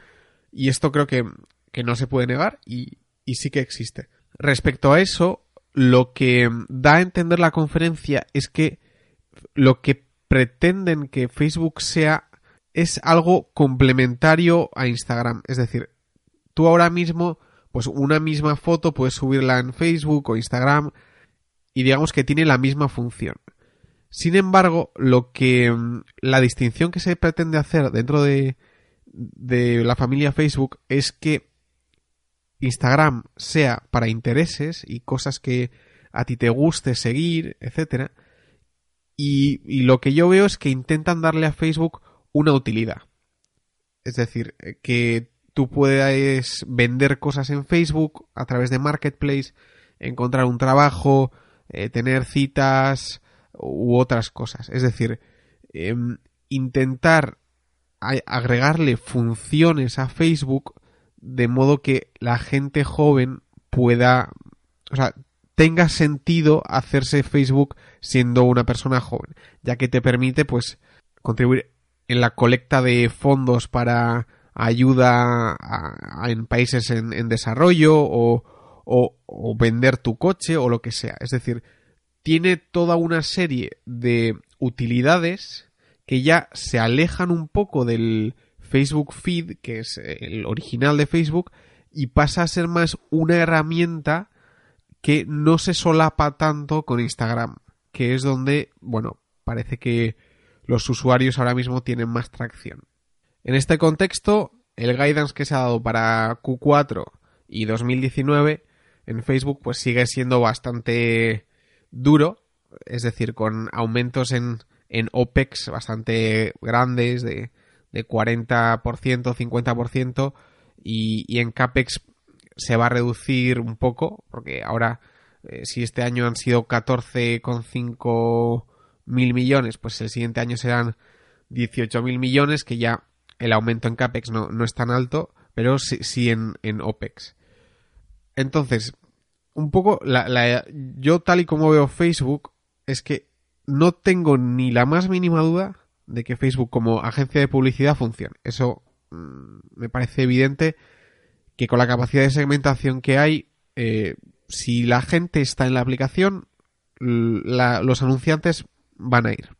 y 0.51 0.69
esto 0.69 0.91
creo 0.91 1.07
que, 1.07 1.23
que 1.71 1.84
no 1.84 1.95
se 1.95 2.05
puede 2.05 2.28
negar 2.28 2.59
y, 2.67 2.99
y 3.26 3.34
sí 3.34 3.49
que 3.49 3.61
existe. 3.61 4.09
Respecto 4.38 4.93
a 4.93 5.01
eso, 5.01 5.43
lo 5.73 6.13
que 6.13 6.47
da 6.69 6.97
a 6.97 7.01
entender 7.01 7.39
la 7.39 7.49
conferencia 7.49 8.28
es 8.34 8.47
que 8.47 8.78
lo 9.55 9.82
que 9.82 10.05
pretenden 10.28 11.07
que 11.07 11.30
Facebook 11.30 11.82
sea 11.82 12.30
es 12.76 12.99
algo 13.01 13.49
complementario 13.55 14.69
a 14.76 14.86
Instagram. 14.86 15.41
Es 15.47 15.57
decir, 15.57 15.89
tú 16.53 16.67
ahora 16.67 16.91
mismo 16.91 17.39
pues 17.76 17.88
una 17.88 18.21
misma 18.21 18.55
foto 18.55 18.93
puedes 18.93 19.15
subirla 19.15 19.59
en 19.59 19.73
Facebook 19.73 20.30
o 20.30 20.38
Instagram 20.38 20.91
y 21.73 21.84
digamos 21.84 22.13
que 22.13 22.23
tiene 22.23 22.45
la 22.45 22.57
misma 22.57 22.88
función. 22.88 23.36
Sin 24.09 24.38
embargo, 24.38 24.93
lo 24.95 25.34
que 25.34 25.69
mm, 25.69 26.05
la 26.21 26.39
distinción 26.39 26.89
que 26.89 27.01
se 27.01 27.17
pretende 27.17 27.57
hacer 27.57 27.91
dentro 27.91 28.23
de, 28.23 28.55
de 29.07 29.84
la 29.84 29.97
familia 29.97 30.32
Facebook 30.32 30.80
es 30.88 31.11
que 31.11 31.49
Instagram 32.61 33.23
sea 33.36 33.84
para 33.91 34.07
intereses 34.07 34.86
y 34.88 35.01
cosas 35.01 35.41
que 35.41 35.69
a 36.13 36.23
ti 36.23 36.38
te 36.38 36.47
guste 36.47 36.95
seguir, 36.95 37.57
etcétera. 37.59 38.13
Y, 39.17 39.59
y, 39.65 39.82
lo 39.82 39.99
que 39.99 40.13
yo 40.13 40.30
veo 40.30 40.45
es 40.45 40.57
que 40.57 40.69
intentan 40.69 41.19
darle 41.19 41.45
a 41.45 41.51
Facebook 41.51 42.01
una 42.32 42.53
utilidad. 42.53 43.01
Es 44.05 44.15
decir, 44.15 44.55
eh, 44.59 44.80
que 44.82 45.35
tú 45.56 45.70
puedes 45.70 46.66
vender 46.68 47.18
cosas 47.18 47.49
en 47.49 47.66
Facebook 47.66 48.28
a 48.36 48.45
través 48.45 48.70
de 48.70 48.78
Marketplace, 48.78 49.53
encontrar 49.99 50.45
un 50.45 50.58
trabajo, 50.58 51.32
eh, 51.70 51.89
tener 51.89 52.26
citas 52.26 53.22
u 53.53 53.97
otras 53.97 54.32
cosas. 54.32 54.70
Es 54.70 54.82
decir, 54.82 55.22
em, 55.74 56.18
intentar 56.49 57.38
agregarle 58.01 58.97
funciones 58.97 59.97
a 59.97 60.10
Facebook 60.10 60.76
de 61.16 61.47
modo 61.47 61.82
que 61.82 62.12
la 62.20 62.38
gente 62.38 62.84
joven 62.84 63.41
pueda, 63.70 64.34
o 64.91 64.95
sea, 64.97 65.16
tenga 65.56 65.88
sentido 65.88 66.64
hacerse 66.68 67.24
Facebook 67.24 67.78
siendo 68.01 68.43
una 68.43 68.66
persona 68.66 68.99
joven, 68.99 69.36
ya 69.64 69.78
que 69.78 69.88
te 69.88 70.01
permite 70.01 70.43
pues 70.43 70.80
contribuir 71.22 71.72
en 72.10 72.20
la 72.20 72.32
colecta 72.32 72.82
de 72.82 73.10
fondos 73.10 73.70
para 73.70 74.28
ayuda 74.56 75.58
en 76.28 76.47
países 76.47 76.89
en, 76.89 77.30
desarrollo 77.30 77.99
o, 77.99 78.43
o, 78.86 79.58
vender 79.58 79.97
tu 79.97 80.18
coche 80.18 80.58
o 80.58 80.70
lo 80.70 80.82
que 80.82 80.91
sea. 80.91 81.18
Es 81.20 81.30
decir, 81.30 81.62
tiene 82.24 82.58
toda 82.58 82.95
una 82.95 83.22
serie 83.22 83.78
de 83.86 84.36
utilidades 84.58 85.70
que 86.08 86.22
ya 86.22 86.49
se 86.53 86.80
alejan 86.80 87.32
un 87.32 87.49
poco 87.49 87.84
del 87.84 88.36
Facebook 88.60 89.14
Feed, 89.14 89.58
que 89.62 89.80
es 89.80 89.97
el 89.97 90.45
original 90.45 90.97
de 90.97 91.06
Facebook, 91.06 91.51
y 91.91 92.08
pasa 92.08 92.43
a 92.43 92.47
ser 92.47 92.68
más 92.68 92.97
una 93.10 93.36
herramienta 93.36 94.30
que 95.01 95.26
no 95.28 95.58
se 95.58 95.74
solapa 95.74 96.38
tanto 96.38 96.84
con 96.84 96.99
Instagram, 96.99 97.58
que 97.91 98.16
es 98.16 98.24
donde, 98.24 98.72
bueno, 98.80 99.20
parece 99.43 99.78
que 99.78 100.16
los 100.64 100.89
usuarios 100.89 101.38
ahora 101.38 101.53
mismo 101.53 101.84
tienen 101.84 102.10
más 102.10 102.32
tracción. 102.32 102.82
En 103.46 103.54
este 103.54 103.78
contexto, 103.78 104.52
el 104.76 104.98
guidance 104.98 105.34
que 105.36 105.46
se 105.46 105.54
ha 105.54 105.60
dado 105.60 105.82
para 105.82 106.41
Q4 106.41 107.06
y 107.48 107.66
2019 107.66 108.66
en 109.06 109.24
Facebook 109.24 109.60
pues 109.62 109.78
sigue 109.78 110.08
siendo 110.08 110.39
bastante 110.41 111.46
duro, 111.91 112.43
es 112.88 113.04
decir, 113.04 113.36
con 113.36 113.70
aumentos 113.72 114.32
en, 114.32 114.58
en 114.89 115.10
OPEX 115.12 115.70
bastante 115.70 116.54
grandes 116.60 117.22
de, 117.22 117.52
de 117.91 118.08
40%, 118.08 118.82
50% 118.82 120.34
y, 120.84 121.24
y 121.28 121.38
en 121.39 121.52
CAPEX 121.52 122.02
se 122.58 122.78
va 122.78 122.88
a 122.88 122.89
reducir 122.89 123.60
un 123.60 123.78
poco 123.78 124.24
porque 124.32 124.64
ahora 124.64 125.02
eh, 125.43 125.66
si 125.66 125.84
este 125.84 126.02
año 126.02 126.26
han 126.26 126.36
sido 126.36 126.68
14,5 126.68 128.66
mil 129.06 129.36
millones, 129.36 129.78
pues 129.78 130.02
el 130.02 130.10
siguiente 130.10 130.41
año 130.41 130.58
serán 130.58 130.98
18 131.50 132.02
mil 132.02 132.18
millones, 132.18 132.64
que 132.64 132.78
ya 132.78 133.04
el 133.40 133.54
aumento 133.54 133.88
en 133.88 133.96
CAPEX 133.96 134.32
no, 134.32 134.50
no 134.50 134.64
es 134.64 134.74
tan 134.74 134.92
alto, 134.92 135.34
pero 135.54 135.80
sí, 135.80 136.00
sí 136.02 136.30
en, 136.30 136.56
en, 136.64 136.82
OPEX. 136.82 137.36
Entonces, 138.36 138.94
un 139.54 139.72
poco, 139.72 140.00
la, 140.04 140.66
yo 140.98 141.20
tal 141.22 141.40
y 141.40 141.46
como 141.46 141.70
veo 141.70 141.88
Facebook, 141.88 142.52
es 142.86 143.02
que 143.02 143.30
no 143.66 143.94
tengo 143.94 144.38
ni 144.38 144.72
la 144.72 144.86
más 144.86 145.10
mínima 145.10 145.42
duda 145.42 145.78
de 146.08 146.24
que 146.24 146.38
Facebook 146.38 146.70
como 146.70 147.02
agencia 147.02 147.42
de 147.42 147.48
publicidad 147.48 147.96
funcione. 147.96 148.36
Eso 148.44 148.84
mm, 149.12 149.60
me 149.76 149.90
parece 149.90 150.24
evidente 150.24 150.76
que 151.56 151.68
con 151.68 151.80
la 151.80 151.88
capacidad 151.88 152.24
de 152.24 152.30
segmentación 152.30 153.02
que 153.02 153.18
hay, 153.18 153.50
eh, 153.76 154.16
si 154.48 154.84
la 154.84 155.02
gente 155.02 155.42
está 155.42 155.66
en 155.66 155.74
la 155.74 155.82
aplicación, 155.82 156.48
los 157.00 158.02
anunciantes 158.02 158.66
van 158.98 159.26
a 159.26 159.32
ir. 159.32 159.55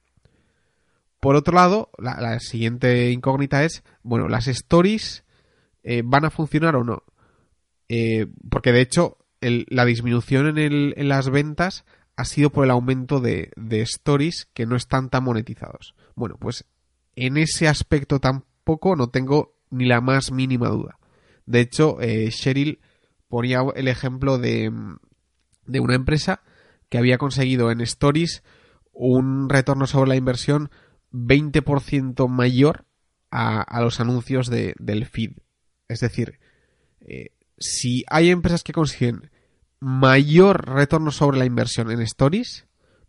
Por 1.26 1.36
otro 1.36 1.56
lado, 1.56 1.90
la, 1.98 2.40
siguiente 2.40 3.10
incógnita 3.10 3.64
es, 3.64 3.84
bueno, 4.04 4.28
las 4.28 4.48
stories 4.48 5.26
eh, 5.82 6.04
van 6.06 6.24
a 6.24 6.30
funcionar 6.30 6.76
o 6.76 6.84
no. 6.84 7.02
Eh, 7.90 8.28
porque 8.52 8.72
de 8.72 8.82
hecho, 8.82 9.18
la 9.42 9.86
disminución 9.86 10.60
en, 10.60 11.08
las 11.10 11.32
ventas 11.32 11.84
ha 12.16 12.26
sido 12.26 12.52
por 12.52 12.64
el 12.64 12.70
aumento 12.70 13.22
de, 13.22 13.50
de, 13.56 13.82
stories 13.82 14.48
que 14.54 14.68
no 14.68 14.76
están 14.76 15.10
tan 15.10 15.24
monetizados. 15.24 15.96
Bueno, 16.14 16.38
pues 16.40 16.66
en 17.16 17.38
ese 17.38 17.68
aspecto 17.68 18.20
tampoco 18.20 18.96
no 18.96 19.10
tengo 19.10 19.56
ni 19.72 19.86
la 19.86 20.02
más 20.02 20.32
mínima 20.32 20.70
duda. 20.70 21.00
De 21.48 21.60
hecho, 21.60 22.00
eh, 22.02 22.30
Cheryl 22.30 22.82
ponía 23.30 23.64
el 23.76 23.88
ejemplo 23.88 24.38
de, 24.38 24.72
de 25.66 25.80
una 25.80 25.96
empresa 25.96 26.44
que 26.88 27.00
había 27.00 27.18
conseguido 27.18 27.72
en 27.72 27.82
stories 27.82 28.44
un 28.94 29.50
retorno 29.50 29.88
sobre 29.88 30.10
la 30.10 30.16
inversión 30.18 30.70
20% 31.16 32.28
mayor 32.28 32.86
a, 33.32 33.82
los 33.82 34.00
anuncios 34.00 34.48
de, 34.48 34.76
del 34.80 35.06
feed. 35.06 35.32
Es 35.88 36.00
decir, 36.00 36.40
eh, 37.02 37.32
si 37.58 38.04
hay 38.10 38.30
empresas 38.30 38.64
que 38.64 38.74
consiguen 38.74 39.32
mayor 39.80 40.70
retorno 40.70 41.12
sobre 41.12 41.38
la 41.38 41.46
inversión 41.46 41.92
en 41.92 42.02
stories, 42.02 42.68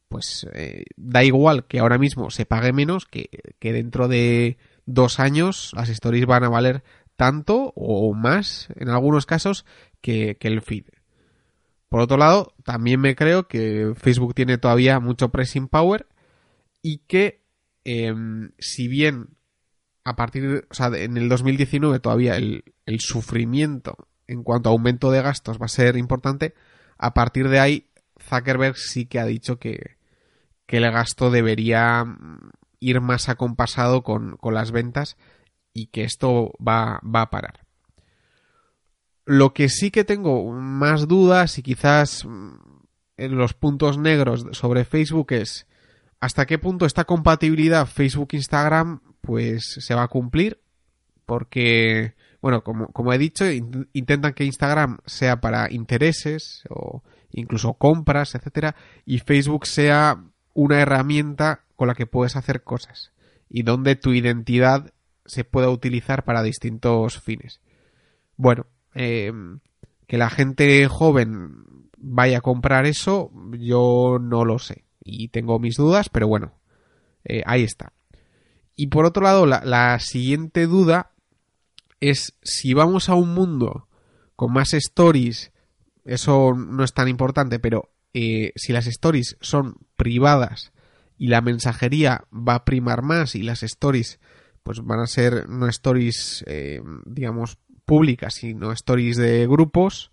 pues 0.09 0.46
eh, 0.52 0.84
da 0.96 1.24
igual 1.24 1.66
que 1.66 1.78
ahora 1.78 1.98
mismo 1.98 2.30
se 2.30 2.46
pague 2.46 2.72
menos, 2.72 3.07
que, 3.07 3.28
que, 3.59 3.72
dentro 3.72 4.09
de 4.09 4.59
dos 4.84 5.20
años 5.20 5.72
las 5.74 5.88
stories 5.88 6.26
van 6.26 6.44
a 6.44 6.48
valer 6.48 6.82
tanto 7.16 7.72
o 7.74 8.12
más, 8.14 8.68
en 8.76 8.88
algunos 8.88 9.26
casos, 9.26 9.64
que, 10.00 10.36
que 10.36 10.48
el 10.48 10.61
feed. 10.61 10.84
Por 11.88 12.00
otro 12.00 12.16
lado, 12.16 12.54
también 12.64 13.00
me 13.00 13.14
creo 13.14 13.48
que 13.48 13.94
Facebook 13.96 14.34
tiene 14.34 14.59
todavía 14.59 15.00
mucho 15.00 15.30
pressing 15.30 15.68
power 15.68 16.07
y 16.82 16.98
que 16.98 17.45
em, 17.87 18.51
si 18.59 18.89
bien 18.89 19.37
a 20.03 20.16
partir 20.16 20.66
o 20.68 20.74
sea, 20.74 20.89
en 20.89 21.16
el 21.16 21.28
2019 21.28 22.01
todavía 22.01 22.37
el, 22.37 22.64
sufrimiento 22.99 24.09
en 24.26 24.43
cuanto 24.43 24.68
a 24.68 24.72
aumento 24.72 25.12
de 25.12 25.22
gastos 25.22 25.61
va 25.61 25.66
a 25.66 25.68
ser 25.68 25.97
importante, 25.97 26.55
a 26.99 27.14
partir 27.14 27.49
de 27.49 27.61
ahí 27.61 27.91
Zuckerberg 28.20 28.76
sí 28.76 29.07
que 29.07 29.20
ha 29.20 29.24
dicho 29.24 29.61
que, 29.61 29.99
que 30.66 30.78
el 30.78 30.91
gasto 30.91 31.30
debería 31.30 32.05
ir 32.80 33.01
más 33.01 33.28
acompasado 33.28 34.03
con, 34.03 34.37
con 34.37 34.55
las 34.55 34.72
ventas 34.72 35.16
y 35.72 35.87
que 35.87 36.03
esto 36.03 36.53
va, 36.66 37.01
va 37.03 37.22
a 37.22 37.30
parar. 37.30 37.61
Lo 39.24 39.55
que 39.55 39.68
sí 39.68 39.93
que 39.93 40.05
tengo 40.05 40.53
más 40.53 41.07
dudas 41.07 41.59
y 41.59 41.62
quizás 41.62 42.24
mm, 42.24 42.55
en 43.16 43.37
los 43.37 43.55
puntos 43.55 43.97
negros 43.97 44.47
sobre 44.53 44.84
Facebook 44.84 45.32
es 45.32 45.66
hasta 46.21 46.47
qué 46.47 46.59
punto 46.59 46.87
esta 46.87 47.05
compatibilidad 47.05 47.87
Facebook-Instagram 47.87 49.01
pues 49.21 49.77
se 49.81 49.95
va 49.95 50.05
a 50.05 50.09
cumplir 50.09 50.61
porque 51.25 52.14
bueno 52.41 52.62
como, 52.62 52.89
como 52.89 53.12
he 53.12 53.19
dicho 53.19 53.45
intentan 53.93 54.35
que 54.35 54.45
Instagram 54.45 54.99
sea 55.07 55.41
para 55.41 55.71
intereses 55.71 56.62
o 56.69 57.03
incluso 57.33 57.75
compras 57.75 58.35
etcétera 58.35 58.77
y 59.05 59.19
Facebook 59.19 59.67
sea 59.67 60.23
una 60.55 60.81
herramienta 60.81 61.64
con 61.77 61.89
la 61.89 61.95
que 61.95 62.07
puedes 62.07 62.37
hacer 62.37 62.62
cosas 62.62 63.12
y 63.49 63.62
donde 63.62 63.97
tu 63.97 64.12
identidad 64.12 64.93
se 65.25 65.45
pueda 65.45 65.71
utilizar 65.71 66.25
para 66.25 66.43
distintos 66.43 67.21
fines 67.21 67.61
bueno 68.37 68.67
eh, 68.95 69.33
que 70.07 70.19
la 70.19 70.31
gente 70.31 70.87
joven 70.89 71.67
vaya 71.99 72.39
a 72.39 72.43
comprar 72.43 72.87
eso, 72.87 73.31
yo 73.59 74.19
no 74.21 74.45
lo 74.45 74.59
sé. 74.59 74.85
Y 75.07 75.28
tengo 75.28 75.59
mis 75.59 75.76
dudas, 75.76 76.09
pero 76.09 76.26
bueno, 76.26 76.59
eh, 77.24 77.42
ahí 77.46 77.62
está. 77.62 77.92
Y 78.74 78.88
por 78.88 79.04
otro 79.04 79.22
lado, 79.22 79.46
la, 79.46 79.98
siguiente 80.00 80.66
duda 80.66 81.12
es 82.00 82.36
si 82.42 82.74
vamos 82.74 83.09
a 83.09 83.14
un 83.14 83.32
mundo 83.32 83.88
con 84.34 84.52
más 84.52 84.74
stories, 84.74 85.52
eso 86.04 86.54
no 86.54 86.84
es 86.84 86.92
tan 86.92 87.09
importante, 87.09 87.59
pero 87.59 87.90
eh, 88.12 88.52
si 88.57 88.72
las 88.72 88.86
stories 88.86 89.36
son 89.40 89.76
privadas 89.96 90.72
y 91.16 91.28
la 91.28 91.40
mensajería 91.40 92.24
va 92.30 92.57
a 92.57 92.64
primar 92.64 93.02
más 93.02 93.34
y 93.34 93.42
las 93.42 93.62
stories 93.62 94.20
pues 94.62 94.80
van 94.82 95.00
a 95.00 95.07
ser 95.07 95.48
no 95.48 95.68
stories 95.68 96.44
digamos 97.07 97.59
públicas, 97.86 98.34
sino 98.34 98.72
stories 98.72 99.16
de 99.16 99.46
grupos, 99.46 100.11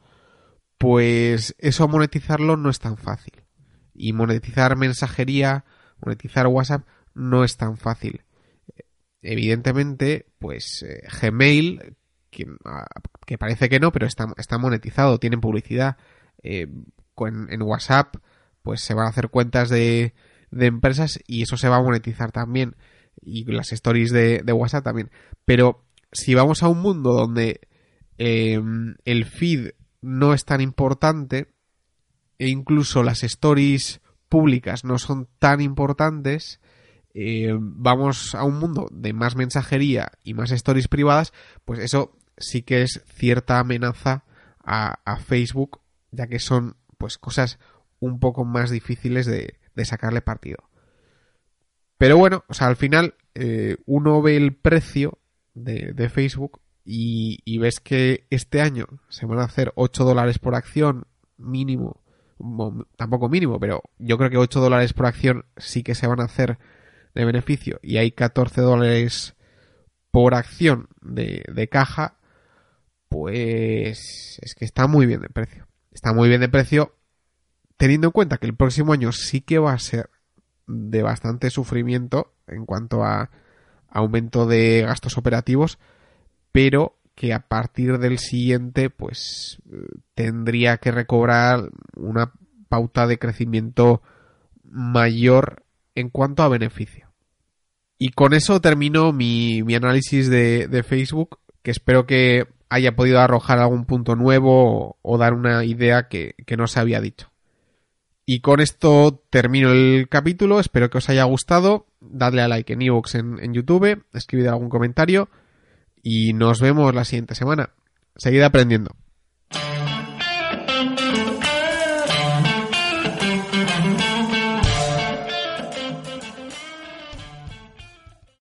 pues 0.77 1.55
eso 1.57 1.87
monetizarlo 1.87 2.55
no 2.55 2.69
es 2.69 2.79
tan 2.79 2.97
fácil. 2.97 3.42
Y 3.93 4.13
monetizar 4.13 4.75
mensajería, 4.75 5.65
monetizar 5.99 6.47
WhatsApp 6.47 6.87
no 7.13 7.43
es 7.43 7.57
tan 7.57 7.77
fácil. 7.77 8.23
Evidentemente, 9.21 10.27
pues 10.39 10.83
eh, 10.83 11.01
Gmail, 11.21 11.95
ah, 12.65 12.85
que, 13.25 13.37
parece 13.37 13.69
que 13.69 13.79
no, 13.79 13.91
pero 13.91 14.05
está, 14.05 14.27
está 14.37 14.57
monetizado, 14.57 15.19
tienen 15.19 15.41
publicidad. 15.41 15.97
Eh, 16.41 16.67
en 17.17 17.61
WhatsApp, 17.61 18.15
pues 18.63 18.81
se 18.81 18.93
van 18.93 19.05
a 19.05 19.09
hacer 19.09 19.29
cuentas 19.29 19.69
de, 19.69 20.13
de 20.53 20.65
empresas 20.67 21.19
y 21.27 21.43
eso 21.43 21.57
se 21.57 21.69
va 21.69 21.77
a 21.77 21.81
monetizar 21.81 22.31
también. 22.31 22.75
Y 23.21 23.45
las 23.45 23.71
stories 23.71 24.11
de, 24.11 24.43
WhatsApp 24.53 24.83
también. 24.83 25.11
Pero 25.45 25.85
si 26.11 26.33
vamos 26.35 26.63
a 26.63 26.67
un 26.67 26.81
mundo 26.81 27.13
donde 27.13 27.61
em, 28.17 28.95
el 29.05 29.25
feed 29.25 29.71
no 30.01 30.33
es 30.33 30.45
tan 30.45 30.61
importante 30.61 31.52
e 32.39 32.47
incluso 32.49 33.03
las 33.03 33.23
stories 33.23 34.01
públicas 34.29 34.83
no 34.83 34.97
son 34.97 35.27
tan 35.39 35.61
importantes, 35.61 36.59
eh, 37.13 37.55
vamos 37.59 38.33
a 38.33 38.43
un 38.43 38.57
mundo 38.57 38.87
de 38.91 39.13
más 39.13 39.35
mensajería 39.35 40.11
y 40.23 40.33
más 40.33 40.51
stories 40.51 40.87
privadas, 40.87 41.33
pues 41.65 41.79
eso 41.79 42.17
sí 42.37 42.63
que 42.63 42.81
es 42.81 43.03
cierta 43.07 43.59
amenaza 43.59 44.23
a, 44.65 45.17
Facebook, 45.17 45.81
ya 46.11 46.27
que 46.27 46.39
son 46.39 46.77
pues 46.97 47.17
cosas 47.17 47.59
un 47.99 48.19
poco 48.19 48.45
más 48.45 48.69
difíciles 48.69 49.25
de, 49.25 49.57
sacarle 49.83 50.21
partido. 50.21 50.69
Pero 51.97 52.17
bueno, 52.17 52.43
o 52.47 52.53
sea, 52.53 52.67
al 52.67 52.75
final 52.75 53.15
eh, 53.35 53.77
uno 53.85 54.21
ve 54.21 54.37
el 54.37 54.55
precio 54.55 55.19
de, 55.53 56.09
Facebook 56.09 56.61
y, 56.85 57.57
ves 57.59 57.79
que 57.79 58.25
este 58.29 58.61
año 58.61 58.87
se 59.09 59.25
van 59.25 59.39
a 59.39 59.43
hacer 59.43 59.71
8 59.75 60.03
dólares 60.03 60.39
por 60.39 60.55
acción 60.55 61.05
mínimo, 61.37 62.02
tampoco 62.97 63.29
mínimo, 63.29 63.59
pero 63.59 63.83
yo 63.97 64.17
creo 64.17 64.29
que 64.29 64.37
8 64.37 64.59
dólares 64.59 64.93
por 64.93 65.05
acción 65.05 65.45
sí 65.57 65.83
que 65.83 65.95
se 65.95 66.07
van 66.07 66.19
a 66.19 66.25
hacer 66.25 66.57
de 67.15 67.25
beneficio 67.25 67.79
y 67.81 67.97
hay 67.97 68.11
14 68.11 68.61
dólares 68.61 69.35
por 70.11 70.35
acción 70.35 70.89
de, 71.01 71.43
de 71.51 71.69
caja, 71.69 72.17
pues 73.09 74.39
es 74.41 74.55
que 74.55 74.65
está 74.65 74.87
muy 74.87 75.05
bien 75.05 75.21
de 75.21 75.29
precio. 75.29 75.67
Está 75.91 76.13
muy 76.13 76.29
bien 76.29 76.41
de 76.41 76.49
precio 76.49 76.95
teniendo 77.77 78.07
en 78.07 78.11
cuenta 78.11 78.37
que 78.37 78.45
el 78.45 78.55
próximo 78.55 78.93
año 78.93 79.11
sí 79.11 79.41
que 79.41 79.59
va 79.59 79.73
a 79.73 79.79
ser 79.79 80.09
de 80.67 81.03
bastante 81.03 81.49
sufrimiento 81.49 82.33
en 82.47 82.65
cuanto 82.65 83.03
a 83.03 83.29
aumento 83.89 84.45
de 84.45 84.83
gastos 84.85 85.17
operativos, 85.17 85.79
pero 86.51 86.97
que 87.15 87.33
a 87.33 87.39
partir 87.47 87.99
del 87.99 88.17
siguiente 88.17 88.89
pues 88.89 89.61
tendría 90.15 90.77
que 90.77 90.91
recobrar 90.91 91.69
una 91.95 92.33
pauta 92.69 93.07
de 93.07 93.19
crecimiento 93.19 94.01
mayor 94.63 95.63
en 95.95 96.09
cuanto 96.09 96.43
a 96.43 96.49
beneficio. 96.49 97.11
Y 97.99 98.09
con 98.09 98.33
eso 98.33 98.59
termino 98.59 99.13
mi, 99.13 99.61
análisis 99.75 100.29
de, 100.29 100.83
Facebook, 100.85 101.39
que 101.61 101.71
espero 101.71 102.05
que 102.05 102.47
haya 102.69 102.95
podido 102.95 103.19
arrojar 103.19 103.59
algún 103.59 103.85
punto 103.85 104.15
nuevo 104.15 104.97
o, 105.01 105.17
dar 105.17 105.33
una 105.33 105.63
idea 105.63 106.07
que, 106.07 106.35
no 106.57 106.67
se 106.67 106.79
había 106.79 106.99
dicho. 106.99 107.31
Y 108.25 108.39
con 108.39 108.59
esto 108.59 109.21
termino 109.29 109.71
el 109.71 110.07
capítulo, 110.09 110.59
espero 110.59 110.89
que 110.89 110.97
os 110.97 111.09
haya 111.09 111.25
gustado, 111.25 111.85
dadle 111.99 112.41
a 112.41 112.47
like 112.47 112.73
en 112.73 112.81
iVoox 112.81 113.15
en, 113.15 113.39
en 113.39 113.53
YouTube, 113.53 114.03
escribid 114.13 114.47
algún 114.47 114.69
comentario 114.69 115.29
y 116.03 116.33
nos 116.33 116.59
vemos 116.61 116.93
la 116.93 117.05
siguiente 117.05 117.33
semana. 117.33 117.69
Seguid 118.17 118.41
aprendiendo. 118.41 118.91